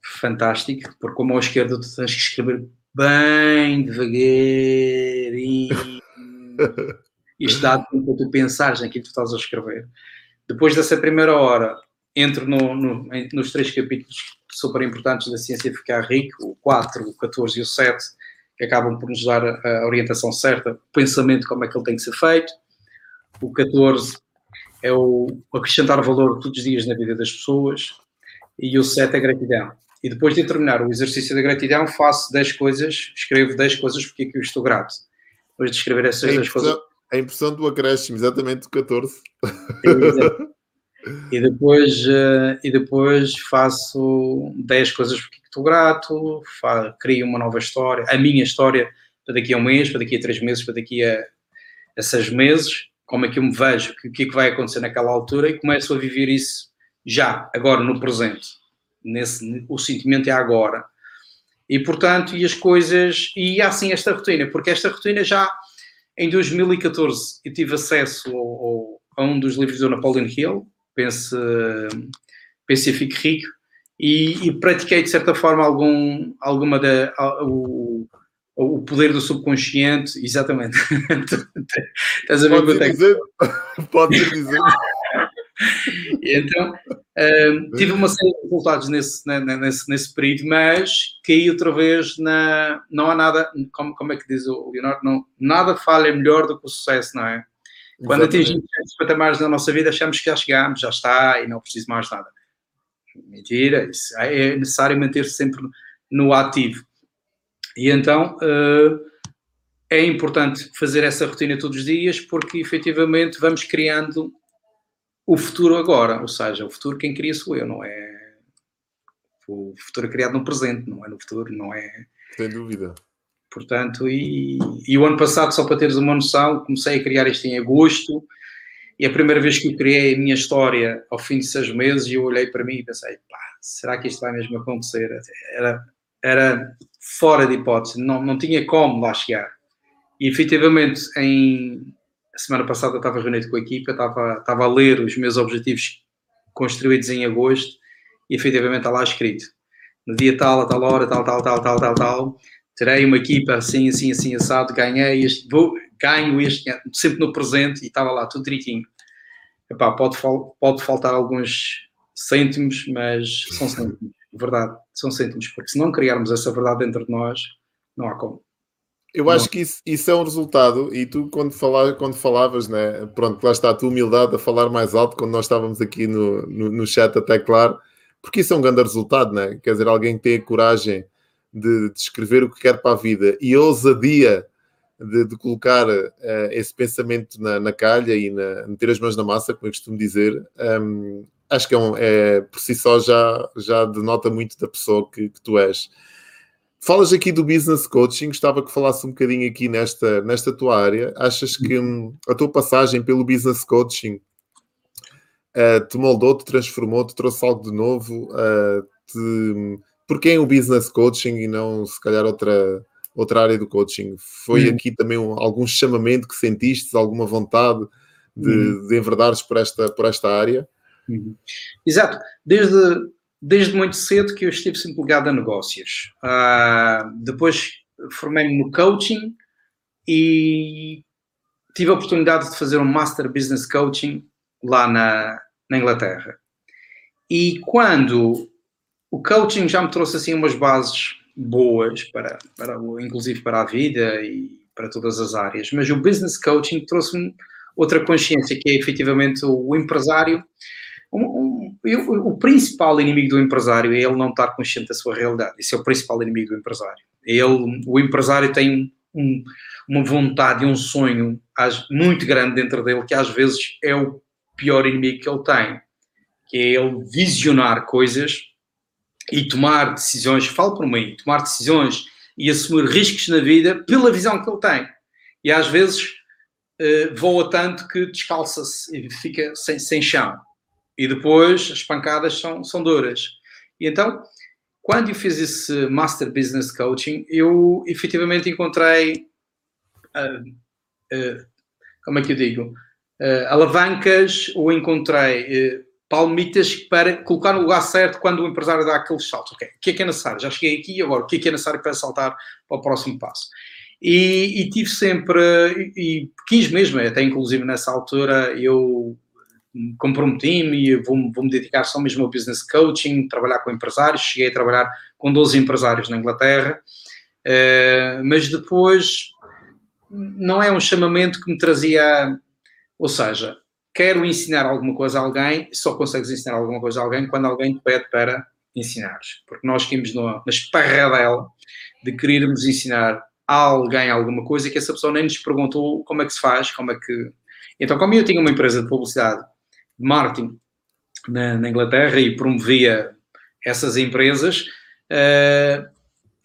fantástico, 0.03 0.93
porque 0.99 1.15
com 1.15 1.23
a 1.23 1.27
mão 1.27 1.39
esquerda 1.39 1.79
tu 1.79 1.95
tens 1.95 2.13
que 2.13 2.21
escrever 2.21 2.65
bem 2.93 3.83
devagarinho. 3.83 5.69
Isto 7.39 7.61
dá 7.61 7.79
tempo 7.79 8.15
para 8.15 8.25
tu 8.25 8.31
pensares 8.31 8.81
naquilo 8.81 9.03
que 9.03 9.09
tu 9.09 9.19
estás 9.19 9.33
a 9.33 9.37
escrever. 9.37 9.87
Depois 10.47 10.75
dessa 10.75 10.97
primeira 10.97 11.35
hora, 11.35 11.75
entro 12.15 12.47
no, 12.47 12.75
no, 12.75 13.09
nos 13.33 13.51
três 13.51 13.71
capítulos 13.71 14.37
super 14.51 14.81
importantes 14.81 15.31
da 15.31 15.37
ciência 15.37 15.73
ficar 15.73 16.01
rico, 16.01 16.45
o 16.45 16.55
4, 16.57 17.09
o 17.09 17.17
14 17.17 17.59
e 17.59 17.61
o 17.61 17.65
7, 17.65 17.97
que 18.57 18.65
acabam 18.65 18.99
por 18.99 19.09
nos 19.09 19.25
dar 19.25 19.43
a, 19.43 19.79
a 19.79 19.87
orientação 19.87 20.31
certa, 20.31 20.73
o 20.73 20.79
pensamento, 20.93 21.47
como 21.47 21.65
é 21.65 21.67
que 21.67 21.75
ele 21.75 21.85
tem 21.85 21.95
que 21.95 22.03
ser 22.03 22.13
feito. 22.13 22.53
O 23.41 23.51
14 23.51 24.17
é 24.83 24.91
o 24.91 25.27
acrescentar 25.53 26.01
valor 26.03 26.39
todos 26.39 26.59
os 26.59 26.63
dias 26.63 26.85
na 26.85 26.93
vida 26.93 27.15
das 27.15 27.31
pessoas 27.31 27.95
e 28.59 28.77
o 28.77 28.83
7 28.83 29.15
é 29.15 29.19
gratidão. 29.19 29.71
E 30.03 30.09
depois 30.09 30.35
de 30.35 30.43
terminar 30.43 30.81
o 30.85 30.91
exercício 30.91 31.33
da 31.33 31.41
gratidão, 31.41 31.87
faço 31.87 32.31
10 32.33 32.51
coisas, 32.53 33.13
escrevo 33.15 33.55
10 33.55 33.75
coisas 33.77 34.05
porque 34.05 34.23
é 34.23 34.25
que 34.25 34.37
eu 34.37 34.41
estou 34.41 34.61
grato. 34.61 34.93
Depois 35.51 35.71
de 35.71 35.77
escrever 35.77 36.05
essas 36.05 36.35
10 36.35 36.49
coisas. 36.49 36.77
A 37.11 37.17
impressão 37.17 37.55
do 37.55 37.65
acréscimo, 37.65 38.17
exatamente 38.17 38.69
14. 38.69 39.21
E 41.31 41.41
depois, 41.41 42.05
uh, 42.07 42.57
e 42.63 42.71
depois 42.71 43.33
faço 43.49 44.53
10 44.57 44.91
coisas 44.93 45.19
porque 45.19 45.37
estou 45.43 45.61
grato, 45.61 46.41
fa, 46.61 46.95
crio 46.99 47.25
uma 47.25 47.37
nova 47.37 47.59
história, 47.59 48.05
a 48.09 48.17
minha 48.17 48.43
história 48.43 48.89
para 49.25 49.35
daqui 49.35 49.53
a 49.53 49.57
um 49.57 49.63
mês, 49.63 49.89
para 49.89 49.99
daqui 49.99 50.15
a 50.15 50.19
três 50.19 50.41
meses, 50.41 50.63
para 50.63 50.75
daqui 50.75 51.03
a, 51.03 51.23
a 51.97 52.01
seis 52.01 52.29
meses, 52.29 52.87
como 53.05 53.25
é 53.25 53.29
que 53.29 53.39
eu 53.39 53.43
me 53.43 53.55
vejo, 53.55 53.93
o 54.05 54.11
que 54.11 54.23
é 54.23 54.25
que 54.25 54.33
vai 54.33 54.49
acontecer 54.49 54.79
naquela 54.79 55.11
altura 55.11 55.49
e 55.49 55.59
começo 55.59 55.93
a 55.93 55.97
viver 55.97 56.29
isso 56.29 56.69
já, 57.05 57.49
agora, 57.53 57.83
no 57.83 57.99
presente. 57.99 58.47
Nesse, 59.03 59.65
o 59.67 59.77
sentimento 59.77 60.29
é 60.29 60.31
agora. 60.31 60.85
E, 61.69 61.79
portanto, 61.79 62.35
e 62.35 62.45
as 62.45 62.53
coisas, 62.53 63.31
e 63.35 63.61
há 63.61 63.71
sim 63.71 63.91
esta 63.91 64.13
rotina, 64.13 64.47
porque 64.47 64.69
esta 64.69 64.89
rotina 64.89 65.23
já, 65.23 65.49
em 66.17 66.29
2014, 66.29 67.39
eu 67.43 67.53
tive 67.53 67.75
acesso 67.75 68.29
ao, 68.29 68.37
ao, 68.37 69.01
a 69.17 69.23
um 69.23 69.39
dos 69.39 69.55
livros 69.55 69.79
do 69.79 69.89
Napoleon 69.89 70.27
Hill, 70.27 70.67
Pense, 70.95 71.35
Pense 72.67 72.89
e 72.89 72.93
Fique 72.93 73.15
Rico, 73.15 73.47
e, 73.99 74.47
e, 74.47 74.59
pratiquei 74.59 75.03
de 75.03 75.09
certa 75.09 75.33
forma 75.33 75.63
algum, 75.63 76.33
alguma 76.41 76.79
da, 76.79 77.13
o, 77.43 78.07
o 78.55 78.81
poder 78.83 79.11
do 79.11 79.21
subconsciente, 79.21 80.23
exatamente. 80.23 80.77
Estás 82.21 82.45
a 82.45 82.49
ver 82.49 82.65
Pode 82.65 82.91
dizer? 82.91 83.17
Pode 83.91 84.29
dizer. 84.29 84.59
então, 86.21 86.73
um, 87.17 87.71
tive 87.71 87.91
uma 87.91 88.07
série 88.07 88.31
de 88.31 88.41
resultados 88.43 88.89
nesse, 88.89 89.21
nesse, 89.27 89.89
nesse 89.89 90.13
período, 90.13 90.47
mas 90.47 91.19
caí 91.25 91.49
outra 91.49 91.71
vez 91.71 92.17
na. 92.17 92.83
Não 92.89 93.09
há 93.09 93.15
nada, 93.15 93.51
como, 93.71 93.95
como 93.95 94.13
é 94.13 94.17
que 94.17 94.27
diz 94.27 94.47
o 94.47 94.71
Leonardo? 94.71 95.01
Não, 95.03 95.25
nada 95.39 95.75
falha 95.75 96.15
melhor 96.15 96.47
do 96.47 96.59
que 96.59 96.65
o 96.65 96.69
sucesso, 96.69 97.15
não 97.15 97.25
é? 97.25 97.43
Quando 98.05 98.23
atingimos 98.23 98.65
esses 98.81 98.97
patamares 98.97 99.39
na 99.39 99.47
nossa 99.47 99.71
vida, 99.71 99.89
achamos 99.89 100.19
que 100.19 100.25
já 100.25 100.35
chegámos, 100.35 100.81
já 100.81 100.89
está 100.89 101.41
e 101.41 101.47
não 101.47 101.61
preciso 101.61 101.85
mais 101.87 102.09
nada. 102.09 102.29
Mentira, 103.27 103.89
isso 103.89 104.17
é 104.19 104.55
necessário 104.57 104.99
manter-se 104.99 105.35
sempre 105.35 105.61
no 106.11 106.33
ativo. 106.33 106.83
E 107.77 107.89
então 107.89 108.37
uh, 108.37 108.99
é 109.89 110.03
importante 110.05 110.71
fazer 110.77 111.03
essa 111.03 111.25
rotina 111.25 111.57
todos 111.57 111.77
os 111.77 111.85
dias 111.85 112.19
porque 112.19 112.59
efetivamente 112.59 113.39
vamos 113.39 113.63
criando 113.63 114.33
o 115.25 115.37
futuro 115.37 115.77
agora, 115.77 116.21
ou 116.21 116.27
seja, 116.27 116.65
o 116.65 116.69
futuro 116.69 116.97
quem 116.97 117.13
cria 117.13 117.33
sou 117.33 117.55
eu, 117.55 117.65
não 117.65 117.83
é? 117.83 118.33
O 119.47 119.73
futuro 119.77 120.07
é 120.07 120.09
criado 120.09 120.33
no 120.33 120.43
presente, 120.43 120.89
não 120.89 121.05
é 121.05 121.09
no 121.09 121.19
futuro, 121.19 121.51
não 121.51 121.73
é? 121.73 122.05
Sem 122.35 122.49
dúvida. 122.49 122.93
Portanto, 123.49 124.09
e, 124.09 124.57
e, 124.87 124.97
o 124.97 125.05
ano 125.05 125.15
passado, 125.15 125.53
só 125.53 125.65
para 125.65 125.77
teres 125.77 125.95
uma 125.95 126.15
noção, 126.15 126.63
comecei 126.63 126.99
a 126.99 127.03
criar 127.03 127.27
isto 127.27 127.45
em 127.45 127.57
agosto 127.59 128.25
e 128.97 129.05
a 129.05 129.11
primeira 129.11 129.39
vez 129.39 129.59
que 129.59 129.67
eu 129.67 129.77
criei 129.77 130.15
a 130.15 130.17
minha 130.17 130.33
história 130.33 131.05
ao 131.09 131.19
fim 131.19 131.37
de 131.39 131.45
seis 131.45 131.71
meses, 131.71 132.11
eu 132.11 132.23
olhei 132.23 132.47
para 132.47 132.63
mim 132.63 132.75
e 132.75 132.83
pensei, 132.83 133.15
pá, 133.29 133.39
será 133.61 133.97
que 133.99 134.07
isto 134.07 134.21
vai 134.21 134.31
mesmo 134.31 134.57
acontecer? 134.57 135.09
Era, 135.55 135.85
era 136.23 136.75
fora 137.19 137.45
de 137.45 137.55
hipótese, 137.55 138.01
não, 138.01 138.23
não 138.23 138.37
tinha 138.37 138.65
como 138.65 139.01
lá 139.01 139.13
chegar. 139.13 139.51
E 140.19 140.29
efetivamente, 140.29 141.01
em, 141.17 141.93
a 142.33 142.37
semana 142.37 142.65
passada 142.65 142.97
estava 142.97 143.21
reunido 143.21 143.49
com 143.49 143.57
a 143.57 143.59
equipa, 143.59 143.91
estava, 143.91 144.37
estava 144.39 144.63
a 144.63 144.67
ler 144.67 144.99
os 145.01 145.17
meus 145.17 145.37
objetivos 145.37 146.01
construídos 146.53 147.09
em 147.09 147.25
agosto 147.25 147.75
e 148.29 148.35
efetivamente 148.35 148.79
está 148.79 148.89
lá 148.89 149.03
escrito. 149.03 149.45
No 150.07 150.15
dia 150.15 150.37
tal, 150.37 150.61
a 150.61 150.65
tal 150.65 150.81
hora, 150.81 151.07
tal, 151.07 151.23
tal, 151.23 151.41
tal, 151.41 151.61
tal, 151.61 151.79
tal, 151.79 151.95
tal, 151.95 152.37
terei 152.75 153.05
uma 153.05 153.17
equipa 153.17 153.55
assim, 153.55 153.89
assim, 153.89 154.11
assim, 154.11 154.35
assado, 154.35 154.73
ganhei 154.73 155.23
este, 155.23 155.47
vou, 155.49 155.73
ganho 156.01 156.39
este, 156.41 156.71
sempre 156.91 157.19
no 157.19 157.33
presente 157.33 157.83
e 157.83 157.87
estava 157.87 158.11
lá 158.11 158.25
tudo 158.25 158.43
direitinho. 158.43 158.83
Epá, 159.69 159.91
pode, 159.91 160.17
pode 160.59 160.83
faltar 160.83 161.13
alguns 161.13 161.87
cêntimos, 162.15 162.85
mas 162.87 163.45
são 163.51 163.67
cêntimos, 163.67 164.11
verdade, 164.33 164.75
são 164.93 165.11
cêntimos, 165.11 165.47
porque 165.49 165.71
se 165.71 165.79
não 165.79 165.91
criarmos 165.91 166.31
essa 166.31 166.51
verdade 166.51 166.85
dentro 166.85 167.05
de 167.05 167.11
nós, 167.11 167.41
não 167.95 168.07
há 168.07 168.15
como. 168.15 168.41
Eu 169.13 169.29
acho 169.29 169.47
que 169.47 169.59
isso, 169.59 169.79
isso, 169.85 170.09
é 170.09 170.15
um 170.15 170.23
resultado, 170.23 170.93
e 170.93 171.05
tu, 171.05 171.29
quando, 171.29 171.51
falar, 171.51 171.93
quando 171.93 172.15
falavas, 172.15 172.67
né, 172.67 173.05
pronto, 173.13 173.43
lá 173.43 173.51
está 173.51 173.69
a 173.69 173.73
tua 173.73 173.89
humildade 173.89 174.35
a 174.35 174.39
falar 174.39 174.69
mais 174.69 174.95
alto, 174.95 175.15
quando 175.15 175.29
nós 175.29 175.45
estávamos 175.45 175.79
aqui 175.79 176.07
no, 176.07 176.41
no, 176.47 176.71
no 176.71 176.87
chat, 176.87 177.15
até 177.15 177.37
claro, 177.37 177.77
porque 178.23 178.39
isso 178.39 178.55
é 178.55 178.57
um 178.57 178.61
grande 178.61 178.81
resultado, 178.81 179.31
né? 179.31 179.59
quer 179.61 179.73
dizer, 179.73 179.87
alguém 179.87 180.17
que 180.17 180.23
tem 180.23 180.37
a 180.37 180.41
coragem 180.41 181.05
de, 181.53 181.91
de 181.91 181.99
escrever 181.99 182.43
o 182.43 182.49
que 182.49 182.61
quer 182.61 182.81
para 182.81 182.93
a 182.93 182.95
vida 182.95 183.37
e 183.39 183.53
a 183.53 183.59
ousadia 183.59 184.47
de, 184.99 185.25
de 185.25 185.37
colocar 185.37 185.87
uh, 185.87 186.11
esse 186.51 186.73
pensamento 186.73 187.39
na, 187.39 187.59
na, 187.59 187.71
calha 187.71 188.15
e 188.15 188.31
na, 188.31 188.67
meter 188.67 188.89
as 188.89 188.99
mãos 188.99 189.15
na 189.15 189.23
massa, 189.23 189.53
como 189.53 189.67
eu 189.67 189.71
costumo 189.71 189.97
dizer, 189.97 190.43
um, 190.81 191.25
acho 191.53 191.67
que 191.67 191.75
é, 191.75 191.77
um, 191.77 191.95
é, 191.95 192.41
por 192.41 192.59
si 192.59 192.73
só 192.73 192.99
já, 192.99 193.49
já 193.57 193.85
denota 193.85 194.29
muito 194.29 194.57
da 194.57 194.67
pessoa 194.67 195.09
que, 195.09 195.29
que, 195.29 195.41
tu 195.41 195.57
és. 195.57 195.89
Falas 196.79 197.13
aqui 197.13 197.31
do 197.31 197.43
business 197.43 197.87
coaching, 197.87 198.27
gostava 198.27 198.63
que 198.63 198.71
falasse 198.71 199.05
um 199.05 199.11
bocadinho 199.11 199.49
aqui 199.49 199.69
nesta, 199.69 200.21
nesta 200.21 200.51
tua 200.51 200.77
área. 200.77 201.13
Achas 201.15 201.55
que 201.55 201.79
um, 201.79 202.15
a 202.27 202.35
tua 202.35 202.51
passagem 202.51 203.01
pelo 203.01 203.23
business 203.23 203.63
coaching 203.63 204.19
uh, 205.55 205.85
te 205.87 205.97
moldou, 205.97 206.37
te 206.37 206.43
transformou, 206.43 207.05
te 207.05 207.15
trouxe 207.15 207.45
algo 207.45 207.63
de 207.63 207.71
novo, 207.71 208.29
uh, 208.33 208.83
te, 209.07 209.79
porquê 210.07 210.37
o 210.37 210.45
business 210.45 210.89
coaching 210.89 211.35
e 211.37 211.47
não 211.47 211.85
se 211.85 212.01
calhar 212.01 212.25
outra, 212.25 212.83
outra 213.15 213.43
área 213.43 213.57
do 213.57 213.67
coaching? 213.67 214.15
Foi 214.17 214.67
uhum. 214.67 214.73
aqui 214.73 214.91
também 214.91 215.17
um, 215.17 215.39
algum 215.39 215.65
chamamento 215.65 216.27
que 216.27 216.35
sentiste, 216.35 216.97
alguma 216.97 217.25
vontade 217.25 217.85
de, 218.35 218.49
uhum. 218.49 218.87
de 218.87 218.97
enverdares 218.97 219.41
por 219.41 219.57
esta, 219.57 219.89
por 219.89 220.05
esta 220.05 220.27
área? 220.29 220.67
Uhum. 221.09 221.35
Exato. 221.85 222.19
Desde, 222.45 222.75
desde 223.41 223.75
muito 223.75 223.95
cedo 223.95 224.35
que 224.35 224.45
eu 224.45 224.49
estive 224.49 224.77
sempre 224.77 225.01
ligado 225.01 225.29
a 225.29 225.33
negócios. 225.33 226.13
Uh, 226.23 227.11
depois 227.23 227.71
formei-me 228.11 228.57
no 228.57 228.71
coaching 228.71 229.35
e 230.07 231.03
tive 231.75 231.91
a 231.91 231.93
oportunidade 231.93 232.49
de 232.49 232.57
fazer 232.57 232.77
um 232.77 232.85
Master 232.85 233.31
Business 233.31 233.65
Coaching 233.65 234.25
lá 234.63 234.87
na, 234.87 235.39
na 235.69 235.77
Inglaterra. 235.77 236.37
E 237.29 237.59
quando 237.59 238.49
o 239.09 239.21
coaching 239.21 239.67
já 239.67 239.81
me 239.81 239.89
trouxe 239.89 240.17
assim 240.17 240.33
umas 240.33 240.55
bases 240.55 241.15
boas 241.35 242.03
para, 242.05 242.37
para 242.55 242.75
inclusive 242.99 243.41
para 243.41 243.61
a 243.61 243.65
vida 243.65 244.21
e 244.21 244.59
para 244.75 244.89
todas 244.89 245.19
as 245.19 245.33
áreas, 245.35 245.71
mas 245.71 245.89
o 245.89 245.95
business 245.95 246.37
coaching 246.37 246.85
trouxe-me 246.85 247.33
outra 247.75 248.03
consciência 248.05 248.57
que 248.59 248.69
é 248.69 248.75
efetivamente 248.75 249.45
o 249.45 249.75
empresário 249.75 250.43
um, 251.13 251.75
um, 251.85 252.27
o 252.27 252.37
principal 252.37 252.99
inimigo 252.99 253.29
do 253.29 253.39
empresário 253.39 253.93
é 253.93 253.97
ele 253.97 254.15
não 254.15 254.29
estar 254.29 254.55
consciente 254.55 254.87
da 254.87 254.93
sua 254.93 255.15
realidade. 255.15 255.55
Esse 255.59 255.75
é 255.75 255.77
o 255.77 255.83
principal 255.83 256.21
inimigo 256.21 256.49
do 256.49 256.59
empresário. 256.59 257.03
Ele, 257.23 257.81
o 257.85 257.99
empresário 257.99 258.51
tem 258.51 258.91
um, 259.13 259.43
uma 259.87 260.03
vontade 260.03 260.63
e 260.63 260.67
um 260.67 260.75
sonho 260.75 261.39
muito 261.91 262.25
grande 262.25 262.55
dentro 262.55 262.83
dele 262.83 263.03
que 263.05 263.13
às 263.13 263.29
vezes 263.29 263.77
é 263.83 263.95
o 263.95 264.21
pior 264.57 264.85
inimigo 264.85 265.21
que 265.21 265.29
ele 265.29 265.43
tem, 265.43 265.81
que 266.47 266.57
é 266.57 266.81
ele 266.81 267.03
visionar 267.11 267.85
coisas 267.85 268.41
e 269.31 269.47
tomar 269.47 269.93
decisões, 269.93 270.47
falo 270.47 270.75
por 270.75 270.87
mim, 270.87 271.15
tomar 271.23 271.41
decisões 271.43 272.05
e 272.37 272.49
assumir 272.49 272.85
riscos 272.89 273.27
na 273.27 273.39
vida 273.39 273.83
pela 273.85 274.11
visão 274.11 274.43
que 274.43 274.49
ele 274.49 274.59
tem. 274.59 274.87
E 275.43 275.51
às 275.51 275.67
vezes 275.67 276.03
uh, 276.81 277.15
voa 277.15 277.49
tanto 277.49 277.87
que 277.87 278.05
descalça-se 278.07 278.95
e 278.97 279.09
fica 279.09 279.55
sem, 279.55 279.79
sem 279.79 280.01
chão. 280.01 280.35
E 280.97 281.07
depois 281.07 281.71
as 281.71 281.83
pancadas 281.83 282.39
são, 282.39 282.63
são 282.63 282.83
duras. 282.83 283.29
E 283.79 283.87
então, 283.87 284.23
quando 284.81 285.09
eu 285.09 285.15
fiz 285.15 285.39
esse 285.39 285.87
Master 285.87 286.31
Business 286.31 286.71
Coaching, 286.71 287.25
eu 287.29 287.83
efetivamente 287.87 288.49
encontrei, 288.49 289.27
uh, 290.15 290.49
uh, 291.15 291.45
como 292.03 292.19
é 292.19 292.21
que 292.21 292.33
eu 292.33 292.35
digo, 292.35 292.73
alavancas 293.47 294.51
ou 294.53 294.71
encontrei 294.71 295.85
palmitas 296.13 296.75
para 296.75 297.23
colocar 297.23 297.53
no 297.53 297.61
lugar 297.61 297.81
certo 297.81 298.19
quando 298.19 298.43
o 298.43 298.47
empresário 298.47 298.85
dá 298.85 298.97
aquele 298.97 299.19
salto. 299.19 299.53
Okay, 299.53 299.69
o 299.69 299.71
que 299.81 299.89
é 299.89 299.93
que 299.93 300.03
é 300.03 300.05
necessário? 300.05 300.39
Já 300.39 300.51
cheguei 300.51 300.79
aqui, 300.79 301.01
agora 301.01 301.23
o 301.23 301.25
que 301.25 301.37
é 301.37 301.39
que 301.39 301.47
é 301.47 301.51
necessário 301.51 301.81
para 301.81 301.93
saltar 301.95 302.35
para 302.67 302.77
o 302.77 302.81
próximo 302.81 303.17
passo? 303.17 303.47
E, 303.99 304.61
e 304.61 304.69
tive 304.69 304.89
sempre, 304.89 305.41
e, 305.95 306.21
e 306.21 306.31
quis 306.47 306.69
mesmo, 306.69 306.99
até 306.99 307.23
inclusive 307.23 307.65
nessa 307.65 307.89
altura, 307.89 308.53
eu 308.59 309.17
comprometi-me 309.97 310.89
e 310.89 310.95
vou-me 310.95 311.31
vou 311.31 311.49
dedicar 311.49 311.83
só 311.83 311.99
mesmo 311.99 312.23
ao 312.23 312.29
business 312.29 312.63
coaching, 312.63 313.27
trabalhar 313.27 313.59
com 313.59 313.71
empresários. 313.71 314.21
Cheguei 314.21 314.49
a 314.49 314.53
trabalhar 314.53 314.91
com 315.17 315.31
12 315.31 315.57
empresários 315.57 316.09
na 316.09 316.17
Inglaterra, 316.17 316.79
uh, 317.47 318.23
mas 318.23 318.49
depois 318.49 319.31
não 320.09 320.61
é 320.61 320.71
um 320.71 320.79
chamamento 320.79 321.41
que 321.41 321.51
me 321.51 321.57
trazia, 321.57 322.37
ou 322.99 323.09
seja, 323.09 323.57
quero 323.93 324.23
ensinar 324.25 324.65
alguma 324.65 324.95
coisa 324.95 325.19
a 325.19 325.23
alguém, 325.23 325.69
só 325.73 325.95
consegues 325.95 326.29
ensinar 326.29 326.57
alguma 326.57 326.79
coisa 326.79 326.99
a 326.99 327.03
alguém 327.03 327.27
quando 327.27 327.45
alguém 327.45 327.73
te 327.73 327.81
pede 327.81 328.09
para 328.11 328.45
ensinares. 328.75 329.43
Porque 329.47 329.65
nós 329.65 329.85
caímos 329.85 330.13
na 330.13 330.43
esparradela 330.47 331.47
de 332.03 332.11
querermos 332.15 332.65
ensinar 332.65 333.23
a 333.47 333.55
alguém 333.55 334.09
alguma 334.09 334.43
coisa 334.45 334.69
que 334.69 334.77
essa 334.77 334.93
pessoa 334.93 335.13
nem 335.13 335.23
nos 335.23 335.37
perguntou 335.37 336.03
como 336.03 336.21
é 336.21 336.25
que 336.25 336.33
se 336.33 336.39
faz, 336.39 336.71
como 336.71 336.91
é 336.91 336.99
que. 336.99 337.31
Então, 337.79 337.97
como 337.97 338.13
eu 338.13 338.23
tinha 338.23 338.39
uma 338.39 338.51
empresa 338.51 338.81
de 338.81 338.89
publicidade, 338.89 339.43
de 339.99 340.07
marketing 340.07 340.59
na, 341.27 341.57
na 341.57 341.69
Inglaterra 341.69 342.19
e 342.19 342.35
promovia 342.35 343.15
essas 343.65 343.95
empresas, 343.97 344.65
uh, 345.11 345.87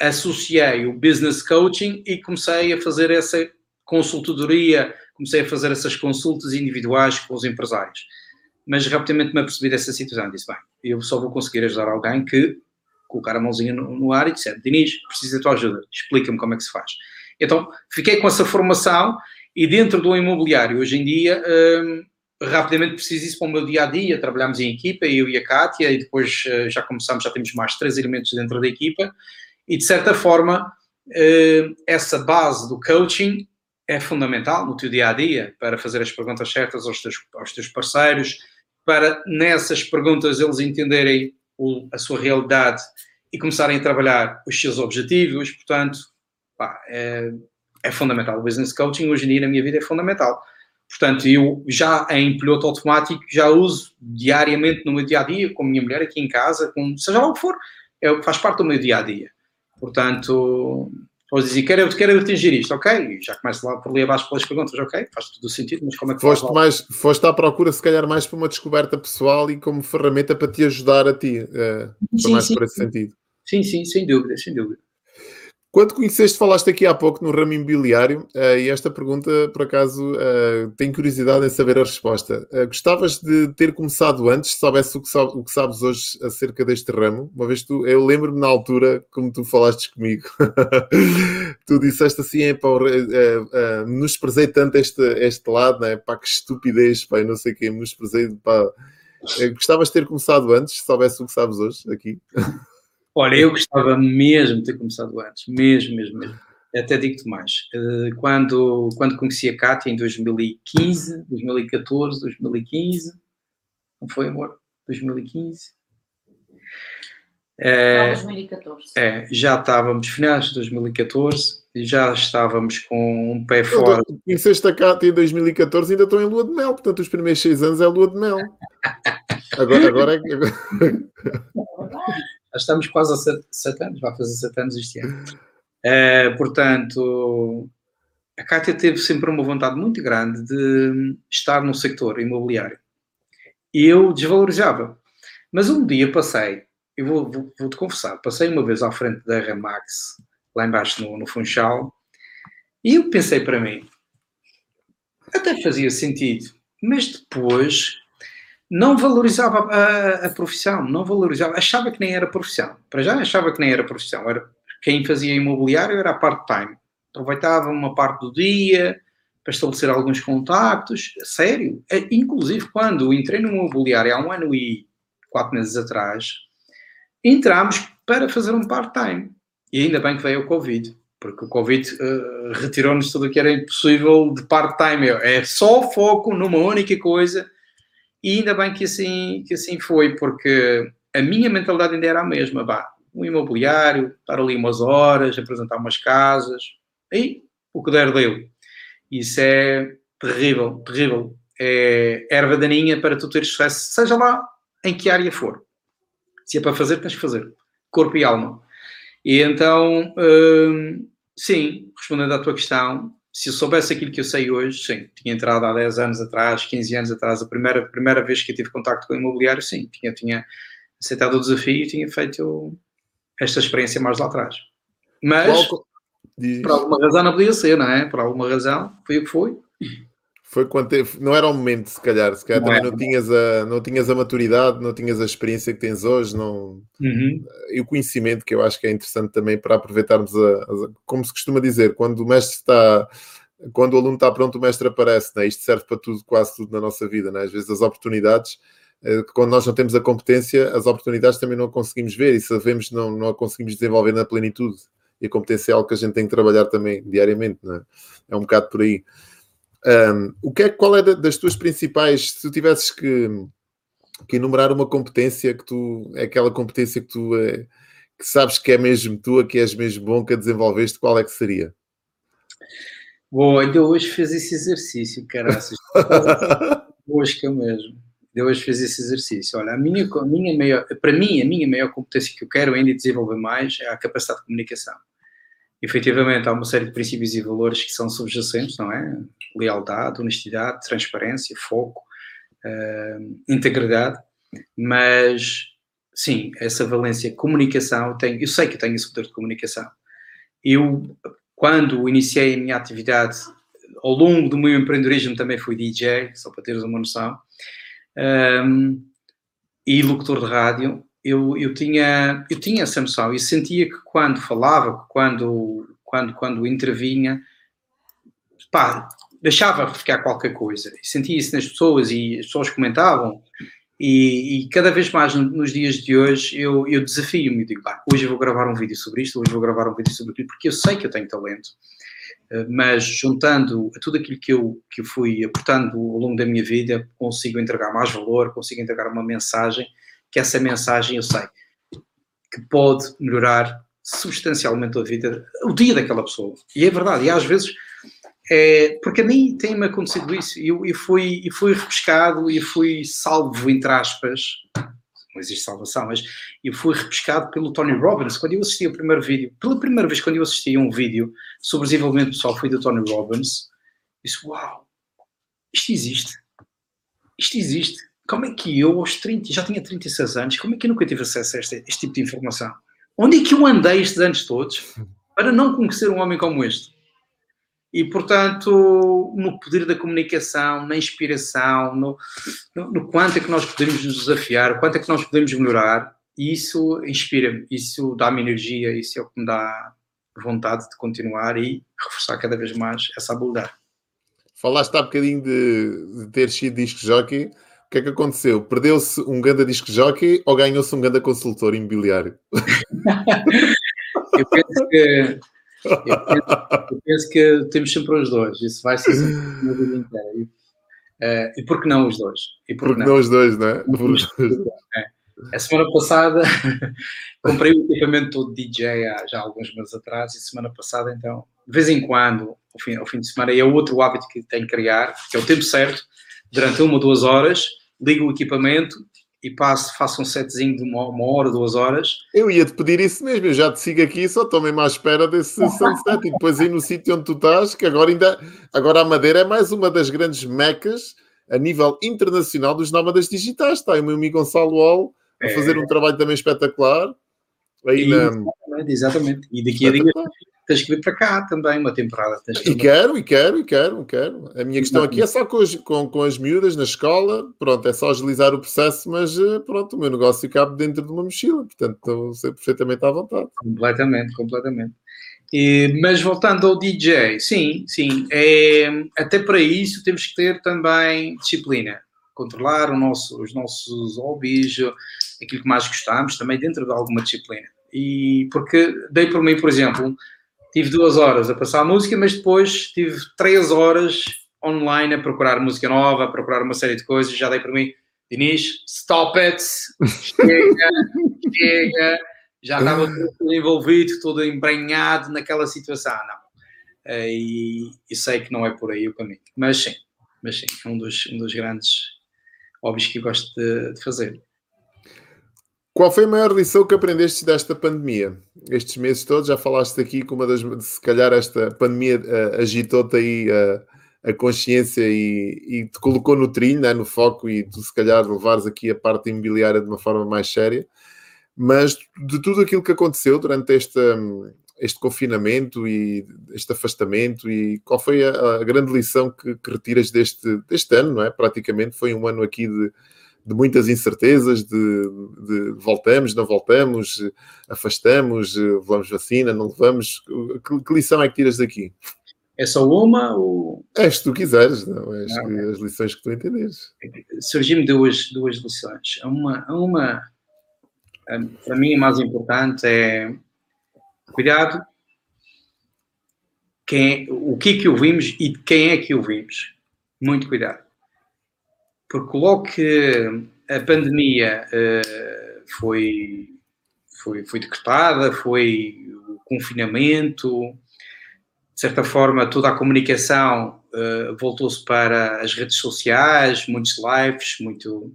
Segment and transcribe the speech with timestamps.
[0.00, 3.50] associei o business coaching e comecei a fazer essa
[3.84, 8.06] consultadoria, comecei a fazer essas consultas individuais com os empresários.
[8.66, 10.30] Mas rapidamente me apercebi dessa situação.
[10.30, 12.58] Disse, bem, eu só vou conseguir ajudar alguém que
[13.08, 16.52] colocar a mãozinha no, no ar e disser, Dinis, preciso da tua ajuda, explica-me como
[16.52, 16.92] é que se faz.
[17.40, 19.16] Então, fiquei com essa formação
[19.56, 21.42] e dentro do imobiliário, hoje em dia,
[21.82, 22.04] hum,
[22.42, 25.98] rapidamente preciso isso para o meu dia-a-dia, trabalhamos em equipa, eu e a Kátia, e
[25.98, 29.12] depois uh, já começamos, já temos mais três elementos dentro da equipa,
[29.66, 30.72] e de certa forma,
[31.08, 33.46] uh, essa base do coaching
[33.88, 38.38] é fundamental no teu dia-a-dia, para fazer as perguntas certas aos teus, aos teus parceiros,
[38.84, 41.34] para nessas perguntas eles entenderem
[41.92, 42.80] a sua realidade
[43.32, 45.50] e começarem a trabalhar os seus objetivos.
[45.50, 45.98] Portanto,
[46.56, 47.30] pá, é,
[47.82, 48.38] é, fundamental.
[48.38, 50.40] O business coaching hoje em dia na minha vida é fundamental.
[50.88, 55.62] Portanto, eu já em piloto automático já uso diariamente no meu dia a dia, com
[55.62, 57.56] a minha mulher aqui em casa, com seja lá o que for,
[58.00, 59.30] é, faz parte do meu dia a dia.
[59.78, 60.90] Portanto,
[61.30, 63.18] Podes dizer, quero, quero atingir isto, ok?
[63.20, 65.06] Já começo lá por ali abaixo pelas perguntas, ok?
[65.12, 67.82] Faz todo o sentido, mas como é que foste faz, mais Foste à procura, se
[67.82, 72.18] calhar, mais para uma descoberta pessoal e como ferramenta para te ajudar a ti, uh,
[72.18, 72.82] sim, mais sim, por esse sim.
[72.82, 73.14] sentido.
[73.44, 74.80] Sim, sim, sem dúvida, sem dúvida.
[75.78, 80.10] Quando conheceste, falaste aqui há pouco no ramo imobiliário, uh, e esta pergunta, por acaso,
[80.10, 82.48] uh, tenho curiosidade em saber a resposta.
[82.50, 86.64] Uh, gostavas de ter começado antes, se soubesse o que, o que sabes hoje acerca
[86.64, 87.30] deste ramo?
[87.32, 90.24] Uma vez tu, eu lembro-me na altura, como tu falaste comigo,
[91.64, 92.70] tu disseste assim, é, pá,
[93.86, 95.96] nos prezei tanto este, este lado, né?
[95.96, 98.68] pá, que estupidez, pá, não sei o quê, nos prezei, pá.
[99.54, 102.18] Gostavas de ter começado antes, se soubesse o que sabes hoje aqui?
[103.14, 106.38] Olha, eu gostava mesmo de ter começado antes, mesmo, mesmo, mesmo.
[106.76, 107.68] Até digo-te mais.
[107.74, 113.12] Eh, quando, quando conheci a Kátia em 2015, 2014, 2015,
[114.00, 114.58] não foi, amor?
[114.86, 115.72] 2015?
[117.60, 118.92] É, 2014.
[118.96, 124.02] É, já estávamos, finais de 2014, já estávamos com um pé fora.
[124.24, 127.62] Conheceste a Cátia em 2014 ainda estou em lua de mel, portanto os primeiros seis
[127.62, 128.38] anos é lua de mel.
[129.58, 130.20] Agora, agora é.
[132.58, 135.24] Já estamos quase a sete, sete anos, vai fazer sete anos este ano.
[135.86, 137.70] Uh, portanto,
[138.36, 142.76] a Cátia teve sempre uma vontade muito grande de estar no sector imobiliário.
[143.72, 144.98] E eu desvalorizava.
[145.52, 146.64] Mas um dia passei,
[146.96, 150.16] eu vou, vou, vou te confessar, passei uma vez à frente da Remax,
[150.54, 151.94] lá embaixo no, no Funchal,
[152.82, 153.88] e eu pensei para mim,
[155.32, 156.52] até fazia sentido,
[156.82, 157.98] mas depois
[158.70, 162.76] não valorizava a, a, profissão, não valorizava, achava que nem era profissão.
[162.90, 164.28] Para já achava que nem era profissão.
[164.28, 164.44] Era,
[164.82, 166.76] quem fazia imobiliário era part-time.
[167.14, 169.00] Aproveitava uma parte do dia
[169.42, 171.14] para estabelecer alguns contactos.
[171.24, 171.82] Sério.
[172.10, 174.86] Inclusive, quando entrei no imobiliário há um ano e
[175.30, 176.34] quatro meses atrás,
[177.24, 179.30] entramos para fazer um part-time.
[179.72, 183.38] E ainda bem que veio o Covid, porque o Covid uh, retirou-nos tudo o que
[183.38, 185.08] era impossível de part-time.
[185.08, 187.50] É só foco numa única coisa
[188.22, 192.24] e ainda bem que assim, que assim foi, porque a minha mentalidade ainda era a
[192.24, 192.64] mesma.
[192.64, 196.62] Bah, um imobiliário, estar ali umas horas, apresentar umas casas,
[197.12, 197.42] e
[197.72, 198.48] o que der deu.
[199.10, 201.36] Isso é terrível, terrível.
[201.60, 204.46] É erva daninha para tu teres sucesso, seja lá
[204.84, 205.62] em que área for.
[206.46, 207.52] Se é para fazer, tens que fazer.
[207.90, 208.62] Corpo e alma.
[209.24, 214.50] E então, hum, sim, respondendo à tua questão, se eu soubesse aquilo que eu sei
[214.50, 218.42] hoje, sim, tinha entrado há 10 anos atrás, 15 anos atrás, a primeira, primeira vez
[218.42, 220.44] que eu tive contacto com o imobiliário, sim, tinha, tinha
[221.00, 222.76] aceitado o desafio e tinha feito
[223.40, 224.56] esta experiência mais lá atrás.
[225.22, 225.68] Mas,
[226.62, 228.06] por alguma razão não podia ser, não é?
[228.06, 229.56] Por alguma razão, foi o que foi.
[230.50, 232.90] Foi quando teve, não era o momento, se calhar, se calhar não também é.
[232.90, 236.82] não tinhas, a, não tinhas a maturidade, não tinhas a experiência que tens hoje, não,
[236.98, 237.44] uhum.
[237.68, 241.22] e o conhecimento que eu acho que é interessante também para aproveitarmos a, a, como
[241.22, 243.06] se costuma dizer, quando o mestre está,
[243.74, 245.46] quando o aluno está pronto, o mestre aparece, né?
[245.46, 247.42] isto serve para tudo, quase tudo na nossa vida, né?
[247.42, 248.58] às vezes as oportunidades,
[249.04, 252.40] eh, quando nós não temos a competência, as oportunidades também não a conseguimos ver e
[252.40, 254.78] sabemos não, não a conseguimos desenvolver na plenitude,
[255.20, 257.82] e a competência é algo que a gente tem que trabalhar também diariamente, né?
[258.30, 259.04] é um bocado por aí.
[259.88, 263.26] Um, o que é, qual é das tuas principais, se tu tivesses que,
[264.28, 267.66] que enumerar uma competência que tu, é aquela competência que tu é,
[268.18, 271.24] que sabes que é mesmo tua, que és mesmo bom, que a desenvolveste, qual é
[271.24, 271.74] que seria?
[273.30, 275.78] Bom, ainda hoje fez esse exercício, caraças.
[277.08, 277.96] Mosca mesmo.
[278.34, 279.58] Eu hoje fiz esse exercício.
[279.58, 282.74] Olha, a minha, a minha maior, para mim, a minha maior competência que eu quero
[282.74, 284.94] ainda desenvolver mais é a capacidade de comunicação.
[285.80, 289.16] Efetivamente, há uma série de princípios e valores que são subjacentes, não é?
[289.56, 292.02] Lealdade, honestidade, transparência, foco,
[292.64, 294.18] uh, integridade,
[294.76, 295.66] mas
[296.14, 299.88] sim, essa valência comunicação, eu, tenho, eu sei que eu tenho esse poder de comunicação.
[300.64, 301.16] Eu,
[301.54, 303.38] quando iniciei a minha atividade,
[304.02, 307.38] ao longo do meu empreendedorismo também fui DJ, só para teres uma noção,
[308.66, 309.00] um,
[309.86, 314.40] e locutor de rádio, eu, eu, tinha, eu tinha essa noção e sentia que quando
[314.40, 317.40] falava, quando, quando, quando intervinha,
[318.70, 319.08] pá,
[319.42, 320.92] deixava ficar qualquer coisa.
[321.02, 323.42] Sentia isso nas pessoas e as pessoas comentavam.
[324.00, 327.64] E, e cada vez mais nos dias de hoje eu, eu desafio-me.
[327.64, 330.12] Digo, pá, hoje eu vou gravar um vídeo sobre isto, hoje vou gravar um vídeo
[330.12, 331.70] sobre aquilo, porque eu sei que eu tenho talento.
[332.50, 336.64] Eh, mas juntando tudo aquilo que eu, que eu fui aportando ao longo da minha
[336.64, 339.86] vida, consigo entregar mais valor, consigo entregar uma mensagem,
[340.30, 341.46] que essa mensagem eu sei
[342.52, 346.54] que pode melhorar substancialmente a vida, o dia daquela pessoa.
[346.74, 347.74] E é verdade, e às vezes,
[348.50, 352.60] é, porque a mim tem-me acontecido isso, e eu, eu, fui, eu fui repescado e
[352.60, 354.40] fui salvo, entre aspas,
[355.34, 356.22] não existe salvação, mas
[356.64, 358.38] eu fui repescado pelo Tony Robbins.
[358.38, 361.32] Quando eu assisti o primeiro vídeo, pela primeira vez quando eu assisti a um vídeo
[361.60, 363.68] sobre desenvolvimento pessoal, foi do Tony Robbins,
[364.24, 364.88] disse: Uau,
[365.72, 366.32] isto existe.
[367.38, 368.07] Isto existe.
[368.28, 371.06] Como é que eu, aos 30, já tinha 36 anos, como é que eu nunca
[371.06, 372.72] tive acesso a este, este tipo de informação?
[373.16, 374.94] Onde é que eu andei estes anos todos
[375.34, 376.94] para não conhecer um homem como este?
[377.90, 382.18] E, portanto, no poder da comunicação, na inspiração, no,
[382.76, 386.14] no, no quanto é que nós podemos nos desafiar, quanto é que nós podemos melhorar,
[386.36, 389.94] isso inspira-me, isso dá-me energia, isso é o que me dá
[390.42, 393.72] vontade de continuar e reforçar cada vez mais essa habilidade.
[394.54, 397.50] Falaste há bocadinho de, de ter sido disco jockey.
[397.88, 398.62] O que é que aconteceu?
[398.62, 402.38] Perdeu-se um ganda disco jockey ou ganhou-se um ganda consultor imobiliário?
[404.36, 405.40] Eu penso que
[405.84, 406.18] eu penso,
[406.92, 410.32] eu penso, que temos sempre os dois, isso vai ser sempre a vida inteira.
[410.36, 412.40] E, uh, e por que não os dois?
[412.68, 413.06] E por, que não?
[413.06, 413.84] não os dois, não é?
[414.96, 415.04] é.
[415.54, 416.42] A semana passada
[417.42, 421.72] comprei o equipamento todo DJ há já alguns meses atrás e semana passada, então, de
[421.72, 424.74] vez em quando, ao fim, ao fim de semana, é outro hábito que tenho que
[424.76, 426.02] criar, que é o tempo certo,
[426.52, 427.68] durante uma ou duas horas,
[428.00, 428.96] ligo o equipamento
[429.42, 432.18] e passo, faço um setzinho de uma, uma hora, duas horas.
[432.34, 434.86] Eu ia te pedir isso mesmo, eu já te sigo aqui, só estou mesmo à
[434.86, 438.38] espera desse sunset e depois aí no sítio onde tu estás, que agora ainda,
[438.72, 441.14] agora a Madeira é mais uma das grandes mecas
[441.50, 443.78] a nível internacional dos nómadas digitais.
[443.78, 445.50] Está aí o meu amigo Gonçalo Ol a é.
[445.50, 447.14] fazer um trabalho também espetacular.
[447.86, 448.24] Aí e, na...
[448.26, 449.48] Exatamente, exatamente.
[449.52, 450.12] E daqui a dias
[450.68, 452.40] tens que vir para cá também, uma temporada.
[452.46, 454.52] e quero, e quero, e quero, quero.
[454.54, 457.88] A minha questão aqui é só com as, com, com as miúdas na escola, pronto,
[457.88, 461.24] é só agilizar o processo, mas eh, pronto, o meu negócio cabe dentro de uma
[461.24, 463.48] mochila, portanto estou ser perfeitamente à vontade.
[463.56, 464.92] Completamente, completamente.
[465.50, 471.34] E, mas voltando ao DJ, sim, sim, é, até para isso temos que ter também
[471.36, 471.98] disciplina,
[472.34, 474.76] controlar nosso, os nossos hobbies,
[475.42, 477.66] aquilo que mais gostamos, também dentro de alguma disciplina.
[477.90, 480.14] E porque dei por mim, por exemplo,
[480.72, 484.24] tive duas horas a passar a música, mas depois tive três horas
[484.64, 487.36] online a procurar música nova, a procurar uma série de coisas.
[487.36, 487.92] Já dei para mim,
[488.30, 489.62] Dinis, stop it,
[490.06, 490.88] chega,
[491.56, 492.18] chega.
[492.62, 493.06] Já estava
[493.38, 496.12] todo envolvido, todo embranhado naquela situação.
[496.12, 496.48] Não.
[497.06, 499.40] Eh, e, e, sei que não é por aí o caminho.
[499.56, 499.94] Mas sim,
[500.42, 502.18] mas sim, é um dos, um dos grandes
[502.82, 504.42] hobbies que eu gosto de, de fazer.
[505.98, 508.38] Qual foi a maior lição que aprendeste desta pandemia?
[508.70, 510.60] Estes meses todos, já falaste aqui que uma das.
[510.84, 513.82] Se calhar esta pandemia uh, agitou-te aí uh,
[514.22, 518.24] a consciência e, e, te colocou no trilho, né, no foco, e tu se calhar
[518.24, 520.86] levares aqui a parte imobiliária de uma forma mais séria.
[521.56, 523.98] Mas de tudo aquilo que aconteceu durante este,
[524.78, 530.12] este confinamento e este afastamento, e qual foi a, a grande lição que, que, retiras
[530.12, 531.30] deste, deste ano, não é?
[531.32, 532.92] Praticamente foi um ano aqui de
[533.44, 535.02] de muitas incertezas, de,
[535.46, 537.22] de, voltamos, não voltamos,
[537.68, 540.22] afastamos, levamos vacina, não levamos.
[540.66, 541.92] Que, que, lição é que tiras daqui?
[542.58, 543.84] É só uma ou...
[543.96, 546.92] É, se tu quiseres, não, é não, as lições que tu entendes.
[547.40, 549.20] Surgiram duas, duas lições.
[549.24, 550.22] Uma, uma,
[551.64, 553.34] para mim, a mais importante é
[554.32, 554.84] cuidado
[556.86, 559.74] quem, é, o que é que ouvimos e de quem é que ouvimos.
[560.20, 560.87] Muito cuidado
[562.08, 566.48] porque logo que a pandemia uh, foi,
[567.22, 570.72] foi, foi decretada, foi o confinamento,
[571.78, 578.12] de certa forma, toda a comunicação uh, voltou-se para as redes sociais, muitos lives, muito.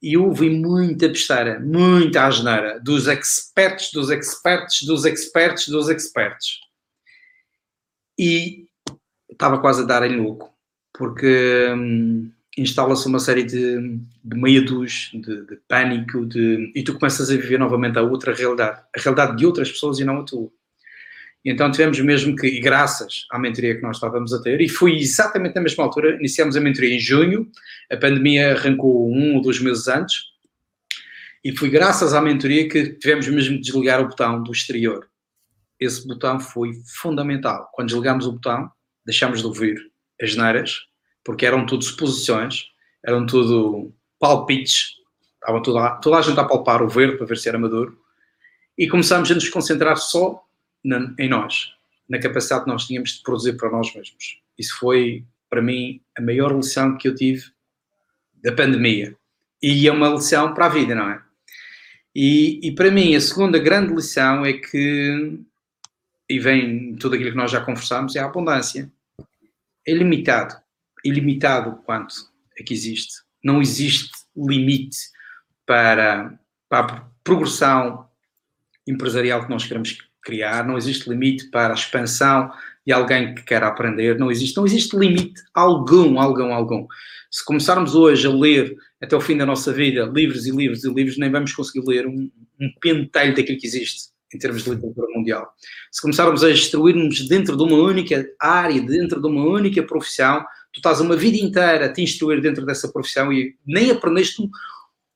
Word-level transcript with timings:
E 0.00 0.16
houve 0.18 0.50
muita 0.50 1.08
besteira, 1.08 1.58
muita 1.58 2.26
asneira 2.26 2.78
dos 2.78 3.08
experts, 3.08 3.90
dos 3.90 4.10
experts, 4.10 4.82
dos 4.86 5.04
experts, 5.06 5.66
dos 5.66 5.88
experts. 5.88 6.60
E 8.18 8.66
estava 9.28 9.58
quase 9.58 9.82
a 9.82 9.86
dar 9.86 10.08
em 10.08 10.20
louco, 10.20 10.54
porque 10.92 11.72
hum, 11.74 12.30
instala-se 12.56 13.06
uma 13.06 13.18
série 13.18 13.42
de, 13.42 13.98
de 14.24 14.36
medos, 14.36 15.10
de, 15.12 15.46
de 15.46 15.56
pânico, 15.68 16.24
de, 16.26 16.72
e 16.74 16.82
tu 16.82 16.98
começas 16.98 17.30
a 17.30 17.36
viver 17.36 17.58
novamente 17.58 17.98
a 17.98 18.02
outra 18.02 18.32
realidade, 18.34 18.80
a 18.96 19.00
realidade 19.00 19.36
de 19.36 19.46
outras 19.46 19.70
pessoas 19.70 19.98
e 19.98 20.04
não 20.04 20.20
a 20.20 20.24
tua. 20.24 20.50
Então 21.44 21.70
tivemos 21.70 22.00
mesmo 22.00 22.34
que, 22.34 22.46
e 22.46 22.60
graças 22.60 23.26
à 23.30 23.38
mentoria 23.38 23.74
que 23.74 23.82
nós 23.82 23.96
estávamos 23.96 24.32
a 24.32 24.40
ter, 24.40 24.60
e 24.60 24.68
foi 24.68 24.96
exatamente 24.96 25.54
na 25.54 25.60
mesma 25.60 25.84
altura, 25.84 26.14
iniciamos 26.14 26.56
a 26.56 26.60
mentoria 26.60 26.94
em 26.94 26.98
junho, 26.98 27.50
a 27.92 27.96
pandemia 27.96 28.52
arrancou 28.52 29.10
um 29.12 29.34
ou 29.34 29.42
dois 29.42 29.60
meses 29.60 29.86
antes, 29.88 30.16
e 31.44 31.54
foi 31.54 31.68
graças 31.68 32.14
à 32.14 32.22
mentoria 32.22 32.66
que 32.68 32.94
tivemos 32.94 33.28
mesmo 33.28 33.56
que 33.56 33.62
desligar 33.62 34.00
o 34.00 34.08
botão 34.08 34.42
do 34.42 34.50
exterior. 34.50 35.06
Esse 35.78 36.06
botão 36.06 36.40
foi 36.40 36.72
fundamental. 36.86 37.68
Quando 37.74 37.88
desligamos 37.88 38.26
o 38.26 38.32
botão, 38.32 38.70
deixámos 39.04 39.40
de 39.40 39.46
ouvir 39.46 39.76
as 40.22 40.34
neiras, 40.34 40.86
porque 41.24 41.46
eram 41.46 41.64
tudo 41.66 41.82
suposições, 41.82 42.70
eram 43.02 43.26
tudo 43.26 43.92
palpites, 44.18 44.94
estava 45.34 45.62
toda, 45.62 45.90
toda 45.96 46.18
a 46.18 46.22
gente 46.22 46.38
a 46.38 46.44
palpar 46.44 46.82
o 46.82 46.88
verde 46.88 47.16
para 47.16 47.26
ver 47.26 47.38
se 47.38 47.48
era 47.48 47.58
maduro, 47.58 47.98
e 48.76 48.88
começámos 48.88 49.30
a 49.30 49.34
nos 49.34 49.48
concentrar 49.48 49.96
só 49.96 50.44
na, 50.84 51.14
em 51.18 51.28
nós, 51.28 51.72
na 52.08 52.18
capacidade 52.18 52.64
que 52.64 52.70
nós 52.70 52.86
tínhamos 52.86 53.10
de 53.10 53.22
produzir 53.22 53.56
para 53.56 53.70
nós 53.70 53.94
mesmos. 53.94 54.40
Isso 54.58 54.78
foi, 54.78 55.24
para 55.48 55.62
mim, 55.62 56.00
a 56.16 56.22
maior 56.22 56.54
lição 56.54 56.96
que 56.96 57.08
eu 57.08 57.14
tive 57.14 57.44
da 58.42 58.52
pandemia. 58.52 59.16
E 59.62 59.88
é 59.88 59.92
uma 59.92 60.08
lição 60.08 60.52
para 60.52 60.66
a 60.66 60.68
vida, 60.68 60.94
não 60.94 61.08
é? 61.08 61.22
E, 62.14 62.60
e 62.62 62.74
para 62.74 62.90
mim, 62.90 63.14
a 63.14 63.20
segunda 63.20 63.58
grande 63.58 63.92
lição 63.92 64.44
é 64.44 64.52
que, 64.52 65.40
e 66.28 66.38
vem 66.38 66.94
tudo 66.96 67.14
aquilo 67.14 67.30
que 67.30 67.36
nós 67.36 67.50
já 67.50 67.60
conversamos, 67.60 68.14
é 68.14 68.20
a 68.20 68.26
abundância. 68.26 68.90
É 69.86 69.92
limitado. 69.92 70.54
Ilimitado 71.04 71.80
quanto 71.84 72.14
é 72.58 72.62
que 72.62 72.72
existe. 72.72 73.14
Não 73.42 73.60
existe 73.60 74.10
limite 74.36 74.96
para, 75.66 76.38
para 76.68 76.86
a 76.86 77.00
progressão 77.22 78.08
empresarial 78.86 79.44
que 79.44 79.50
nós 79.50 79.66
queremos 79.66 79.98
criar, 80.22 80.66
não 80.66 80.78
existe 80.78 81.08
limite 81.08 81.50
para 81.50 81.72
a 81.72 81.76
expansão 81.76 82.50
de 82.86 82.92
alguém 82.92 83.34
que 83.34 83.42
quer 83.42 83.62
aprender, 83.62 84.18
não 84.18 84.30
existe, 84.30 84.56
não 84.56 84.66
existe 84.66 84.96
limite 84.96 85.40
algum, 85.54 86.18
algum, 86.20 86.52
algum. 86.52 86.86
Se 87.30 87.44
começarmos 87.44 87.94
hoje 87.94 88.26
a 88.26 88.30
ler 88.30 88.74
até 89.00 89.16
o 89.16 89.20
fim 89.20 89.36
da 89.36 89.46
nossa 89.46 89.72
vida 89.72 90.04
livros 90.04 90.46
e 90.46 90.50
livros 90.50 90.84
e 90.84 90.92
livros, 90.92 91.18
nem 91.18 91.30
vamos 91.30 91.52
conseguir 91.52 91.86
ler 91.86 92.06
um, 92.06 92.30
um 92.60 92.72
pentelho 92.80 93.34
daquilo 93.34 93.58
que 93.58 93.66
existe 93.66 94.12
em 94.34 94.38
termos 94.38 94.64
de 94.64 94.70
literatura 94.70 95.06
mundial. 95.14 95.54
Se 95.90 96.02
começarmos 96.02 96.42
a 96.42 96.50
instruir-nos 96.50 97.26
dentro 97.28 97.56
de 97.56 97.62
uma 97.62 97.76
única 97.76 98.26
área, 98.40 98.80
dentro 98.82 99.20
de 99.20 99.26
uma 99.26 99.44
única 99.46 99.82
profissão, 99.82 100.44
tu 100.74 100.78
estás 100.78 101.00
uma 101.00 101.16
vida 101.16 101.38
inteira 101.38 101.86
a 101.86 101.92
te 101.92 102.02
instruir 102.02 102.42
dentro 102.42 102.66
dessa 102.66 102.88
profissão 102.88 103.32
e 103.32 103.56
nem 103.66 103.90
aprendeste 103.90 104.42
um, 104.42 104.50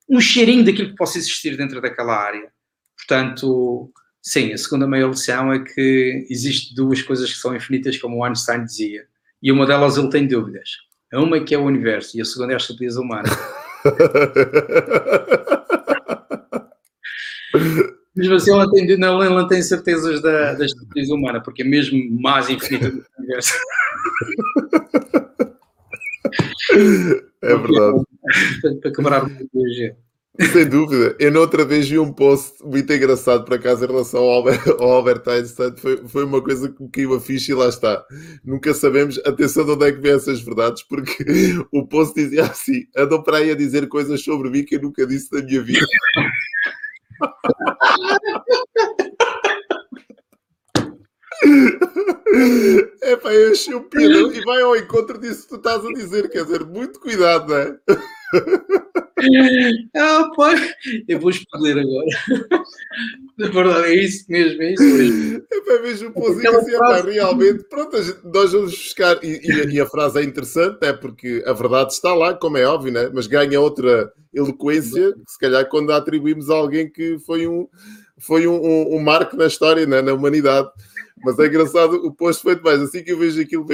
um 0.09 0.21
cheirinho 0.21 0.65
daquilo 0.65 0.91
que 0.91 0.97
possa 0.97 1.19
existir 1.19 1.57
dentro 1.57 1.81
daquela 1.81 2.17
área. 2.17 2.51
Portanto, 2.97 3.91
Sim, 4.23 4.53
a 4.53 4.59
segunda 4.59 4.87
maior 4.87 5.09
lição 5.09 5.51
é 5.53 5.61
que 5.61 6.27
existem 6.29 6.75
duas 6.75 7.01
coisas 7.01 7.33
que 7.33 7.39
são 7.39 7.57
infinitas, 7.57 7.97
como 7.97 8.19
o 8.19 8.25
Einstein 8.25 8.63
dizia, 8.63 9.07
e 9.43 9.51
uma 9.51 9.67
delas 9.67 9.97
ele 9.97 10.11
tem 10.11 10.27
dúvidas. 10.27 10.69
A 11.11 11.19
uma 11.19 11.39
é 11.39 11.41
que 11.41 11.55
é 11.55 11.59
o 11.59 11.65
universo 11.65 12.19
e 12.19 12.21
a 12.21 12.25
segunda 12.27 12.53
é 12.53 12.55
a 12.55 12.59
estupidez 12.59 12.99
humana. 12.99 13.31
Mesmo 18.15 18.35
assim, 18.35 18.53
ele 18.53 18.71
tem, 18.71 18.99
não, 18.99 19.19
não 19.19 19.47
tem 19.47 19.63
certezas 19.63 20.21
da, 20.21 20.53
da 20.53 20.67
estupidez 20.67 21.09
humana, 21.09 21.41
porque 21.41 21.63
é 21.63 21.65
mesmo 21.65 21.99
mais 22.21 22.51
infinita 22.51 22.91
do 22.91 23.01
que 23.01 23.07
o 23.17 23.21
universo. 23.21 23.55
É 27.41 27.57
verdade. 27.57 28.03
Para 28.83 28.93
quebrar 28.93 29.25
o 29.25 29.29
biologia. 29.29 29.97
Sem 30.53 30.69
dúvida. 30.69 31.17
Eu 31.19 31.33
na 31.33 31.41
outra 31.41 31.65
vez 31.65 31.89
vi 31.89 31.99
um 31.99 32.13
post 32.13 32.65
muito 32.65 32.93
engraçado 32.93 33.45
para 33.45 33.59
casa 33.59 33.85
em 33.85 33.89
relação 33.89 34.21
ao 34.21 34.31
Albert, 34.31 34.63
ao 34.79 34.93
Albert 34.93 35.23
Einstein. 35.27 35.77
Foi, 35.77 35.97
foi 36.07 36.25
uma 36.25 36.41
coisa 36.41 36.69
que 36.69 36.81
me 36.81 36.89
caiu 36.89 37.15
a 37.15 37.21
ficha 37.21 37.51
e 37.51 37.55
lá 37.57 37.69
está. 37.69 38.05
Nunca 38.45 38.73
sabemos, 38.73 39.19
atenção 39.25 39.65
de 39.65 39.73
onde 39.73 39.87
é 39.87 39.93
que 39.93 40.01
vêm 40.01 40.13
essas 40.13 40.41
verdades, 40.41 40.85
porque 40.85 41.25
o 41.73 41.85
post 41.87 42.15
dizia 42.15 42.45
assim: 42.45 42.85
andam 42.97 43.21
para 43.21 43.39
aí 43.39 43.51
a 43.51 43.57
dizer 43.57 43.89
coisas 43.89 44.23
sobre 44.23 44.49
mim 44.49 44.65
que 44.65 44.77
eu 44.77 44.83
nunca 44.83 45.05
disse 45.05 45.33
na 45.33 45.43
minha 45.43 45.63
vida. 45.63 45.87
É 53.03 53.17
pá, 53.17 53.33
eu 53.33 53.53
achei 53.53 53.75
um 53.75 53.83
piadão 53.83 54.33
e 54.33 54.41
vai 54.45 54.61
ao 54.61 54.77
encontro 54.77 55.19
disso 55.19 55.43
que 55.43 55.49
tu 55.49 55.57
estás 55.57 55.85
a 55.85 55.93
dizer, 55.93 56.29
quer 56.29 56.45
dizer, 56.45 56.65
muito 56.65 57.01
cuidado, 57.01 57.49
não 57.49 57.57
é? 57.57 57.79
Ah, 59.97 60.31
pá, 60.37 60.55
eu 61.09 61.19
vou 61.19 61.31
explodir 61.31 61.77
agora. 61.77 62.07
Na 63.37 63.49
verdade, 63.49 63.89
é 63.89 64.05
isso 64.05 64.25
mesmo, 64.29 64.63
é 64.63 64.73
isso 64.75 64.85
mesmo. 64.85 65.45
É 65.51 65.61
para 65.61 65.83
mesmo 65.83 66.13
pozinho 66.13 66.57
assim, 66.57 66.77
frase... 66.77 67.11
realmente, 67.11 67.65
pronto, 67.65 67.97
nós 68.25 68.53
vamos 68.53 68.71
buscar, 68.71 69.19
e, 69.25 69.41
e, 69.43 69.75
e, 69.75 69.81
a 69.81 69.87
frase 69.87 70.21
é 70.21 70.25
interessante, 70.25 70.79
é 70.83 70.93
porque 70.93 71.43
a 71.47 71.53
verdade 71.53 71.93
está 71.93 72.15
lá, 72.15 72.35
como 72.35 72.59
é 72.59 72.65
óbvio, 72.65 72.93
né? 72.93 73.11
mas 73.13 73.27
ganha 73.27 73.61
outra 73.61 74.13
eloquência, 74.33 75.15
se 75.27 75.39
calhar 75.39 75.69
quando 75.69 75.91
a 75.91 75.97
atribuímos 75.97 76.49
a 76.49 76.55
alguém 76.55 76.89
que 76.89 77.19
foi 77.21 77.49
um, 77.49 77.67
foi 78.19 78.47
um, 78.47 78.55
um, 78.55 78.97
um 78.97 79.01
marco 79.01 79.37
na 79.37 79.47
história, 79.47 79.87
né? 79.87 80.03
na 80.03 80.13
humanidade. 80.13 80.69
Mas 81.25 81.39
é 81.39 81.47
engraçado, 81.47 81.95
o 81.95 82.13
post 82.13 82.43
foi 82.43 82.55
demais. 82.57 82.81
Assim 82.81 83.03
que 83.03 83.13
eu 83.13 83.19
vejo 83.19 83.41
aquilo, 83.41 83.67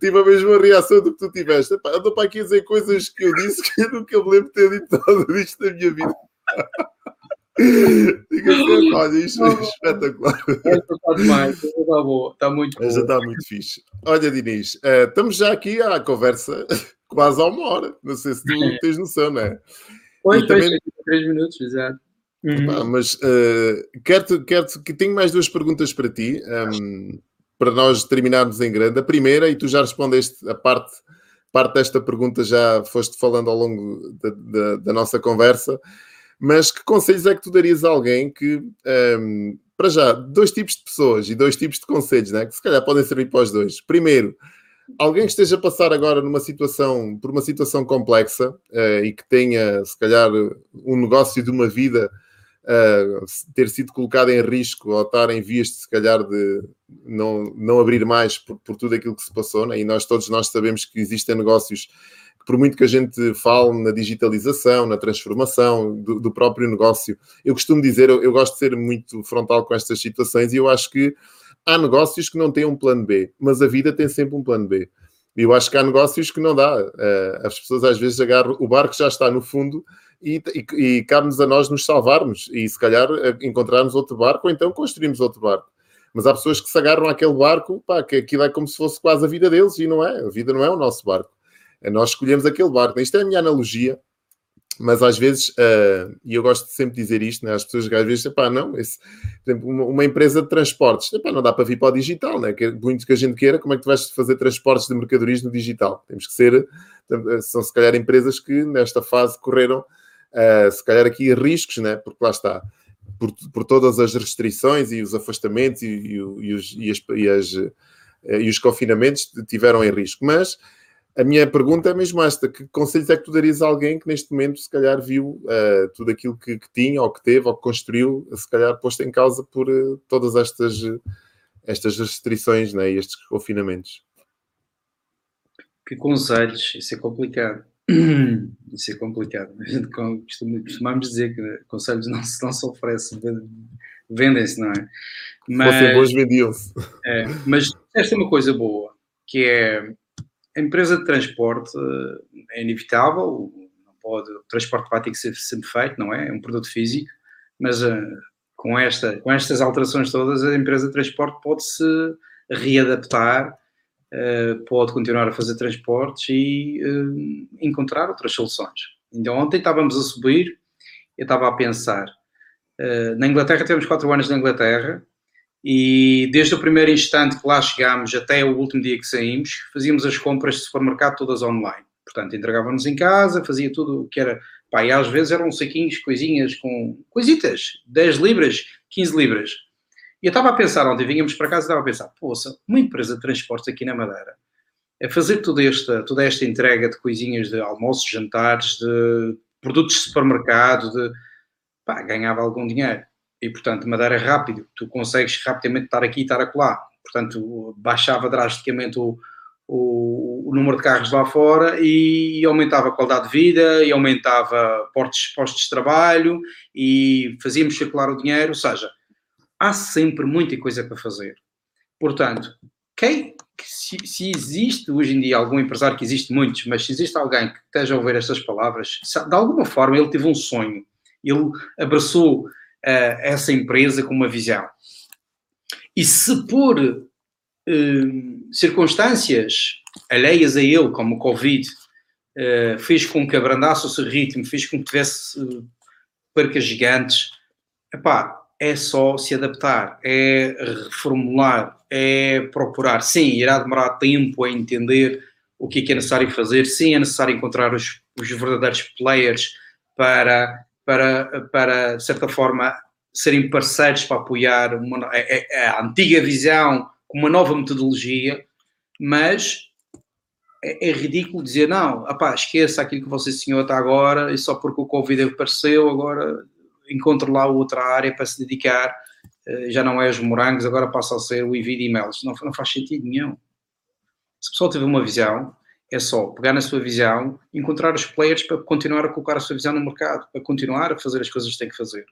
tive 0.00 0.18
a 0.18 0.24
mesma 0.24 0.58
reação 0.58 1.00
do 1.00 1.12
que 1.12 1.18
tu 1.18 1.30
tiveste. 1.30 1.74
Epá, 1.74 1.90
ando 1.90 2.12
para 2.14 2.24
aqui 2.24 2.40
a 2.40 2.42
dizer 2.42 2.62
coisas 2.64 3.08
que 3.08 3.24
eu 3.24 3.34
disse 3.34 3.62
que 3.62 3.82
eu 3.82 3.92
nunca 3.92 4.18
me 4.18 4.30
lembro 4.30 4.46
de 4.46 4.52
ter 4.52 4.70
dito 4.70 4.86
nada 4.90 5.24
disto 5.32 5.64
na 5.64 5.72
minha 5.72 5.90
vida. 5.92 6.14
Diga 8.30 8.52
assim, 8.52 8.94
olha, 8.94 9.18
isto 9.18 9.44
é 9.44 9.52
espetacular. 9.62 10.44
Está 10.48 11.14
demais, 11.14 11.62
está 11.62 12.02
boa, 12.02 12.32
está 12.32 12.50
muito 12.50 12.78
boa. 12.78 12.90
Já 12.90 13.00
está 13.02 13.18
muito 13.18 13.46
fixe. 13.46 13.82
Olha, 14.06 14.30
Diniz, 14.30 14.76
uh, 14.76 15.08
estamos 15.08 15.36
já 15.36 15.52
aqui 15.52 15.80
à 15.82 16.00
conversa 16.00 16.66
quase 17.06 17.40
há 17.40 17.44
uma 17.44 17.68
hora. 17.68 17.94
Não 18.02 18.16
sei 18.16 18.34
se 18.34 18.44
tu 18.44 18.78
tens 18.80 18.96
noção, 18.96 19.30
não 19.30 19.42
é? 19.42 19.60
Pois, 20.22 20.46
pois, 20.46 20.48
também... 20.48 20.78
três 21.04 21.28
minutos, 21.28 21.60
exato. 21.60 21.98
Uhum. 22.42 22.84
mas 22.86 23.14
uh, 23.16 24.00
quero, 24.02 24.44
quero 24.44 24.66
que 24.82 24.94
tenho 24.94 25.14
mais 25.14 25.30
duas 25.30 25.46
perguntas 25.46 25.92
para 25.92 26.08
ti, 26.08 26.42
um, 26.46 26.52
ehm, 26.52 27.18
para 27.58 27.70
nós 27.70 28.04
terminarmos 28.04 28.62
em 28.62 28.72
grande. 28.72 28.98
A 28.98 29.02
primeira, 29.02 29.48
e 29.50 29.54
tu 29.54 29.68
já 29.68 29.82
respondeste 29.82 30.48
a 30.48 30.54
parte, 30.54 30.90
parte 31.52 31.74
desta 31.74 32.00
pergunta, 32.00 32.42
já 32.42 32.82
foste 32.84 33.18
falando 33.18 33.50
ao 33.50 33.56
longo 33.56 34.14
da, 34.22 34.30
da, 34.30 34.76
da 34.76 34.92
nossa 34.92 35.18
conversa, 35.18 35.78
mas 36.38 36.72
que 36.72 36.82
conselhos 36.82 37.26
é 37.26 37.34
que 37.34 37.42
tu 37.42 37.50
darias 37.50 37.84
a 37.84 37.90
alguém 37.90 38.32
que, 38.32 38.56
um, 38.56 38.72
ehm, 38.86 39.58
para 39.76 39.90
já, 39.90 40.12
dois 40.12 40.50
tipos 40.50 40.76
de 40.76 40.84
pessoas 40.84 41.28
e 41.28 41.34
dois 41.34 41.56
tipos 41.56 41.78
de 41.78 41.86
conselhos, 41.86 42.32
né, 42.32 42.46
que 42.46 42.54
se 42.54 42.62
calhar 42.62 42.82
podem 42.82 43.04
servir 43.04 43.28
para 43.28 43.40
os 43.40 43.52
dois. 43.52 43.82
Primeiro, 43.82 44.34
alguém 44.98 45.24
que 45.24 45.30
esteja 45.30 45.56
a 45.56 45.60
passar 45.60 45.92
agora 45.92 46.22
numa 46.22 46.40
situação, 46.40 47.18
por 47.20 47.30
uma 47.30 47.42
situação 47.42 47.84
complexa 47.84 48.50
uh, 48.50 49.04
e 49.04 49.12
que 49.12 49.28
tenha, 49.28 49.84
se 49.84 49.98
calhar, 49.98 50.30
um 50.74 50.96
negócio 50.96 51.42
de 51.42 51.50
uma 51.50 51.68
vida 51.68 52.10
ter 53.54 53.68
sido 53.68 53.92
colocado 53.92 54.30
em 54.30 54.42
risco 54.42 54.90
ou 54.90 55.02
estar 55.02 55.30
em 55.30 55.40
vias 55.40 55.68
de 55.68 55.74
se 55.74 55.88
calhar 55.88 56.22
de 56.22 56.62
não, 57.04 57.44
não 57.56 57.80
abrir 57.80 58.04
mais 58.04 58.38
por, 58.38 58.58
por 58.60 58.76
tudo 58.76 58.94
aquilo 58.94 59.16
que 59.16 59.22
se 59.22 59.32
passou, 59.32 59.66
né? 59.66 59.78
e 59.78 59.84
nós 59.84 60.04
todos 60.04 60.28
nós 60.28 60.48
sabemos 60.48 60.84
que 60.84 61.00
existem 61.00 61.34
negócios 61.34 61.86
que 62.38 62.46
por 62.46 62.58
muito 62.58 62.76
que 62.76 62.84
a 62.84 62.88
gente 62.88 63.34
fale 63.34 63.82
na 63.82 63.90
digitalização, 63.90 64.86
na 64.86 64.96
transformação 64.96 65.94
do, 66.00 66.20
do 66.20 66.32
próprio 66.32 66.68
negócio, 66.68 67.18
eu 67.44 67.54
costumo 67.54 67.82
dizer, 67.82 68.10
eu, 68.10 68.22
eu 68.22 68.32
gosto 68.32 68.54
de 68.54 68.58
ser 68.58 68.76
muito 68.76 69.22
frontal 69.24 69.64
com 69.64 69.74
estas 69.74 70.00
situações 70.00 70.52
e 70.52 70.56
eu 70.56 70.68
acho 70.68 70.90
que 70.90 71.14
há 71.64 71.78
negócios 71.78 72.28
que 72.28 72.38
não 72.38 72.50
têm 72.50 72.64
um 72.64 72.76
plano 72.76 73.04
B, 73.04 73.32
mas 73.38 73.60
a 73.62 73.66
vida 73.66 73.92
tem 73.92 74.08
sempre 74.08 74.36
um 74.36 74.42
plano 74.42 74.66
B. 74.66 74.88
E 75.36 75.42
eu 75.42 75.52
acho 75.52 75.70
que 75.70 75.76
há 75.76 75.82
negócios 75.82 76.30
que 76.30 76.40
não 76.40 76.54
dá. 76.54 76.76
Uh, 76.82 77.46
as 77.46 77.58
pessoas 77.60 77.84
às 77.84 77.98
vezes 77.98 78.20
agarram, 78.20 78.56
o 78.58 78.68
barco 78.68 78.94
já 78.94 79.06
está 79.06 79.30
no 79.30 79.40
fundo 79.40 79.84
e, 80.22 80.42
e, 80.54 80.82
e 80.82 81.04
cabe-nos 81.04 81.40
a 81.40 81.46
nós 81.46 81.68
nos 81.68 81.84
salvarmos 81.84 82.48
e 82.52 82.68
se 82.68 82.78
calhar 82.78 83.08
encontrarmos 83.42 83.94
outro 83.94 84.16
barco 84.16 84.46
ou 84.46 84.52
então 84.52 84.70
construirmos 84.72 85.20
outro 85.20 85.40
barco. 85.40 85.70
Mas 86.12 86.26
há 86.26 86.34
pessoas 86.34 86.60
que 86.60 86.68
se 86.68 86.78
agarram 86.78 87.08
àquele 87.08 87.32
barco, 87.32 87.82
pá, 87.86 88.02
que 88.02 88.16
aquilo 88.16 88.42
é 88.42 88.48
como 88.48 88.66
se 88.66 88.76
fosse 88.76 89.00
quase 89.00 89.24
a 89.24 89.28
vida 89.28 89.48
deles 89.48 89.78
e 89.78 89.86
não 89.86 90.04
é. 90.04 90.26
A 90.26 90.28
vida 90.28 90.52
não 90.52 90.64
é 90.64 90.70
o 90.70 90.76
nosso 90.76 91.04
barco. 91.04 91.30
É 91.80 91.88
nós 91.88 92.10
escolhemos 92.10 92.44
aquele 92.44 92.70
barco. 92.70 92.98
Isto 93.00 93.16
é 93.16 93.22
a 93.22 93.24
minha 93.24 93.38
analogia 93.38 93.98
mas 94.82 95.02
às 95.02 95.18
vezes, 95.18 95.50
uh, 95.50 96.18
e 96.24 96.34
eu 96.34 96.42
gosto 96.42 96.66
de 96.66 96.72
sempre 96.72 96.96
dizer 96.96 97.20
isto, 97.20 97.44
né, 97.44 97.52
às 97.52 97.64
pessoas 97.64 97.92
às 97.92 98.06
vezes, 98.06 98.24
epá, 98.24 98.48
não, 98.48 98.78
esse, 98.78 98.98
exemplo, 99.46 99.68
uma, 99.68 99.84
uma, 99.84 100.04
empresa 100.06 100.40
de 100.40 100.48
transportes, 100.48 101.10
não 101.22 101.42
dá 101.42 101.52
para 101.52 101.66
vir 101.66 101.78
para 101.78 101.88
o 101.88 101.92
digital, 101.92 102.40
né? 102.40 102.54
que 102.54 102.70
muito 102.70 103.04
que 103.04 103.12
a 103.12 103.16
gente 103.16 103.34
queira, 103.34 103.58
como 103.58 103.74
é 103.74 103.76
que 103.76 103.82
tu 103.82 103.88
vais 103.88 104.08
fazer 104.08 104.36
transportes 104.36 104.88
de 104.88 104.94
mercadorias 104.94 105.42
no 105.42 105.50
digital? 105.50 106.02
Temos 106.08 106.26
que 106.26 106.32
ser, 106.32 106.66
são 107.42 107.62
se 107.62 107.74
calhar 107.74 107.94
empresas 107.94 108.40
que 108.40 108.64
nesta 108.64 109.02
fase 109.02 109.38
correram, 109.38 109.84
uh, 110.32 110.70
se 110.70 110.84
calhar 110.84 111.06
aqui 111.06 111.32
riscos, 111.34 111.78
né? 111.78 111.96
porque 111.96 112.18
lá 112.22 112.30
está, 112.30 112.62
por, 113.18 113.32
por 113.52 113.64
todas 113.64 113.98
as 113.98 114.14
restrições 114.14 114.92
e 114.92 115.02
os 115.02 115.14
afastamentos 115.14 115.82
e, 115.82 115.86
e, 115.86 116.14
e 116.14 116.54
os, 116.54 116.76
e, 116.76 116.90
as, 116.90 117.02
e, 117.16 117.28
as, 117.28 117.52
e 118.42 118.48
os 118.48 118.58
confinamentos 118.58 119.30
tiveram 119.46 119.84
em 119.84 119.90
risco, 119.90 120.24
mas 120.24 120.58
a 121.16 121.24
minha 121.24 121.46
pergunta 121.46 121.90
é 121.90 121.94
mesmo 121.94 122.22
esta: 122.22 122.48
que 122.48 122.66
conselhos 122.68 123.10
é 123.10 123.16
que 123.16 123.24
tu 123.24 123.32
darias 123.32 123.60
a 123.60 123.66
alguém 123.66 123.98
que 123.98 124.06
neste 124.06 124.30
momento, 124.30 124.58
se 124.58 124.70
calhar, 124.70 125.00
viu 125.02 125.42
uh, 125.44 125.88
tudo 125.94 126.10
aquilo 126.10 126.36
que, 126.36 126.58
que, 126.58 126.72
tinha, 126.72 127.02
ou 127.02 127.12
que 127.12 127.22
teve, 127.22 127.46
ou 127.46 127.54
que 127.54 127.62
construiu, 127.62 128.28
se 128.34 128.48
calhar 128.48 128.78
posto 128.78 129.02
em 129.02 129.10
causa 129.10 129.42
por 129.44 129.68
uh, 129.68 129.98
todas 130.08 130.36
estas, 130.36 130.80
estas 131.64 131.98
restrições 131.98 132.72
né, 132.72 132.90
e 132.92 132.96
estes 132.96 133.16
confinamentos? 133.26 134.04
Que 135.86 135.96
conselhos? 135.96 136.74
Isso 136.76 136.94
é 136.94 136.98
complicado. 136.98 137.64
Isso 138.72 138.92
é 138.92 138.94
complicado. 138.94 139.52
Costumamos 139.92 141.08
dizer 141.08 141.34
que 141.34 141.64
conselhos 141.66 142.06
não 142.06 142.22
se, 142.22 142.42
não 142.42 142.52
se 142.52 142.64
oferecem, 142.66 143.20
vendem-se, 144.08 144.60
não 144.60 144.68
é? 144.68 144.88
Mas, 145.48 145.74
fossem 145.74 145.94
bons, 145.94 146.12
vendiam-se. 146.12 146.72
É, 147.04 147.26
mas 147.46 147.70
esta 147.94 148.14
é 148.14 148.18
uma 148.18 148.30
coisa 148.30 148.52
boa, 148.52 148.94
que 149.26 149.44
é 149.44 149.94
a 150.56 150.60
empresa 150.60 150.98
de 150.98 151.04
transporte 151.04 151.70
eh, 151.76 152.58
é 152.58 152.62
inevitável, 152.62 153.52
não 153.84 153.94
pode, 154.00 154.30
o 154.30 154.44
transporte 154.48 154.90
vai 154.90 155.00
ter 155.02 155.10
que 155.10 155.18
ser 155.18 155.34
sempre 155.34 155.68
feito, 155.68 155.98
não 155.98 156.12
é? 156.12 156.28
É 156.28 156.32
um 156.32 156.40
produto 156.40 156.70
físico, 156.70 157.10
mas 157.58 157.82
uh, 157.82 158.18
com, 158.56 158.78
esta, 158.78 159.18
com 159.20 159.32
estas 159.32 159.60
alterações 159.60 160.10
todas, 160.10 160.42
a 160.44 160.54
empresa 160.54 160.86
de 160.86 160.92
transporte 160.92 161.40
pode 161.42 161.64
se 161.64 161.84
readaptar, 162.50 163.56
uh, 164.12 164.64
pode 164.66 164.92
continuar 164.92 165.28
a 165.28 165.32
fazer 165.32 165.56
transportes 165.56 166.28
e 166.28 166.80
uh, 166.84 167.48
encontrar 167.60 168.08
outras 168.08 168.32
soluções. 168.32 168.80
Então, 169.12 169.36
ontem 169.36 169.58
estávamos 169.58 169.96
a 169.96 170.02
subir, 170.02 170.58
eu 171.18 171.24
estava 171.24 171.48
a 171.48 171.52
pensar, 171.52 172.06
na 173.18 173.26
Inglaterra 173.26 173.62
temos 173.62 173.84
quatro 173.84 174.10
anos 174.10 174.30
na 174.30 174.38
Inglaterra, 174.38 175.04
e 175.62 176.28
desde 176.32 176.54
o 176.54 176.58
primeiro 176.58 176.90
instante 176.90 177.38
que 177.38 177.46
lá 177.46 177.60
chegámos 177.60 178.14
até 178.14 178.42
o 178.44 178.56
último 178.56 178.82
dia 178.82 178.98
que 178.98 179.06
saímos, 179.06 179.50
fazíamos 179.72 180.06
as 180.06 180.16
compras 180.16 180.54
de 180.54 180.60
supermercado 180.62 181.16
todas 181.16 181.42
online. 181.42 181.84
Portanto, 182.04 182.34
entregávamos 182.34 182.86
em 182.86 182.96
casa, 182.96 183.44
fazia 183.44 183.70
tudo 183.70 184.02
o 184.02 184.08
que 184.08 184.20
era. 184.20 184.40
Pá, 184.70 184.84
e 184.84 184.90
às 184.90 185.08
vezes 185.08 185.32
eram 185.32 185.52
saquinhos, 185.52 185.98
coisinhas 185.98 186.54
com. 186.56 186.98
coisitas, 187.10 187.78
10 187.86 188.16
libras, 188.16 188.64
15 188.88 189.16
libras. 189.16 189.50
E 190.22 190.26
eu 190.26 190.30
estava 190.30 190.50
a 190.50 190.52
pensar, 190.52 190.86
ontem 190.86 191.06
vínhamos 191.06 191.34
para 191.34 191.48
casa 191.48 191.62
estava 191.62 191.80
a 191.80 191.84
pensar, 191.84 192.08
poça, 192.20 192.58
uma 192.68 192.78
empresa 192.78 193.14
de 193.14 193.20
transportes 193.20 193.68
aqui 193.68 193.84
na 193.84 193.94
Madeira, 193.94 194.34
a 195.02 195.08
fazer 195.08 195.38
toda 195.38 195.62
esta, 195.64 196.02
toda 196.04 196.24
esta 196.24 196.44
entrega 196.44 196.90
de 196.90 197.00
coisinhas 197.00 197.48
de 197.48 197.60
almoços, 197.60 198.10
jantares, 198.10 198.76
de 198.78 199.38
produtos 199.60 199.94
de 199.94 200.00
supermercado, 200.02 200.90
de. 200.90 201.10
pá, 201.84 202.02
ganhava 202.02 202.42
algum 202.42 202.66
dinheiro 202.66 203.02
e, 203.40 203.48
portanto, 203.48 203.88
Madeira 203.88 204.16
é 204.16 204.18
rápido, 204.18 204.66
tu 204.76 204.86
consegues 204.86 205.42
rapidamente 205.44 205.86
estar 205.86 206.04
aqui 206.04 206.20
e 206.20 206.22
estar 206.24 206.40
acolá. 206.40 206.78
Portanto, 207.02 207.74
baixava 207.78 208.28
drasticamente 208.28 208.98
o, 208.98 209.18
o, 209.66 210.50
o, 210.50 210.54
número 210.54 210.76
de 210.76 210.82
carros 210.82 211.10
lá 211.10 211.24
fora 211.24 211.80
e, 211.80 212.40
e, 212.40 212.44
aumentava 212.44 212.88
a 212.88 212.92
qualidade 212.92 213.24
de 213.24 213.30
vida, 213.30 213.82
e 213.82 213.90
aumentava 213.90 214.86
postos, 214.92 215.32
postos 215.34 215.62
de 215.62 215.70
trabalho, 215.70 216.40
e 216.74 217.38
fazíamos 217.42 217.78
circular 217.78 218.10
o 218.10 218.16
dinheiro, 218.16 218.48
ou 218.48 218.54
seja, 218.54 218.90
há 219.60 219.74
sempre 219.74 220.24
muita 220.24 220.56
coisa 220.56 220.82
para 220.82 220.96
fazer. 220.96 221.36
Portanto, 221.98 222.50
quem, 222.96 223.34
se, 223.62 223.98
se, 224.06 224.30
existe 224.30 224.90
hoje 224.90 225.14
em 225.14 225.20
dia 225.20 225.36
algum 225.36 225.60
empresário, 225.60 225.98
que 225.98 226.04
existe 226.04 226.32
muitos, 226.32 226.64
mas 226.64 226.84
se 226.84 226.92
existe 226.92 227.16
alguém 227.16 227.52
que 227.52 227.58
esteja 227.66 227.94
a 227.94 227.98
ouvir 227.98 228.16
estas 228.16 228.40
palavras, 228.40 229.00
de 229.28 229.34
alguma 229.34 229.66
forma 229.66 229.98
ele 229.98 230.10
teve 230.10 230.26
um 230.26 230.34
sonho, 230.34 230.84
ele 231.22 231.50
abraçou 231.78 232.46
uh, 232.46 232.50
essa 232.82 233.52
empresa 233.52 234.02
com 234.02 234.14
uma 234.14 234.28
visão. 234.28 234.66
E 235.94 236.04
se 236.04 236.46
por 236.46 236.80
uh, 236.80 238.54
circunstâncias 238.54 239.82
alheias 240.10 240.56
a 240.56 240.62
ele, 240.62 240.90
como 240.90 241.16
o 241.16 241.18
Covid, 241.18 241.68
uh, 241.68 242.78
fez 242.78 243.04
com 243.04 243.28
que 243.28 243.36
abrandasse 243.36 243.86
o 243.86 243.90
seu 243.90 244.04
ritmo, 244.04 244.44
fez 244.44 244.66
com 244.66 244.78
que 244.78 244.84
tivesse 244.84 245.38
percas 246.34 246.64
gigantes, 246.64 247.32
epá, 247.92 248.39
é 248.60 248.76
só 248.76 249.16
se 249.16 249.34
adaptar, 249.34 249.98
é 250.04 250.54
reformular, 250.84 251.78
é 251.90 252.40
procurar. 252.52 253.00
Sim, 253.00 253.30
irá 253.30 253.58
demorar 253.58 253.90
tempo 253.94 254.44
a 254.44 254.50
entender 254.50 255.24
o 255.58 255.66
que 255.66 255.80
é, 255.80 255.82
que 255.82 255.92
é 255.92 255.94
necessário 255.94 256.30
fazer, 256.30 256.66
sim, 256.66 256.94
é 256.94 256.98
necessário 256.98 257.34
encontrar 257.34 257.74
os, 257.74 258.00
os 258.18 258.28
verdadeiros 258.28 258.82
players 258.98 259.54
para 259.96 260.66
para, 260.90 261.48
para 261.52 261.96
de 261.96 262.04
certa 262.04 262.28
forma, 262.28 262.76
serem 263.14 263.48
parceiros 263.48 264.04
para 264.04 264.16
apoiar 264.16 264.74
uma, 264.74 265.06
a, 265.08 265.16
é, 265.16 265.20
é, 265.20 265.46
é 265.50 265.66
a, 265.68 265.84
antiga 265.84 266.20
visão 266.20 266.88
com 267.06 267.18
uma 267.18 267.30
nova 267.30 267.54
metodologia, 267.54 268.44
mas 268.98 269.68
é, 270.64 270.88
é, 270.88 270.92
ridículo 270.92 271.44
dizer, 271.44 271.68
não, 271.68 272.04
apá, 272.08 272.34
esqueça 272.34 272.82
aquilo 272.82 273.02
que 273.02 273.08
você 273.08 273.30
senhor 273.30 273.62
está 273.62 273.78
agora 273.78 274.32
e 274.32 274.38
só 274.38 274.56
porque 274.56 274.80
o 274.80 274.86
Covid 274.86 275.22
apareceu, 275.22 275.88
agora 275.88 276.44
encontre 276.90 277.30
lá 277.30 277.46
outra 277.46 277.82
área 277.82 278.14
para 278.14 278.26
se 278.26 278.38
dedicar, 278.38 278.94
eh, 279.46 279.70
já 279.70 279.82
não 279.82 280.00
é 280.00 280.08
os 280.08 280.18
morangos, 280.18 280.66
agora 280.66 280.90
passa 280.90 281.16
a 281.16 281.18
ser 281.18 281.44
o 281.44 281.54
envio 281.54 281.80
e-mails. 281.80 282.20
Não, 282.24 282.34
não 282.42 282.52
faz 282.52 282.72
sentido 282.72 283.04
nenhum. 283.04 283.36
Se 284.40 284.48
a 284.48 284.52
pessoa 284.52 284.70
tiver 284.70 284.84
uma 284.84 285.02
visão, 285.02 285.54
é 285.92 285.98
só 285.98 286.26
pegar 286.26 286.52
na 286.52 286.60
sua 286.60 286.80
visão, 286.80 287.38
encontrar 287.52 287.94
os 287.94 288.06
players 288.06 288.42
para 288.44 288.58
continuar 288.58 289.04
a 289.04 289.08
colocar 289.08 289.36
a 289.36 289.40
sua 289.40 289.56
visão 289.56 289.72
no 289.72 289.84
mercado, 289.84 290.26
para 290.32 290.40
continuar 290.40 290.92
a 290.92 290.98
fazer 290.98 291.20
as 291.20 291.28
coisas 291.28 291.50
que 291.52 291.58
tem 291.58 291.68
que 291.68 291.76
fazer. 291.76 292.04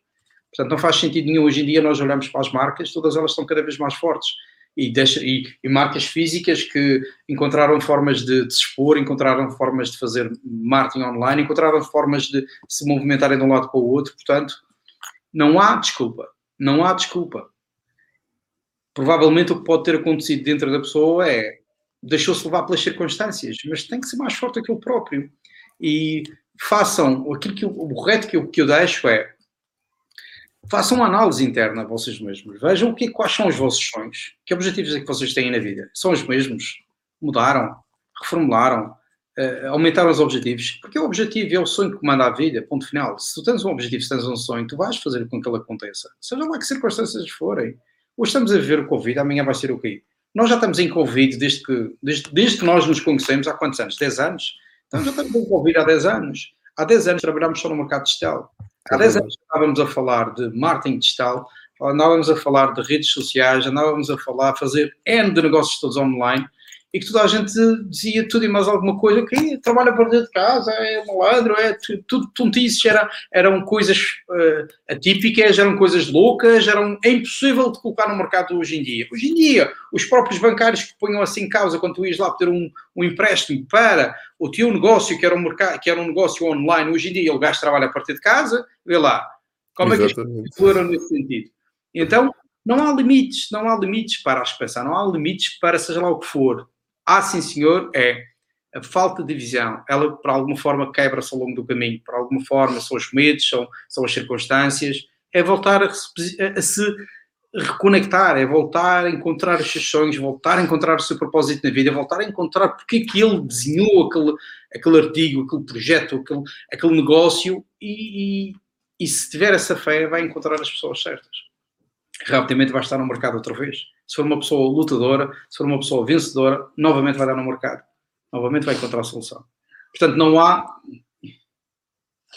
Portanto, 0.55 0.71
não 0.71 0.79
faz 0.79 0.97
sentido 0.97 1.27
nenhum. 1.27 1.45
Hoje 1.45 1.63
em 1.63 1.67
dia 1.67 1.81
nós 1.81 2.01
olhamos 2.01 2.29
para 2.29 2.41
as 2.41 2.53
marcas, 2.53 2.93
todas 2.93 3.17
elas 3.17 3.31
estão 3.31 3.47
cada 3.47 3.63
vez 3.63 3.79
mais 3.79 3.95
fortes. 3.95 4.31
E, 4.77 4.93
deixa, 4.93 5.21
e, 5.25 5.45
e 5.63 5.69
marcas 5.69 6.05
físicas 6.05 6.63
que 6.63 7.03
encontraram 7.29 7.81
formas 7.81 8.25
de, 8.25 8.47
de, 8.47 8.55
se 8.55 8.61
expor, 8.61 8.97
encontraram 8.97 9.51
formas 9.51 9.91
de 9.91 9.99
fazer 9.99 10.31
marketing 10.45 11.05
online, 11.05 11.43
encontraram 11.43 11.83
formas 11.83 12.25
de 12.25 12.45
se 12.69 12.87
movimentarem 12.87 13.39
de 13.39 13.45
um 13.45 13.49
lado 13.49 13.71
para 13.71 13.81
o 13.81 13.89
outro. 13.89 14.15
Portanto, 14.15 14.55
não 15.39 15.61
há 15.61 15.77
desculpa. 15.77 16.29
Não 16.59 16.85
há 16.85 16.93
desculpa. 16.93 17.49
Provavelmente 18.93 19.53
o 19.53 19.61
que 19.61 19.65
pode 19.65 19.85
ter 19.85 19.95
acontecido 19.95 20.43
dentro 20.43 20.69
da 20.69 20.81
pessoa 20.81 21.31
é 21.31 21.61
deixou-se 22.03 22.45
levar 22.45 22.65
pelas 22.65 22.81
circunstâncias, 22.81 23.57
mas 23.67 23.85
tem 23.85 24.01
que 24.01 24.09
ser 24.09 24.17
mais 24.17 24.35
forte 24.35 24.61
que 24.61 24.73
ele 24.73 24.81
próprio. 24.81 25.31
E 25.81 26.25
façam 26.61 27.33
aquilo 27.33 27.55
que 27.55 27.65
o 27.65 28.03
reto 28.03 28.27
que 28.27 28.37
eu, 28.37 28.49
que 28.49 28.61
eu 28.61 28.67
deixo 28.67 29.07
é 29.07 29.33
façam 30.69 30.97
uma 30.97 31.07
análise 31.07 31.45
interna 31.45 31.83
a 31.83 31.87
vocês 31.87 32.21
mesmos. 32.21 32.61
Vejam 32.61 32.91
o 32.91 32.95
que, 32.97 33.09
quais 33.09 33.31
são 33.31 33.47
os 33.47 33.55
vossos 33.55 33.89
sonhos, 33.89 34.35
que 34.45 34.53
objetivos 34.53 34.93
é 34.93 34.99
que 34.99 35.07
vocês 35.07 35.35
têm 35.35 35.53
na 35.53 35.61
vida. 35.61 35.89
São 35.95 36.11
os 36.11 36.25
mesmos? 36.25 36.83
Mudaram? 37.23 37.77
Reformularam? 38.21 38.93
Uh, 39.39 39.69
aumentaram 39.69 40.11
os 40.11 40.19
objetivos? 40.19 40.81
Porque 40.83 40.99
o 40.99 41.05
objetivo 41.05 41.55
é 41.55 41.61
o 41.61 41.67
sonho 41.67 41.93
que 41.93 41.99
comanda 41.99 42.25
a 42.25 42.31
vida, 42.31 42.61
ponto 42.63 42.89
final. 42.89 43.17
Se 43.21 43.35
tu 43.37 43.45
tens 43.45 43.65
um 43.65 43.71
objetivo, 43.71 44.03
se 44.03 44.09
tens 44.09 44.27
um 44.27 44.35
sonho, 44.35 44.67
tu 44.67 44.77
vais 44.77 44.97
fazer 44.97 45.29
com 45.29 45.41
que 45.41 45.49
ele 45.49 45.59
aconteça. 45.59 46.11
Seja 46.21 46.45
lá 46.45 46.59
que 46.59 46.65
circunstâncias 46.65 47.31
forem. 47.31 47.79
Hoje 48.17 48.31
estamos 48.31 48.51
a 48.51 48.57
viver 48.57 48.81
o 48.81 48.89
Covid, 48.89 49.17
amanhã 49.21 49.45
vai 49.45 49.55
ser 49.55 49.71
o 49.71 49.79
quê? 49.79 50.03
Nós 50.35 50.49
já 50.49 50.57
estamos 50.57 50.81
em 50.81 50.89
Covid 50.89 51.37
desde 51.37 51.63
que, 51.63 51.97
desde, 52.03 52.33
desde 52.33 52.59
que 52.59 52.65
nós 52.65 52.85
nos 52.85 52.99
conhecemos 52.99 53.47
há 53.47 53.55
quantos 53.55 53.79
anos? 53.79 53.97
10 53.97 54.19
anos? 54.19 54.55
Então 54.89 55.05
já 55.05 55.11
estamos 55.11 55.33
em 55.33 55.49
Covid 55.49 55.79
há 55.79 55.85
10 55.85 56.07
anos. 56.07 56.53
Há 56.77 56.85
10 56.85 57.09
anos 57.09 57.23
trabalhámos 57.23 57.61
só 57.61 57.69
no 57.69 57.77
mercado 57.77 58.05
digital. 58.05 58.53
Há 58.91 58.97
10 58.97 59.19
anos 59.19 59.37
estávamos 59.41 59.79
a 59.79 59.87
falar 59.87 60.35
de 60.35 60.49
marketing 60.57 60.99
digital, 60.99 61.47
andávamos 61.81 62.29
a 62.29 62.35
falar 62.35 62.73
de 62.73 62.83
redes 62.83 63.11
sociais, 63.11 63.67
andávamos 63.67 64.11
a 64.11 64.19
falar, 64.19 64.51
a 64.51 64.57
fazer 64.57 64.97
N 65.07 65.31
de 65.33 65.43
negócios 65.43 65.79
todos 65.81 65.97
online 65.97 66.45
e 66.93 66.99
que 66.99 67.07
toda 67.07 67.23
a 67.23 67.27
gente 67.27 67.53
dizia 67.89 68.27
tudo 68.27 68.47
e 68.47 68.49
mais 68.49 68.67
alguma 68.67 68.99
coisa, 68.99 69.25
que 69.27 69.59
trabalha 69.59 69.93
para 69.93 70.09
dentro 70.09 70.27
de 70.27 70.33
casa, 70.33 70.73
é 70.73 71.05
malandro, 71.05 71.55
é 71.55 71.77
tudo 72.07 72.31
tontices, 72.35 72.83
era, 72.85 73.11
eram 73.33 73.63
coisas 73.63 73.99
uh, 74.31 74.67
atípicas, 74.89 75.59
eram 75.59 75.77
coisas 75.77 76.11
loucas, 76.11 76.67
eram, 76.67 76.99
é 77.05 77.11
impossível 77.11 77.71
de 77.71 77.81
colocar 77.83 78.09
no 78.09 78.17
mercado 78.17 78.59
hoje 78.59 78.79
em 78.79 78.83
dia. 78.83 79.07
Hoje 79.13 79.29
em 79.29 79.35
dia, 79.35 79.73
os 79.93 80.07
próprios 80.07 80.41
bancários 80.41 80.85
que 80.85 80.99
ponham 80.99 81.21
assim 81.21 81.43
em 81.43 81.49
causa 81.49 81.79
quando 81.79 81.95
tu 81.95 82.07
ias 82.07 82.17
lá 82.17 82.31
pedir 82.31 82.51
um, 82.51 82.71
um 82.97 83.05
empréstimo 83.05 83.67
para 83.71 84.15
o 84.39 84.51
teu 84.51 84.73
negócio, 84.73 85.19
que 85.19 85.27
era 85.27 85.35
um, 85.35 85.43
mercado, 85.43 85.79
que 85.81 85.91
era 85.91 86.01
um 86.01 86.07
negócio 86.07 86.47
online, 86.47 86.91
hoje 86.91 87.11
em 87.11 87.13
dia 87.13 87.35
o 87.35 87.39
gajo 87.39 87.61
trabalha 87.61 87.87
a 87.87 87.93
partir 87.93 88.15
de 88.15 88.21
casa, 88.21 88.67
vê 88.85 88.97
lá, 88.97 89.29
como 89.75 89.93
Exatamente. 89.93 90.41
é 90.41 90.43
que 90.43 90.49
isto 90.49 90.85
nesse 90.85 91.09
sentido? 91.09 91.51
Então, 91.95 92.33
não 92.65 92.87
há 92.87 92.93
limites, 92.93 93.49
não 93.51 93.69
há 93.69 93.79
limites 93.79 94.23
para 94.23 94.41
a 94.41 94.43
expressão, 94.43 94.85
não 94.85 94.97
há 94.97 95.11
limites 95.11 95.59
para 95.59 95.79
seja 95.79 96.01
lá 96.01 96.11
o 96.11 96.19
que 96.19 96.27
for. 96.27 96.69
Ah, 97.11 97.23
sim, 97.23 97.41
senhor, 97.41 97.91
é. 97.95 98.23
a 98.75 98.83
falta 98.83 99.25
de 99.25 99.33
visão, 99.33 99.83
ela 99.89 100.15
por 100.15 100.31
alguma 100.31 100.59
forma 100.59 100.93
quebra-se 100.93 101.33
ao 101.35 101.41
longo 101.41 101.55
do 101.55 101.65
caminho, 101.65 102.03
por 102.05 102.15
alguma 102.15 102.45
forma 102.45 102.83
são 102.83 102.99
os 102.99 103.11
medos, 103.15 103.49
são, 103.49 103.67
são 103.89 104.05
as 104.05 104.13
circunstâncias, 104.13 105.07
é 105.33 105.43
voltar 105.43 105.83
a, 105.83 105.87
a, 105.87 106.63
se 106.63 106.83
reconectar, 107.55 108.37
é 108.37 108.45
voltar 108.45 109.07
a 109.07 109.11
encontrar 109.11 109.59
os 109.59 109.73
seus 109.73 109.89
sonhos, 109.89 110.19
voltar 110.19 110.59
a 110.59 110.63
encontrar 110.63 110.97
o 110.97 111.03
seu 111.03 111.19
propósito 111.19 111.67
na 111.67 111.73
vida, 111.73 111.91
voltar 111.91 112.21
a 112.21 112.25
encontrar 112.25 112.69
porque 112.69 112.97
é 112.99 113.05
que 113.11 113.23
ele 113.23 113.41
desenhou 113.41 114.07
aquele, 114.07 114.35
aquele 114.75 114.99
artigo, 114.99 115.45
aquele 115.45 115.65
projeto, 115.65 116.17
aquele, 116.17 116.43
aquele 116.71 116.95
negócio 116.95 117.65
e, 117.81 118.51
e, 118.51 118.53
e 119.01 119.07
se 119.07 119.31
tiver 119.31 119.55
essa 119.55 119.75
fé 119.75 120.07
vai 120.07 120.21
encontrar 120.21 120.61
as 120.61 120.71
pessoas 120.71 121.01
certas. 121.01 121.48
Rapidamente 122.27 122.73
vai 122.73 122.83
estar 122.83 122.99
no 122.99 123.07
mercado 123.07 123.37
outra 123.37 123.55
vez. 123.55 123.87
Se 124.07 124.17
for 124.17 124.27
uma 124.27 124.39
pessoa 124.39 124.69
lutadora, 124.71 125.31
se 125.49 125.59
for 125.59 125.67
uma 125.67 125.79
pessoa 125.79 126.05
vencedora, 126.05 126.67
novamente 126.77 127.17
vai 127.17 127.27
dar 127.27 127.37
no 127.37 127.45
mercado. 127.45 127.83
Novamente 128.33 128.65
vai 128.65 128.75
encontrar 128.75 129.01
a 129.01 129.05
solução. 129.05 129.45
Portanto, 129.93 130.17
não 130.17 130.39
há 130.39 130.79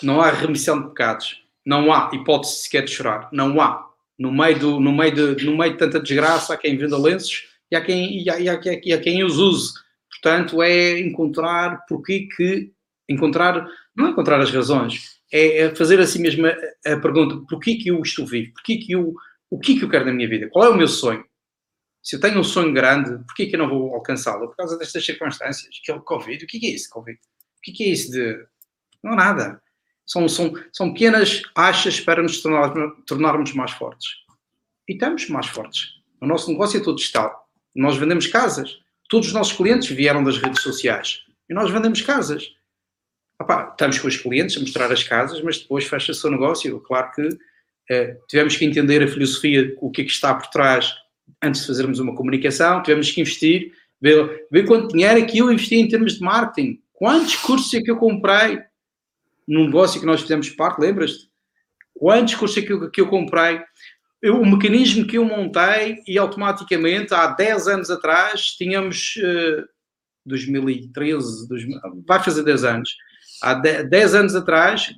não 0.02 0.22
há 0.22 0.32
remissão 0.32 0.82
de 0.82 0.90
pecados. 0.90 1.44
Não 1.66 1.94
há 1.94 2.10
hipótese 2.14 2.64
sequer 2.64 2.86
de 2.86 2.92
chorar. 2.92 3.30
Não 3.32 3.60
há 3.62 3.88
no 4.18 4.32
meio, 4.32 4.60
do, 4.60 4.80
no, 4.80 4.92
meio 4.92 5.36
de, 5.36 5.46
no 5.46 5.58
meio 5.58 5.74
de 5.74 5.80
tanta 5.80 6.00
desgraça, 6.00 6.54
há 6.54 6.58
quem 6.58 6.78
venda 6.78 6.98
lenços 6.98 7.48
e 7.72 7.76
há 7.76 7.82
quem, 7.82 8.22
e 8.22 8.30
há, 8.30 8.40
e 8.40 8.50
há, 8.50 8.60
e 8.84 8.94
há 8.94 9.00
quem 9.00 9.24
os 9.24 9.38
use. 9.38 9.74
Portanto, 10.10 10.62
é 10.62 11.00
encontrar 11.00 11.86
porque 11.88 12.28
que. 12.36 12.72
Encontrar, 13.10 13.68
não 13.96 14.10
encontrar 14.10 14.40
as 14.40 14.52
razões, 14.52 15.20
é, 15.34 15.64
é 15.64 15.76
fazer 15.76 16.00
assim 16.00 16.22
mesmo 16.22 16.46
a, 16.46 16.94
a 16.94 16.98
pergunta: 17.00 17.44
porquê 17.50 17.76
que 17.76 17.90
eu 17.90 18.00
estou 18.02 18.26
vivo? 18.26 18.54
Porquê 18.54 18.78
que 18.78 18.92
eu, 18.92 19.14
o 19.52 19.60
que 19.60 19.78
que 19.78 19.84
eu 19.84 19.89
quero 19.89 20.06
na 20.06 20.14
minha 20.14 20.30
vida? 20.30 20.49
Qual 20.49 20.66
é 20.66 20.70
o 20.70 20.78
meu 20.78 20.88
sonho? 20.88 21.24
Se 22.02 22.16
eu 22.16 22.20
tenho 22.22 22.39
um 22.39 22.43
sonho 22.43 22.74
grande, 22.74 23.24
porquê 23.26 23.45
que 23.45 23.56
eu 23.56 23.60
não 23.60 23.70
vou 23.70 23.93
alcançá-lo? 23.93 24.47
Por 24.47 24.56
causa 24.56 24.78
destas 24.78 25.06
circunstâncias, 25.06 25.78
que 25.84 25.91
é 25.91 25.93
o 25.95 26.02
Covid. 26.02 26.43
O 26.43 26.47
que 26.47 26.66
é 26.66 26.70
isso, 26.72 26.89
Covid? 26.89 27.20
O 27.20 27.62
que 27.62 27.84
é 27.84 27.88
isso 27.88 28.10
de. 28.12 28.43
Não 29.04 29.14
nada. 29.14 29.62
São, 30.06 30.28
são, 30.28 30.54
são 30.72 30.93
pequenas 30.93 31.41
achas 31.54 31.99
para 31.99 32.24
nos 32.24 32.41
tornar, 32.41 32.74
tornarmos 33.06 33.54
mais 33.54 33.72
fortes. 33.72 34.08
E 34.88 34.93
estamos 34.93 35.28
mais 35.30 35.47
fortes. 35.47 35.89
O 36.20 36.26
nosso 36.26 36.49
negócio 36.49 36.80
é 36.80 36.84
todo 36.84 36.97
digital. 36.97 37.47
Nós 37.76 37.97
vendemos 37.97 38.28
casas. 38.28 38.80
Todos 39.10 39.28
os 39.28 39.34
nossos 39.34 39.54
clientes 39.54 39.89
vieram 39.89 40.24
das 40.24 40.38
redes 40.38 40.62
sociais. 40.62 41.24
E 41.49 41.54
nós 41.54 41.70
vendemos 41.70 42.02
casas. 42.02 42.56
Opa, 43.39 43.70
estamos 43.72 43.99
com 43.99 44.08
os 44.08 44.18
clientes 44.18 44.56
a 44.56 44.62
mostrar 44.62 44.91
as 44.91 45.04
casas, 45.04 45.41
mas 45.41 45.60
depois 45.60 45.86
fecha-se 45.86 46.26
o 46.26 46.32
negócio. 46.32 46.80
Claro 46.80 47.12
que 47.12 47.28
tivemos 48.28 48.56
que 48.56 48.66
entender 48.66 49.04
a 49.04 49.08
filosofia, 49.08 49.74
o 49.80 49.92
que 49.92 50.02
é 50.02 50.06
que 50.06 50.12
está 50.12 50.34
por 50.34 50.48
trás 50.48 50.94
antes 51.42 51.62
de 51.62 51.68
fazermos 51.68 52.00
uma 52.00 52.16
comunicação. 52.16 52.82
Tivemos 52.84 53.12
que 53.12 53.22
investir, 53.22 53.74
ver, 54.00 54.48
ver 54.52 54.66
quanto 54.66 54.94
dinheiro 54.94 55.20
é 55.20 55.26
que 55.26 55.40
eu 55.40 55.52
investi 55.52 55.76
em 55.76 55.88
termos 55.88 56.14
de 56.14 56.22
marketing. 56.22 56.82
Quantos 56.94 57.36
cursos 57.36 57.74
é 57.74 57.82
que 57.82 57.92
eu 57.92 57.98
comprei? 57.98 58.60
num 59.52 59.66
negócio 59.66 60.00
que 60.00 60.06
nós 60.06 60.22
fizemos 60.22 60.50
parte, 60.50 60.80
lembras-te? 60.80 61.30
Quantos 61.94 62.36
cursos 62.36 62.58
é 62.58 62.62
que 62.62 62.72
eu, 62.72 62.90
que 62.90 63.02
eu 63.02 63.08
comprei? 63.08 63.62
Eu, 64.22 64.40
o 64.40 64.46
mecanismo 64.46 65.06
que 65.06 65.18
eu 65.18 65.26
montei 65.26 66.02
e 66.08 66.18
automaticamente, 66.18 67.14
há 67.14 67.28
10 67.28 67.68
anos 67.68 67.90
atrás, 67.90 68.54
tínhamos 68.56 69.16
uh, 69.18 69.68
2013, 70.26 71.50
2000, 71.50 71.80
vai 72.08 72.24
fazer 72.24 72.44
10 72.44 72.64
anos. 72.64 72.96
Há 73.42 73.56
10 73.56 74.16
anos 74.16 74.36
atrás, 74.36 74.94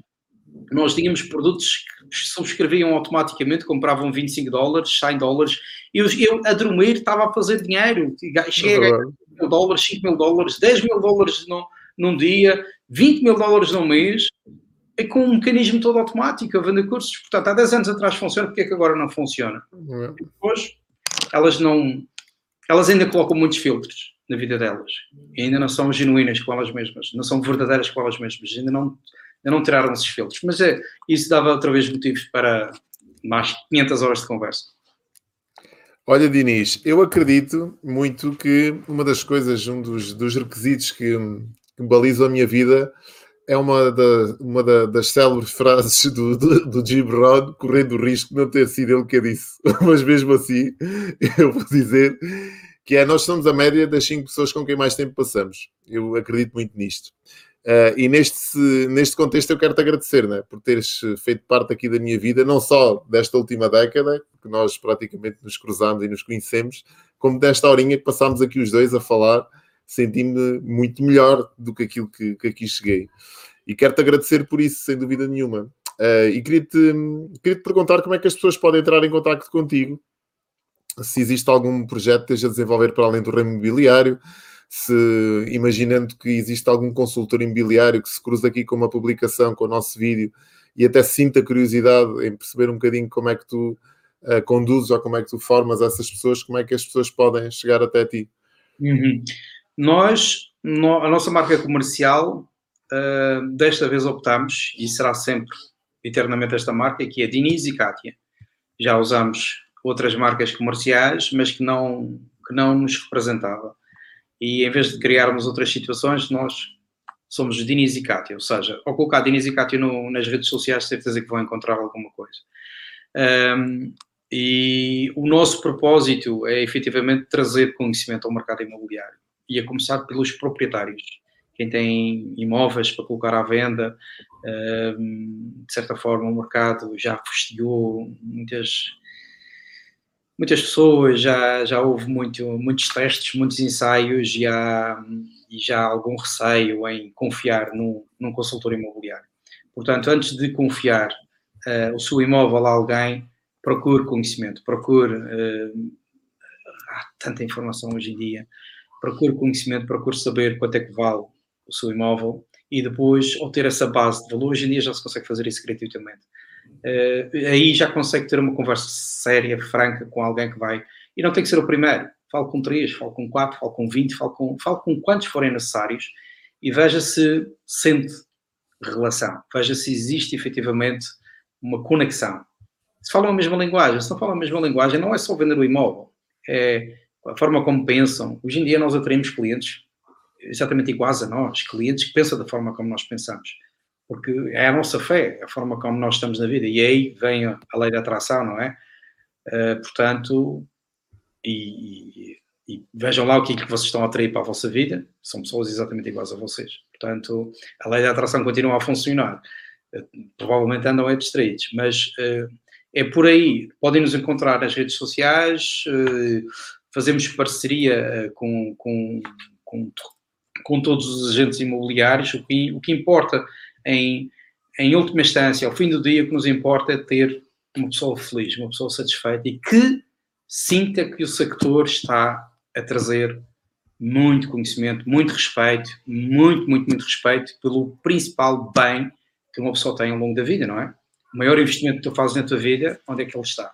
nós 0.72 0.95
tínhamos 0.95 1.22
produtos 1.22 1.86
que 2.10 2.18
subscreviam 2.28 2.93
automaticamente, 2.93 3.66
compravam 3.66 4.12
25 4.12 4.51
dólares, 4.51 4.97
100 4.99 5.18
dólares. 5.18 5.60
Eu, 5.93 6.08
eu 6.20 6.41
a 6.45 6.54
dormir 6.54 6.97
estava 6.97 7.26
a 7.26 7.34
fazer 7.34 7.62
dinheiro. 7.62 8.16
Cheguei 8.49 8.76
a 8.76 8.80
ganhar 8.80 9.06
mil 9.39 9.49
dólares, 9.49 9.84
5 9.86 10.08
mil 10.08 10.18
dólares, 10.18 10.60
10 10.60 10.84
mil 10.84 10.99
dólares 10.99 11.45
no, 11.47 11.66
num 11.97 12.16
dia, 12.18 12.64
20 12.89 13.24
mil 13.24 13.36
dólares 13.36 13.72
num 13.72 13.88
mês, 13.88 14.28
é 14.97 15.04
com 15.04 15.26
um 15.26 15.36
mecanismo 15.36 15.80
todo 15.80 15.99
automático 15.99 16.58
a 16.58 16.62
vender 16.62 16.88
cursos. 16.88 17.18
Portanto, 17.18 17.47
há 17.47 17.54
10 17.54 17.74
anos 17.74 17.89
atrás 17.89 18.16
funciona, 18.16 18.47
porque 18.47 18.62
é 18.62 18.66
que 18.66 18.74
agora 18.74 18.95
não 18.95 19.10
funciona? 19.10 19.62
Uhum. 19.72 20.14
Depois, 20.20 20.76
elas 21.34 21.60
não. 21.60 22.04
Elas 22.70 22.89
ainda 22.89 23.10
colocam 23.10 23.38
muitos 23.38 23.58
filtros 23.58 24.14
na 24.30 24.38
vida 24.38 24.58
delas. 24.58 24.91
E 25.36 25.43
ainda 25.43 25.60
não 25.60 25.68
são 25.68 25.91
genuínas 25.91 26.39
com 26.41 26.54
elas 26.54 26.72
mesmas, 26.72 27.12
não 27.14 27.24
são 27.24 27.41
verdadeiras 27.41 27.89
com 27.89 28.01
elas 28.01 28.18
mesmas, 28.20 28.56
ainda 28.58 28.72
não, 28.72 28.97
ainda 29.46 29.58
não 29.58 29.64
tiraram 29.64 29.94
esses 29.94 30.08
filtros. 30.08 30.39
Mas 30.44 30.60
é, 30.62 30.80
isso 31.08 31.30
dava 31.30 31.52
outra 31.52 31.72
vez 31.72 31.89
motivos 31.89 32.24
para 32.26 32.72
mais 33.24 33.54
500 33.70 34.02
horas 34.02 34.22
de 34.22 34.28
conversa. 34.28 34.64
Olha, 36.06 36.28
Diniz, 36.28 36.82
eu 36.84 37.02
acredito 37.02 37.78
muito 37.82 38.36
que 38.36 38.78
uma 38.89 39.06
das 39.06 39.24
coisas, 39.24 39.66
um 39.68 39.82
dos, 39.82 40.14
dos 40.14 40.36
requisitos 40.36 40.91
que, 40.91 41.18
que 41.78 41.84
balizam 41.84 42.28
a 42.28 42.30
minha 42.30 42.46
vida 42.46 42.91
é 43.48 43.56
uma, 43.56 43.89
da, 43.89 44.38
uma 44.39 44.64
da, 44.64 44.86
das 44.86 45.08
célebres 45.08 45.52
frases 45.56 46.12
do, 46.12 46.38
do, 46.38 46.66
do 46.70 46.86
Jim 46.86 47.02
Rohn, 47.02 47.54
correndo 47.54 47.96
o 47.96 48.06
risco 48.06 48.34
de 48.34 48.41
não 48.41 48.50
ter 48.50 48.68
sido 48.68 48.98
ele 48.98 49.06
que 49.06 49.18
a 49.18 49.22
disse. 49.22 49.58
Mas 49.82 50.04
mesmo 50.04 50.34
assim, 50.34 50.76
eu 51.38 51.54
vou 51.54 51.64
dizer 51.66 52.18
que 52.86 52.98
é, 52.98 53.06
nós 53.06 53.22
somos 53.22 53.48
a 53.48 53.54
média 53.54 53.88
das 53.88 54.06
cinco 54.06 54.26
pessoas 54.26 54.52
com 54.52 54.66
quem 54.66 54.76
mais 54.76 54.96
tempo 54.96 55.14
passamos. 55.16 55.70
Eu 55.88 56.16
acredito 56.16 56.54
muito 56.54 56.78
nisto. 56.78 57.12
Uh, 57.66 57.97
e 57.97 58.09
neste, 58.09 58.57
neste 58.89 59.16
contexto 59.16 59.51
eu 59.51 59.57
quero-te 59.57 59.80
agradecer 59.80 60.28
né, 60.28 60.43
por 60.49 60.59
teres 60.59 60.99
feito 61.24 61.43
parte 61.47 61.72
aqui 61.72 61.88
da 61.88 61.97
minha 61.97 62.20
vida, 62.20 62.43
não 62.43 62.59
só 62.59 63.05
desta 63.09 63.38
última 63.38 63.70
década, 63.70 64.22
que 64.41 64.49
nós 64.49 64.78
praticamente 64.78 65.38
nos 65.41 65.57
cruzamos 65.57 66.03
e 66.03 66.07
nos 66.09 66.22
conhecemos, 66.22 66.84
como 67.18 67.39
desta 67.39 67.70
horinha 67.70 67.97
que 67.97 68.03
passámos 68.03 68.41
aqui 68.41 68.59
os 68.59 68.70
dois 68.70 68.93
a 68.93 68.99
falar 68.99 69.47
senti-me 69.86 70.59
muito 70.59 71.03
melhor 71.03 71.51
do 71.57 71.74
que 71.74 71.84
aquilo 71.84 72.09
que, 72.09 72.36
que 72.36 72.47
aqui 72.47 72.68
cheguei. 72.68 73.07
E 73.66 73.76
quero-te 73.76 74.01
agradecer 74.01 74.47
por 74.47 74.59
isso, 74.59 74.84
sem 74.84 74.97
dúvida 74.97 75.28
nenhuma. 75.28 75.72
Uh, 75.99 76.30
e 76.34 76.41
queria-te 76.41 76.93
queria 77.41 77.55
-te 77.55 77.64
perguntar 77.64 78.01
como 78.01 78.16
é 78.16 78.20
que 78.20 78.28
as 78.28 78.34
pessoas 78.34 78.57
podem 78.57 78.82
entrar 78.82 79.03
em 79.03 79.09
contato 79.09 79.49
contigo, 79.49 80.01
se 81.01 81.22
existe 81.22 81.49
algum 81.49 81.86
projeto 81.86 82.26
que 82.26 82.34
esteja 82.34 82.47
a 82.47 82.51
desenvolver 82.51 82.93
para 82.93 83.05
além 83.05 83.22
do 83.22 83.32
ramo 83.32 83.51
imobiliário, 83.51 84.20
se 84.76 85.46
imaginando 85.52 86.18
que 86.18 86.30
existe 86.30 86.68
algum 86.68 86.92
consultor 86.92 87.44
imobiliário 87.44 88.02
que 88.02 88.10
se 88.10 88.22
cruza 88.22 88.48
aqui 88.48 88.66
com 88.66 88.76
uma 88.76 88.90
publicação, 88.90 89.54
com 89.54 89.66
o 89.66 89.68
nosso 89.68 90.00
vídeo, 90.00 90.34
e 90.76 90.84
até 90.84 91.04
sinta 91.04 91.44
curiosidade 91.44 92.26
em 92.26 92.36
perceber 92.36 92.72
um 92.72 92.74
bocadinho 92.74 93.08
como 93.08 93.30
é 93.30 93.36
que 93.36 93.46
tu 93.46 93.78
uh, 94.24 94.42
conduzes 94.44 94.90
ou 94.90 95.00
como 95.00 95.16
é 95.16 95.22
que 95.22 95.30
tu 95.30 95.38
formas 95.38 95.80
essas 95.80 96.10
pessoas, 96.10 96.42
como 96.42 96.58
é 96.58 96.64
que 96.64 96.74
as 96.74 96.84
pessoas 96.84 97.12
podem 97.12 97.52
chegar 97.52 97.84
até 97.84 98.04
ti. 98.04 98.28
Uhum. 98.80 99.24
Nós, 99.78 100.52
no, 100.64 101.04
a 101.04 101.08
nossa 101.08 101.30
marca 101.30 101.56
comercial, 101.60 102.52
uh, 102.92 103.48
desta 103.56 103.88
vez 103.88 104.08
optamos, 104.08 104.74
e 104.80 104.88
será 104.88 105.14
sempre 105.14 105.56
eternamente 106.04 106.56
esta 106.56 106.74
marca, 106.74 107.06
que 107.06 107.22
é 107.22 107.28
Diniz 107.28 107.68
e 107.68 107.76
Kátia. 107.78 108.16
Já 108.80 108.98
usamos 108.98 109.62
outras 109.84 110.16
marcas 110.16 110.52
comerciais, 110.52 111.32
mas 111.32 111.52
que 111.52 111.64
não, 111.64 112.20
que 112.48 112.56
não 112.56 112.74
nos 112.74 113.04
representava. 113.04 113.76
E 114.46 114.66
em 114.66 114.70
vez 114.70 114.91
de 114.91 115.00
criarmos 115.00 115.48
outras 115.48 115.72
situações, 115.72 116.30
nós 116.30 116.76
somos 117.30 117.66
Diniz 117.66 117.96
e 117.96 118.04
Kátia, 118.04 118.36
ou 118.36 118.41
seja, 118.41 118.78
ao 118.86 118.94
colocar 118.94 119.22
Diniz 119.22 119.46
e 119.46 119.56
Kátia 119.56 119.80
no, 119.80 120.12
nas 120.12 120.28
redes 120.28 120.50
sociais, 120.50 120.84
certeza 120.84 121.22
que 121.22 121.30
vão 121.30 121.41
encontrar 121.41 121.76
alguma 121.76 122.12
coisa. 122.12 122.39
Um, 123.58 123.94
e 124.30 125.14
o 125.16 125.26
nosso 125.26 125.62
propósito 125.62 126.46
é 126.46 126.62
efetivamente 126.62 127.28
trazer 127.30 127.74
conhecimento 127.76 128.28
ao 128.28 128.34
mercado 128.34 128.64
imobiliário 128.64 129.18
e 129.48 129.58
a 129.62 129.66
começar 129.66 130.00
pelos 130.00 130.34
proprietários. 130.34 131.02
Quem 131.54 131.70
tem 131.70 132.34
imóveis 132.36 132.91
para 132.91 133.06
colocar 133.06 133.34
à 133.34 133.44
venda, 133.44 133.96
de 134.44 135.74
certa 135.74 135.96
forma, 135.96 136.30
o 136.30 136.36
mercado 136.36 136.91
já 136.98 137.18
fustigou 137.26 138.14
muitas, 138.22 138.88
muitas 140.38 140.62
pessoas, 140.62 141.22
já, 141.22 141.66
já 141.66 141.82
houve 141.82 142.08
muito, 142.08 142.46
muitos 142.58 142.88
testes, 142.90 143.36
muitos 143.36 143.60
ensaios 143.60 144.36
e, 144.36 144.46
há, 144.46 145.04
e 145.50 145.60
já 145.60 145.82
há 145.82 145.86
algum 145.86 146.16
receio 146.16 146.88
em 146.88 147.12
confiar 147.14 147.74
num, 147.74 148.06
num 148.20 148.32
consultor 148.32 148.74
imobiliário. 148.74 149.26
Portanto, 149.74 150.10
antes 150.10 150.36
de 150.36 150.52
confiar 150.52 151.10
uh, 151.68 151.96
o 151.96 152.00
seu 152.00 152.22
imóvel 152.22 152.66
a 152.66 152.72
alguém, 152.72 153.28
procure 153.62 154.06
conhecimento, 154.06 154.64
procure. 154.64 155.16
Uh, 155.16 155.92
há 156.90 157.06
tanta 157.18 157.44
informação 157.44 157.92
hoje 157.94 158.12
em 158.12 158.18
dia 158.18 158.48
procure 159.04 159.36
conhecimento, 159.36 159.86
procure 159.86 160.18
saber 160.18 160.58
quanto 160.58 160.76
é 160.76 160.80
que 160.80 160.94
vale 160.94 161.24
o 161.68 161.74
seu 161.74 161.92
imóvel 161.92 162.48
e 162.72 162.82
depois, 162.82 163.36
ao 163.42 163.52
ter 163.52 163.66
essa 163.66 163.86
base 163.86 164.24
de 164.24 164.34
valor, 164.34 164.52
hoje 164.52 164.66
em 164.66 164.70
dia 164.70 164.80
já 164.80 164.94
se 164.94 165.04
consegue 165.04 165.28
fazer 165.28 165.46
isso 165.46 165.62
gratuitamente. 165.62 166.22
Uh, 166.86 167.48
aí 167.48 167.74
já 167.74 167.90
consegue 167.90 168.28
ter 168.28 168.40
uma 168.40 168.56
conversa 168.56 168.88
séria, 168.90 169.60
franca 169.62 170.06
com 170.06 170.22
alguém 170.22 170.52
que 170.52 170.60
vai. 170.60 170.84
E 171.16 171.24
não 171.24 171.32
tem 171.32 171.44
que 171.44 171.50
ser 171.50 171.58
o 171.58 171.68
primeiro. 171.68 172.10
Fale 172.32 172.50
com 172.50 172.62
três, 172.62 172.92
fale 172.94 173.12
com 173.12 173.30
quatro, 173.30 173.60
fale 173.60 173.74
com 173.74 173.88
vinte, 173.88 174.16
fale 174.16 174.32
com, 174.34 174.58
fale 174.60 174.78
com 174.78 175.00
quantos 175.00 175.28
forem 175.28 175.52
necessários 175.52 176.12
e 176.62 176.72
veja 176.72 177.00
se 177.00 177.48
sente 177.66 178.14
relação. 178.84 179.42
Veja 179.54 179.76
se 179.76 179.94
existe 179.94 180.36
efetivamente 180.36 181.06
uma 181.62 181.84
conexão. 181.84 182.44
Se 183.02 183.12
falam 183.12 183.30
a 183.30 183.34
mesma 183.34 183.58
linguagem, 183.58 184.02
se 184.02 184.10
não 184.10 184.18
falam 184.18 184.36
a 184.36 184.40
mesma 184.40 184.60
linguagem, 184.60 185.00
não 185.00 185.14
é 185.14 185.18
só 185.18 185.36
vender 185.36 185.58
o 185.58 185.64
imóvel. 185.64 186.12
É 186.50 186.96
a 187.28 187.38
forma 187.38 187.64
como 187.64 187.86
pensam. 187.86 188.40
Hoje 188.44 188.60
em 188.60 188.66
dia 188.66 188.80
nós 188.80 188.96
atraímos 188.96 189.30
clientes 189.30 189.84
exatamente 190.40 190.92
iguais 190.92 191.22
a 191.24 191.28
nós, 191.28 191.62
clientes 191.64 192.06
que 192.06 192.14
pensam 192.14 192.38
da 192.38 192.48
forma 192.48 192.76
como 192.76 192.90
nós 192.90 193.04
pensamos. 193.04 193.50
Porque 194.08 194.32
é 194.51 194.68
a 194.68 194.72
nossa 194.72 194.99
fé, 194.99 195.39
a 195.43 195.47
forma 195.47 195.80
como 195.80 195.97
nós 195.97 196.16
estamos 196.16 196.39
na 196.39 196.47
vida. 196.47 196.68
E 196.68 196.80
aí 196.80 197.10
vem 197.20 197.45
a 197.45 197.60
lei 197.76 197.91
da 197.91 197.99
atração, 197.99 198.45
não 198.45 198.62
é? 198.62 198.78
Uh, 199.47 199.82
portanto, 199.82 200.66
e, 201.43 202.32
e, 202.32 202.38
e, 202.68 202.86
vejam 202.93 203.26
lá 203.26 203.38
o 203.38 203.43
que 203.43 203.54
é 203.54 203.56
que 203.56 203.70
vocês 203.70 203.88
estão 203.88 204.04
a 204.04 204.06
atrair 204.06 204.32
para 204.32 204.41
a 204.41 204.45
vossa 204.45 204.70
vida, 204.70 205.06
são 205.22 205.41
pessoas 205.41 205.70
exatamente 205.70 206.10
iguais 206.10 206.32
a 206.32 206.38
vocês. 206.38 206.72
Portanto, 206.91 207.51
a 207.82 207.89
lei 207.89 208.01
da 208.01 208.12
atração 208.12 208.43
continua 208.43 208.78
a 208.78 208.82
funcionar. 208.82 209.41
Uh, 209.93 210.08
provavelmente 210.38 210.88
andam 210.88 211.10
é 211.10 211.16
distraídos, 211.16 211.70
mas 211.74 212.08
uh, 212.20 212.47
é 212.93 213.04
por 213.04 213.26
aí. 213.26 213.70
Podem 213.82 214.01
nos 214.01 214.14
encontrar 214.16 214.60
nas 214.62 214.74
redes 214.76 214.95
sociais, 214.95 215.84
fazemos 216.93 217.28
parceria 217.30 218.32
com, 218.36 218.76
com, 218.78 219.22
com, 219.66 219.91
com, 220.64 220.82
todos 220.82 221.08
os 221.08 221.32
agentes 221.32 221.60
imobiliários. 221.60 222.34
O 222.36 222.45
que, 222.45 222.72
o 222.72 222.80
que 222.80 222.91
importa, 222.91 223.43
em, 223.86 224.32
em 224.80 224.96
última 224.96 225.22
instância, 225.22 225.68
ao 225.68 225.76
fim 225.76 225.90
do 225.90 226.02
dia, 226.02 226.24
o 226.24 226.28
que 226.28 226.34
nos 226.34 226.46
importa 226.46 226.94
é 226.94 226.98
ter 226.98 227.44
uma 227.76 227.90
pessoa 227.90 228.18
feliz, 228.18 228.58
uma 228.58 228.70
pessoa 228.70 228.90
satisfeita 228.90 229.48
e 229.48 229.60
que 229.60 230.04
sinta 230.48 231.10
que 231.10 231.24
o 231.24 231.28
sector 231.28 231.86
está 231.86 232.48
a 232.76 232.82
trazer 232.82 233.42
muito 234.00 234.50
conhecimento, 234.50 235.08
muito 235.08 235.34
respeito, 235.34 235.90
muito, 236.06 236.70
muito, 236.70 236.88
muito 236.88 237.04
respeito 237.04 237.54
pelo 237.62 237.98
principal 238.04 238.72
bem 238.72 239.12
que 239.54 239.62
uma 239.62 239.72
pessoa 239.72 239.96
tem 239.96 240.12
ao 240.12 240.18
longo 240.18 240.36
da 240.36 240.44
vida, 240.44 240.68
não 240.68 240.80
é? 240.80 240.94
O 241.34 241.38
maior 241.38 241.58
investimento 241.58 241.98
que 241.98 242.10
tu 242.10 242.16
fazes 242.16 242.36
na 242.36 242.44
tua 242.44 242.58
vida, 242.58 243.00
onde 243.08 243.24
é 243.24 243.26
que 243.26 243.36
ele 243.36 243.46
está? 243.46 243.72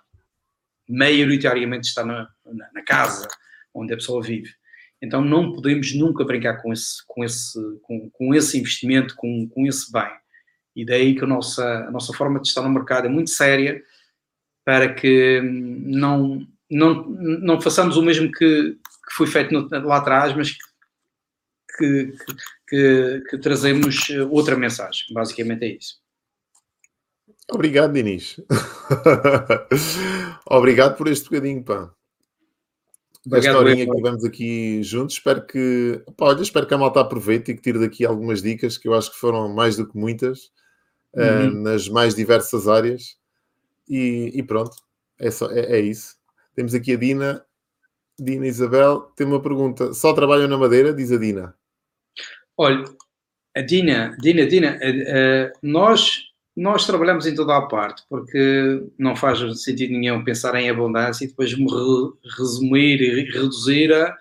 Maioritariamente 0.87 1.87
está 1.87 2.05
na, 2.05 2.29
na, 2.45 2.69
na 2.73 2.83
casa 2.83 3.27
onde 3.73 3.93
a 3.93 3.97
pessoa 3.97 4.21
vive. 4.21 4.53
Então 5.01 5.23
não 5.23 5.53
podemos 5.53 5.93
nunca 5.95 6.25
brincar 6.25 6.61
com 6.61 6.73
esse, 6.73 7.05
com 7.07 7.23
esse, 7.23 7.59
com, 7.83 8.09
com 8.09 8.35
esse 8.35 8.57
investimento, 8.57 9.15
com, 9.15 9.47
com 9.47 9.65
esse 9.65 9.91
bem. 9.91 10.09
E 10.75 10.85
daí 10.85 11.15
que 11.15 11.23
a 11.23 11.27
nossa, 11.27 11.87
a 11.87 11.91
nossa 11.91 12.13
forma 12.13 12.39
de 12.39 12.47
estar 12.47 12.61
no 12.61 12.69
mercado 12.69 13.05
é 13.07 13.09
muito 13.09 13.29
séria 13.29 13.83
para 14.65 14.93
que 14.93 15.41
não, 15.41 16.45
não, 16.69 17.03
não 17.05 17.61
façamos 17.61 17.97
o 17.97 18.01
mesmo 18.01 18.31
que, 18.31 18.73
que 18.73 19.13
foi 19.15 19.25
feito 19.25 19.53
no, 19.53 19.67
lá 19.85 19.97
atrás, 19.97 20.35
mas 20.35 20.55
que, 21.77 22.13
que, 22.67 23.23
que, 23.29 23.37
trazemos 23.39 24.09
outra 24.29 24.55
mensagem. 24.55 25.05
Basicamente 25.11 25.63
é 25.63 25.77
isso. 25.77 25.95
Obrigado, 27.51 27.93
Dinis. 27.93 28.39
Obrigado 30.45 30.97
por 30.97 31.07
este 31.07 31.25
bocadinho, 31.25 31.63
pá. 31.63 31.91
Obrigado, 33.25 33.57
a 33.57 33.59
historinha 33.59 33.85
que 33.85 33.95
tivemos 33.95 34.23
aqui 34.23 34.83
juntos. 34.83 35.15
Espero 35.15 35.45
que, 35.45 36.01
pá, 36.15 36.27
olha, 36.27 36.41
espero 36.41 36.65
que 36.65 36.73
a 36.73 36.77
malta 36.77 37.01
aproveite 37.01 37.51
e 37.51 37.55
que 37.55 37.61
tire 37.61 37.79
daqui 37.79 38.05
algumas 38.05 38.41
dicas 38.41 38.77
que 38.77 38.87
eu 38.87 38.93
acho 38.93 39.11
que 39.11 39.17
foram 39.17 39.49
mais 39.49 39.75
do 39.75 39.87
que 39.87 39.97
muitas 39.97 40.51
uhum. 41.13 41.47
uh, 41.47 41.51
nas 41.63 41.89
mais 41.89 42.15
diversas 42.15 42.67
áreas. 42.67 43.17
E, 43.87 44.31
e 44.33 44.43
pronto, 44.43 44.75
é, 45.19 45.29
só, 45.31 45.51
é, 45.51 45.77
é, 45.77 45.79
isso. 45.79 46.15
Temos 46.55 46.73
aqui 46.73 46.93
a 46.93 46.97
Dina. 46.97 47.45
Dina 48.17 48.47
Isabel 48.47 49.01
tem 49.15 49.27
uma 49.27 49.41
pergunta. 49.41 49.93
Só 49.93 50.13
trabalham 50.13 50.47
na 50.47 50.57
Madeira? 50.57 50.93
Diz 50.93 51.11
a 51.11 51.17
Dina. 51.17 51.55
Olha, 52.57 52.83
a 53.55 53.61
Dina, 53.61 54.15
Dina, 54.21 54.45
Dina, 54.45 54.77
uh, 54.77 55.57
nós, 55.61 56.28
nós 56.59 56.85
trabalhamos 56.85 57.25
em 57.25 57.33
toda 57.33 57.55
a 57.55 57.61
parte, 57.61 58.03
porque 58.09 58.83
não 58.97 59.15
faz 59.15 59.39
sentido 59.63 59.93
nenhum 59.93 60.23
pensar 60.25 60.55
em 60.55 60.69
abundância 60.69 61.23
e 61.23 61.29
depois 61.29 61.57
me 61.57 61.63
re, 61.63 62.11
resumir 62.37 63.01
e 63.01 63.31
reduzir 63.31 63.93
a, 63.93 64.13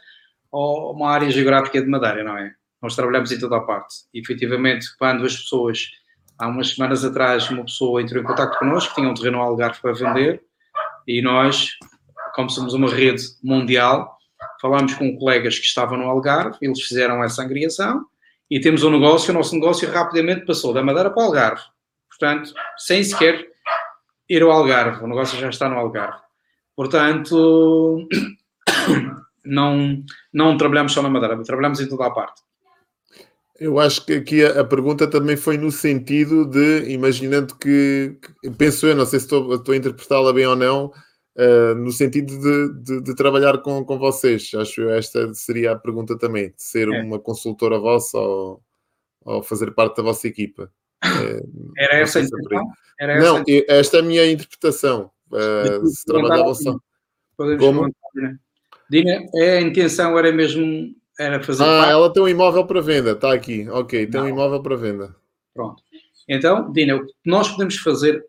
a 0.53 0.91
uma 0.93 1.11
área 1.11 1.29
geográfica 1.31 1.83
de 1.83 1.89
Madeira, 1.89 2.23
não 2.23 2.39
é? 2.39 2.53
Nós 2.81 2.95
trabalhamos 2.95 3.33
em 3.33 3.41
toda 3.41 3.57
a 3.57 3.61
parte. 3.61 3.93
E, 4.15 4.21
efetivamente, 4.21 4.87
quando 4.97 5.27
as 5.27 5.37
pessoas 5.37 5.91
há 6.39 6.47
umas 6.47 6.75
semanas 6.75 7.05
atrás 7.05 7.51
uma 7.51 7.65
pessoa 7.65 8.01
entrou 8.01 8.23
em 8.23 8.27
contato 8.27 8.57
connosco, 8.57 8.95
tinha 8.95 9.09
um 9.09 9.15
terreno 9.15 9.39
ao 9.39 9.49
Algarve 9.49 9.81
para 9.81 9.93
vender 9.93 10.41
e 11.09 11.21
nós, 11.21 11.71
como 12.37 12.49
somos 12.49 12.73
uma 12.73 12.89
rede 12.89 13.25
mundial, 13.43 14.17
falámos 14.63 14.95
com 14.95 15.19
colegas 15.19 15.59
que 15.59 15.67
estavam 15.67 15.99
no 15.99 16.05
Algarve, 16.05 16.57
eles 16.63 16.81
fizeram 16.83 17.25
essa 17.25 17.43
angriação 17.43 18.05
e 18.49 18.61
temos 18.61 18.85
um 18.85 18.91
negócio, 18.91 19.33
o 19.33 19.35
nosso 19.35 19.57
negócio 19.57 19.91
rapidamente 19.91 20.47
passou 20.47 20.73
da 20.73 20.85
Madeira 20.85 21.11
para 21.11 21.21
o 21.21 21.27
Algarve. 21.27 21.63
Portanto, 22.19 22.53
sem 22.77 23.05
sequer 23.05 23.47
ir 24.29 24.43
ao 24.43 24.51
Algarve, 24.51 25.05
o 25.05 25.07
negócio 25.07 25.39
já 25.39 25.49
está 25.49 25.69
no 25.69 25.77
Algarve. 25.77 26.19
Portanto, 26.75 28.09
não, 29.45 30.05
não 30.33 30.57
trabalhamos 30.57 30.93
só 30.93 31.03
na 31.03 31.11
Madeira, 31.11 31.43
trabalhamos 31.43 31.81
em 31.81 31.89
toda 31.89 32.07
a 32.07 32.11
parte. 32.11 32.43
Eu 33.59 33.81
acho 33.81 34.07
que 34.07 34.15
aqui 34.15 34.45
a, 34.45 34.65
pergunta 34.65 35.09
também 35.09 35.37
foi 35.37 35.59
no 35.59 35.73
sentido 35.73 36.45
de, 36.45 36.93
imaginando 36.93 37.57
que, 37.57 38.17
que 38.21 38.51
penso 38.51 38.87
eu, 38.87 38.95
não 38.95 39.05
sei 39.05 39.19
se 39.19 39.27
estou, 39.27 39.53
estou 39.53 39.75
a 39.75 39.77
interpretá-la 39.77 40.33
bem 40.33 40.47
ou 40.47 40.55
não, 40.55 40.93
uh, 41.37 41.75
no 41.75 41.91
sentido 41.91 42.39
de, 42.39 42.83
de, 42.85 43.03
de, 43.03 43.15
trabalhar 43.17 43.59
com, 43.59 43.85
com 43.85 43.99
vocês. 43.99 44.53
Acho 44.55 44.75
que 44.75 44.89
esta 44.91 45.35
seria 45.35 45.73
a 45.73 45.77
pergunta 45.77 46.17
também, 46.17 46.51
de 46.51 46.63
ser 46.63 46.89
é. 46.89 47.03
uma 47.03 47.19
consultora 47.19 47.81
vossa 47.81 48.17
ou, 48.17 48.63
ou, 49.25 49.43
fazer 49.43 49.73
parte 49.73 49.97
da 49.97 50.05
vossa 50.05 50.29
equipa. 50.29 50.71
Era 51.77 51.97
essa 51.97 52.19
a 52.19 52.23
intenção? 52.23 52.73
Era 53.01 53.21
não, 53.21 53.39
essa... 53.39 53.65
esta 53.69 53.97
é 53.99 54.01
a 54.01 54.03
minha 54.03 54.31
interpretação. 54.31 55.11
Uh, 55.31 55.87
se 55.87 56.05
trabalhavam 56.05 56.55
só. 56.55 56.79
Como? 57.37 57.95
Dina, 58.91 59.25
é, 59.35 59.59
a 59.59 59.61
intenção 59.61 60.19
era 60.19 60.33
mesmo 60.33 60.95
era 61.19 61.43
fazer. 61.43 61.63
Ah, 61.63 61.67
parte... 61.67 61.93
ela 61.93 62.13
tem 62.13 62.23
um 62.23 62.29
imóvel 62.29 62.65
para 62.67 62.81
venda, 62.81 63.13
está 63.13 63.33
aqui. 63.33 63.69
Ok, 63.69 64.07
tem 64.07 64.21
Não. 64.21 64.27
um 64.27 64.31
imóvel 64.31 64.63
para 64.63 64.77
venda. 64.77 65.17
Pronto. 65.55 65.83
Então, 66.29 66.73
Dina, 66.73 67.01
nós 67.25 67.49
podemos 67.49 67.77
fazer 67.77 68.25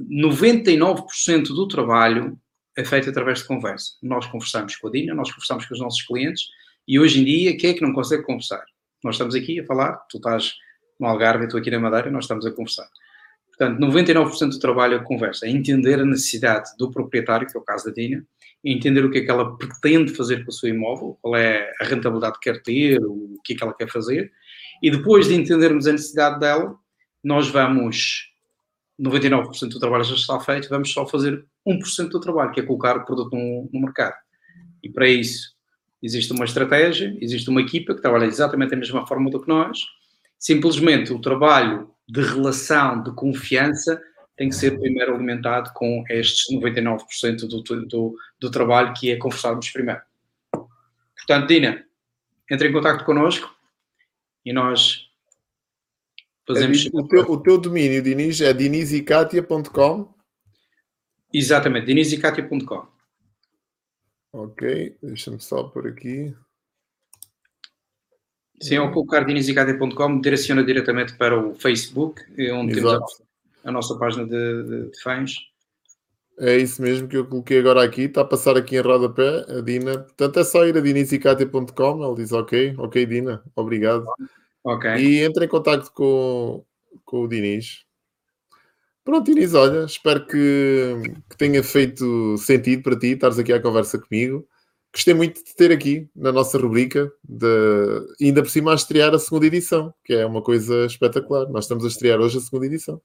99% 0.00 1.48
do 1.48 1.66
trabalho 1.66 2.38
é 2.76 2.84
feito 2.84 3.10
através 3.10 3.40
de 3.40 3.46
conversa. 3.46 3.94
Nós 4.02 4.26
conversamos 4.26 4.76
com 4.76 4.86
a 4.86 4.90
Dina, 4.90 5.14
nós 5.14 5.30
conversamos 5.30 5.66
com 5.66 5.74
os 5.74 5.80
nossos 5.80 6.02
clientes 6.02 6.44
e 6.86 6.98
hoje 6.98 7.20
em 7.20 7.24
dia, 7.24 7.56
quem 7.56 7.70
é 7.70 7.74
que 7.74 7.82
não 7.82 7.92
consegue 7.92 8.22
conversar? 8.22 8.64
Nós 9.02 9.16
estamos 9.16 9.34
aqui 9.34 9.58
a 9.58 9.64
falar, 9.64 9.96
tu 10.08 10.18
estás 10.18 10.54
no 10.98 11.06
Algarve, 11.06 11.44
estou 11.44 11.60
aqui 11.60 11.70
na 11.70 11.78
Madeira, 11.78 12.10
nós 12.10 12.24
estamos 12.24 12.44
a 12.46 12.50
conversar. 12.50 12.88
Portanto, 13.48 13.80
99% 13.80 14.50
do 14.50 14.58
trabalho 14.58 14.94
é 14.94 14.98
conversa, 15.02 15.46
é 15.46 15.50
entender 15.50 15.98
a 16.00 16.04
necessidade 16.04 16.70
do 16.78 16.90
proprietário, 16.90 17.46
que 17.46 17.56
é 17.56 17.60
o 17.60 17.64
caso 17.64 17.86
da 17.86 17.92
Dina, 17.92 18.24
entender 18.64 19.04
o 19.04 19.10
que 19.10 19.18
é 19.18 19.20
que 19.22 19.30
ela 19.30 19.56
pretende 19.56 20.14
fazer 20.14 20.44
com 20.44 20.50
o 20.50 20.52
seu 20.52 20.68
imóvel, 20.68 21.18
qual 21.20 21.36
é 21.36 21.72
a 21.80 21.84
rentabilidade 21.84 22.38
que 22.38 22.52
quer 22.52 22.62
ter, 22.62 23.00
o 23.04 23.36
que 23.44 23.54
é 23.54 23.56
que 23.56 23.62
ela 23.62 23.74
quer 23.74 23.88
fazer, 23.88 24.30
e 24.82 24.90
depois 24.90 25.26
de 25.26 25.34
entendermos 25.34 25.86
a 25.86 25.92
necessidade 25.92 26.38
dela, 26.38 26.76
nós 27.22 27.48
vamos, 27.48 28.32
99% 29.00 29.68
do 29.68 29.80
trabalho 29.80 30.04
já 30.04 30.14
está 30.14 30.38
feito, 30.40 30.68
vamos 30.68 30.92
só 30.92 31.06
fazer 31.06 31.44
1% 31.66 32.08
do 32.10 32.20
trabalho, 32.20 32.52
que 32.52 32.60
é 32.60 32.62
colocar 32.62 32.96
o 32.96 33.04
produto 33.04 33.34
no, 33.34 33.68
no 33.72 33.80
mercado. 33.80 34.14
E 34.82 34.88
para 34.88 35.08
isso 35.08 35.56
existe 36.02 36.32
uma 36.32 36.44
estratégia, 36.44 37.16
existe 37.20 37.50
uma 37.50 37.60
equipa 37.60 37.94
que 37.94 38.00
trabalha 38.00 38.24
exatamente 38.24 38.70
da 38.70 38.76
mesma 38.76 39.06
forma 39.06 39.30
do 39.30 39.40
que 39.40 39.48
nós, 39.48 39.80
simplesmente 40.38 41.12
o 41.12 41.20
trabalho 41.20 41.90
de 42.08 42.22
relação, 42.22 43.02
de 43.02 43.12
confiança, 43.14 44.00
tem 44.36 44.48
que 44.48 44.54
ser 44.54 44.78
primeiro 44.78 45.14
alimentado 45.14 45.72
com 45.74 46.04
estes 46.08 46.44
99% 46.56 47.48
do, 47.48 47.62
do, 47.86 48.16
do 48.38 48.50
trabalho 48.50 48.94
que 48.94 49.10
é 49.10 49.16
conversarmos 49.16 49.68
primeiro. 49.70 50.00
Portanto, 50.52 51.48
Dina, 51.48 51.84
entre 52.50 52.68
em 52.68 52.72
contato 52.72 53.04
connosco 53.04 53.52
e 54.44 54.52
nós 54.52 55.10
fazemos... 56.46 56.86
É, 56.86 56.90
o, 56.92 57.08
teu, 57.08 57.22
o 57.22 57.42
teu 57.42 57.58
domínio, 57.58 58.00
Dinis, 58.00 58.40
é 58.40 58.52
dinisicatia.com? 58.52 60.14
Exatamente, 61.32 61.86
dinisicatia.com. 61.86 62.86
Ok, 64.32 64.96
deixa-me 65.02 65.40
só 65.40 65.64
por 65.64 65.86
aqui. 65.88 66.34
Sim, 68.60 68.76
ao 68.76 68.90
colocar 68.90 69.24
dinisicatia.com, 69.24 70.20
direciona 70.20 70.64
diretamente 70.64 71.14
para 71.16 71.38
o 71.38 71.54
Facebook, 71.54 72.22
onde 72.52 72.78
Exato. 72.78 72.98
temos 72.98 73.22
a 73.64 73.70
nossa 73.70 73.96
página 73.96 74.24
de, 74.24 74.62
de, 74.62 74.90
de 74.90 75.02
fãs. 75.02 75.36
É 76.40 76.56
isso 76.56 76.80
mesmo 76.80 77.08
que 77.08 77.16
eu 77.16 77.26
coloquei 77.26 77.58
agora 77.58 77.82
aqui, 77.82 78.02
está 78.02 78.20
a 78.20 78.24
passar 78.24 78.56
aqui 78.56 78.76
em 78.76 78.80
rodapé, 78.80 79.44
a 79.48 79.60
Dina. 79.60 79.98
Portanto, 79.98 80.38
é 80.38 80.44
só 80.44 80.64
ir 80.64 80.76
a 80.76 80.80
dinizicate.com, 80.80 82.04
ele 82.04 82.14
diz 82.16 82.32
ok, 82.32 82.74
ok 82.78 83.06
Dina, 83.06 83.42
obrigado. 83.56 84.06
Ok. 84.62 84.88
E 84.96 85.24
entre 85.24 85.46
em 85.46 85.48
contato 85.48 85.90
com, 85.92 86.64
com 87.04 87.22
o 87.22 87.28
Diniz. 87.28 87.84
Pronto, 89.04 89.24
Diniz, 89.24 89.54
olha, 89.54 89.84
espero 89.84 90.26
que, 90.26 90.94
que 91.28 91.36
tenha 91.36 91.62
feito 91.62 92.36
sentido 92.38 92.82
para 92.82 92.98
ti 92.98 93.08
estares 93.08 93.38
aqui 93.38 93.52
à 93.52 93.60
conversa 93.60 93.98
comigo. 93.98 94.46
Gostei 94.92 95.14
muito 95.14 95.44
de 95.44 95.54
ter 95.54 95.70
aqui 95.70 96.08
na 96.16 96.32
nossa 96.32 96.58
rubrica, 96.58 97.10
de, 97.22 97.46
ainda 98.20 98.42
por 98.42 98.50
cima 98.50 98.72
a 98.72 98.74
estrear 98.74 99.14
a 99.14 99.18
segunda 99.18 99.46
edição, 99.46 99.92
que 100.04 100.14
é 100.14 100.24
uma 100.24 100.42
coisa 100.42 100.86
espetacular. 100.86 101.46
Nós 101.48 101.64
estamos 101.64 101.84
a 101.84 101.88
estrear 101.88 102.18
hoje 102.20 102.38
a 102.38 102.40
segunda 102.40 102.66
edição. 102.66 103.00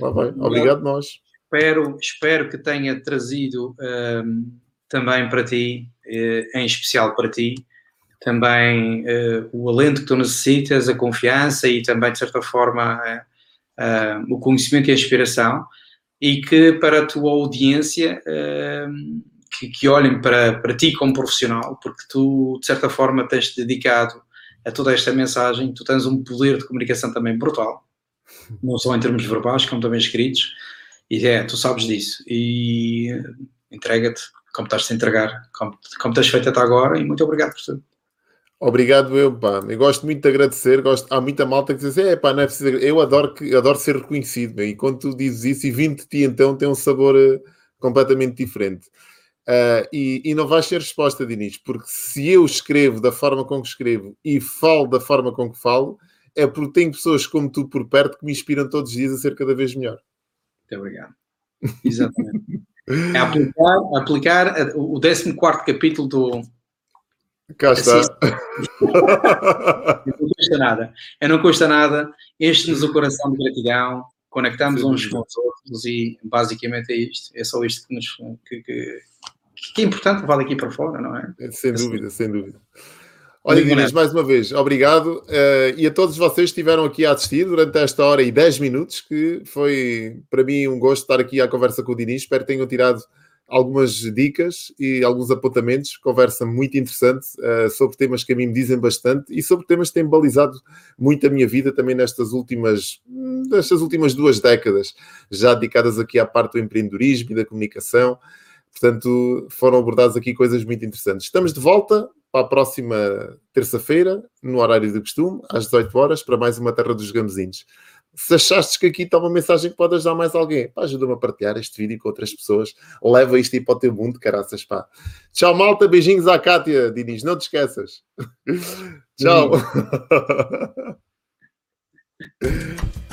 Lá 0.00 0.10
vai. 0.10 0.28
Obrigado, 0.30 0.82
nós. 0.82 1.20
Espero, 1.44 1.96
espero 2.00 2.48
que 2.48 2.58
tenha 2.58 3.00
trazido 3.00 3.76
um, 3.78 4.50
também 4.88 5.28
para 5.28 5.44
ti, 5.44 5.88
uh, 6.06 6.58
em 6.58 6.66
especial 6.66 7.14
para 7.14 7.30
ti, 7.30 7.54
também 8.20 9.02
uh, 9.02 9.48
o 9.52 9.68
alento 9.68 10.00
que 10.00 10.06
tu 10.06 10.16
necessitas, 10.16 10.88
a 10.88 10.94
confiança 10.94 11.68
e 11.68 11.82
também, 11.82 12.10
de 12.10 12.18
certa 12.18 12.42
forma, 12.42 12.98
uh, 12.98 14.24
uh, 14.30 14.34
o 14.34 14.40
conhecimento 14.40 14.88
e 14.88 14.92
a 14.92 14.94
inspiração, 14.94 15.64
e 16.20 16.40
que 16.40 16.72
para 16.72 17.02
a 17.02 17.06
tua 17.06 17.30
audiência 17.30 18.20
que, 19.50 19.68
que, 19.68 19.88
olhem 19.88 20.20
para, 20.20 20.58
para 20.60 20.76
ti 20.76 20.92
como 20.92 21.12
profissional, 21.12 21.78
porque 21.82 22.02
tu, 22.08 22.58
de 22.60 22.66
certa 22.66 22.88
forma, 22.88 23.26
tens 23.28 23.54
dedicado 23.54 24.20
a 24.64 24.72
toda 24.72 24.92
esta 24.92 25.12
mensagem, 25.12 25.72
tu 25.72 25.84
tens 25.84 26.06
um 26.06 26.22
poder 26.22 26.58
de 26.58 26.66
comunicação 26.66 27.12
também 27.12 27.38
brutal, 27.38 27.84
não 28.62 28.76
só 28.78 28.94
em 28.94 29.00
termos 29.00 29.24
verbais, 29.24 29.64
como 29.64 29.80
também 29.80 29.98
escritos, 29.98 30.54
e 31.10 31.24
é, 31.26 31.44
tu 31.44 31.56
sabes 31.56 31.84
disso, 31.84 32.24
e 32.26 33.10
entrega-te 33.70 34.22
como 34.52 34.66
estás 34.66 34.90
a 34.90 34.94
entregar, 34.94 35.42
como, 35.52 35.78
como 36.00 36.14
tens 36.14 36.28
feito 36.28 36.48
até 36.48 36.60
agora, 36.60 36.98
e 36.98 37.04
muito 37.04 37.22
obrigado 37.22 37.52
por 37.52 37.62
tudo. 37.62 37.84
Obrigado, 38.58 39.16
eu, 39.18 39.38
pá. 39.38 39.60
Eu 39.68 39.76
gosto 39.76 40.06
muito 40.06 40.22
de 40.22 40.28
agradecer. 40.30 40.80
Gosto... 40.80 41.12
Há 41.12 41.20
muita 41.20 41.44
malta 41.44 41.74
que 41.74 41.80
diz 41.80 41.98
é 41.98 42.16
pá, 42.16 42.32
não 42.32 42.42
é 42.42 42.46
preciso. 42.46 42.70
Eu 42.78 43.00
adoro, 43.00 43.34
que... 43.34 43.54
adoro 43.54 43.78
ser 43.78 43.96
reconhecido, 43.96 44.62
e 44.62 44.74
quando 44.74 44.98
tu 44.98 45.14
dizes 45.14 45.44
isso 45.44 45.66
e 45.66 45.70
vindo 45.70 45.96
de 45.96 46.06
ti, 46.06 46.22
então 46.22 46.56
tem 46.56 46.66
um 46.66 46.74
sabor 46.74 47.14
uh, 47.14 47.38
completamente 47.78 48.36
diferente. 48.36 48.88
Uh, 49.48 49.86
e, 49.92 50.22
e, 50.24 50.34
não 50.34 50.48
vais 50.48 50.66
ser 50.66 50.80
resposta, 50.80 51.24
Dinis, 51.24 51.56
porque 51.56 51.86
se 51.86 52.28
eu 52.28 52.44
escrevo 52.44 53.00
da 53.00 53.12
forma 53.12 53.44
com 53.44 53.62
que 53.62 53.68
escrevo 53.68 54.16
e 54.24 54.40
falo 54.40 54.88
da 54.88 54.98
forma 54.98 55.32
com 55.32 55.52
que 55.52 55.58
falo, 55.58 55.98
é 56.34 56.46
porque 56.48 56.72
tenho 56.72 56.90
pessoas 56.90 57.28
como 57.28 57.50
tu 57.50 57.68
por 57.68 57.88
perto 57.88 58.18
que 58.18 58.24
me 58.26 58.32
inspiram 58.32 58.68
todos 58.68 58.90
os 58.90 58.96
dias 58.96 59.12
a 59.12 59.18
ser 59.18 59.36
cada 59.36 59.54
vez 59.54 59.74
melhor. 59.74 59.98
Muito 60.68 60.80
obrigado. 60.80 61.14
Exatamente. 61.84 62.62
É 63.14 63.18
aplicar, 63.18 63.78
aplicar 63.96 64.76
o 64.76 65.00
14 65.00 65.36
capítulo 65.64 66.08
do. 66.08 66.42
Cá 67.56 67.72
está. 67.72 68.00
Assim, 68.00 68.08
não 70.06 70.28
custa 70.28 70.58
nada. 70.58 70.94
É, 71.20 71.28
não 71.28 71.42
custa 71.42 71.68
nada. 71.68 72.12
Enche-nos 72.38 72.82
o 72.82 72.92
coração 72.92 73.32
de 73.32 73.38
gratidão. 73.38 74.04
Conectamos 74.28 74.82
uns 74.82 75.06
com 75.06 75.20
os 75.20 75.36
outros 75.36 75.84
e 75.84 76.18
basicamente 76.22 76.92
é 76.92 76.96
isto. 76.96 77.30
É 77.34 77.42
só 77.42 77.64
isto 77.64 77.88
que, 77.88 77.94
nos, 77.94 78.16
que, 78.46 78.62
que, 78.62 79.00
que 79.74 79.82
é 79.82 79.84
importante 79.84 80.20
levar 80.20 80.36
daqui 80.36 80.54
para 80.54 80.70
fora, 80.70 81.00
não 81.00 81.16
é? 81.16 81.34
é 81.40 81.50
sem 81.50 81.72
dúvida, 81.72 82.10
sem 82.10 82.30
dúvida. 82.30 82.60
Olha, 83.48 83.60
Inês, 83.60 83.92
mais 83.92 84.12
uma 84.12 84.24
vez, 84.24 84.50
obrigado. 84.50 85.22
Uh, 85.28 85.78
e 85.78 85.86
a 85.86 85.90
todos 85.92 86.16
vocês 86.16 86.50
que 86.50 86.60
estiveram 86.60 86.84
aqui 86.84 87.06
a 87.06 87.12
assistir 87.12 87.44
durante 87.44 87.78
esta 87.78 88.04
hora 88.04 88.20
e 88.20 88.32
10 88.32 88.58
minutos, 88.58 89.00
que 89.00 89.40
foi 89.44 90.20
para 90.28 90.42
mim 90.42 90.66
um 90.66 90.80
gosto 90.80 91.02
estar 91.02 91.20
aqui 91.20 91.40
à 91.40 91.46
conversa 91.46 91.80
com 91.80 91.92
o 91.92 91.94
Diniz. 91.94 92.22
Espero 92.22 92.44
que 92.44 92.52
tenham 92.52 92.66
tirado 92.66 93.00
algumas 93.46 93.92
dicas 93.92 94.72
e 94.80 95.04
alguns 95.04 95.30
apontamentos. 95.30 95.96
Conversa 95.96 96.44
muito 96.44 96.76
interessante 96.76 97.24
uh, 97.38 97.70
sobre 97.70 97.96
temas 97.96 98.24
que 98.24 98.32
a 98.32 98.36
mim 98.36 98.48
me 98.48 98.52
dizem 98.52 98.78
bastante 98.78 99.26
e 99.32 99.40
sobre 99.42 99.64
temas 99.64 99.90
que 99.90 99.94
têm 99.94 100.04
balizado 100.04 100.60
muito 100.98 101.24
a 101.24 101.30
minha 101.30 101.46
vida 101.46 101.72
também 101.72 101.94
nestas 101.94 102.32
últimas, 102.32 103.00
nestas 103.48 103.80
últimas 103.80 104.12
duas 104.12 104.40
décadas, 104.40 104.92
já 105.30 105.54
dedicadas 105.54 106.00
aqui 106.00 106.18
à 106.18 106.26
parte 106.26 106.54
do 106.54 106.58
empreendedorismo 106.58 107.30
e 107.30 107.34
da 107.36 107.44
comunicação. 107.44 108.18
Portanto, 108.78 109.48
foram 109.50 109.78
abordadas 109.78 110.16
aqui 110.16 110.34
coisas 110.34 110.62
muito 110.64 110.84
interessantes. 110.84 111.26
Estamos 111.26 111.52
de 111.52 111.60
volta 111.60 112.08
para 112.30 112.44
a 112.44 112.48
próxima 112.48 112.96
terça-feira, 113.52 114.22
no 114.42 114.58
horário 114.58 114.92
do 114.92 115.00
costume, 115.00 115.40
às 115.48 115.64
18 115.64 115.98
horas, 115.98 116.22
para 116.22 116.36
mais 116.36 116.58
uma 116.58 116.72
Terra 116.72 116.94
dos 116.94 117.10
Gamezinhos. 117.10 117.64
Se 118.14 118.34
achaste 118.34 118.78
que 118.78 118.86
aqui 118.86 119.02
está 119.04 119.18
uma 119.18 119.30
mensagem 119.30 119.70
que 119.70 119.76
pode 119.76 119.94
ajudar 119.94 120.14
mais 120.14 120.34
alguém, 120.34 120.70
ajuda-me 120.76 121.14
a 121.14 121.16
partilhar 121.16 121.56
este 121.56 121.78
vídeo 121.80 121.98
com 121.98 122.08
outras 122.08 122.34
pessoas. 122.34 122.74
Leva 123.02 123.38
isto 123.38 123.54
aí 123.54 123.60
para 123.62 123.76
o 123.76 123.78
teu 123.78 123.94
mundo, 123.94 124.20
caraças, 124.20 124.62
pá. 124.64 124.86
Tchau, 125.32 125.54
malta. 125.54 125.88
Beijinhos 125.88 126.28
à 126.28 126.38
Kátia, 126.38 126.90
Dinis. 126.90 127.22
Não 127.22 127.36
te 127.36 127.42
esqueças. 127.42 128.02
Tchau. 129.16 129.52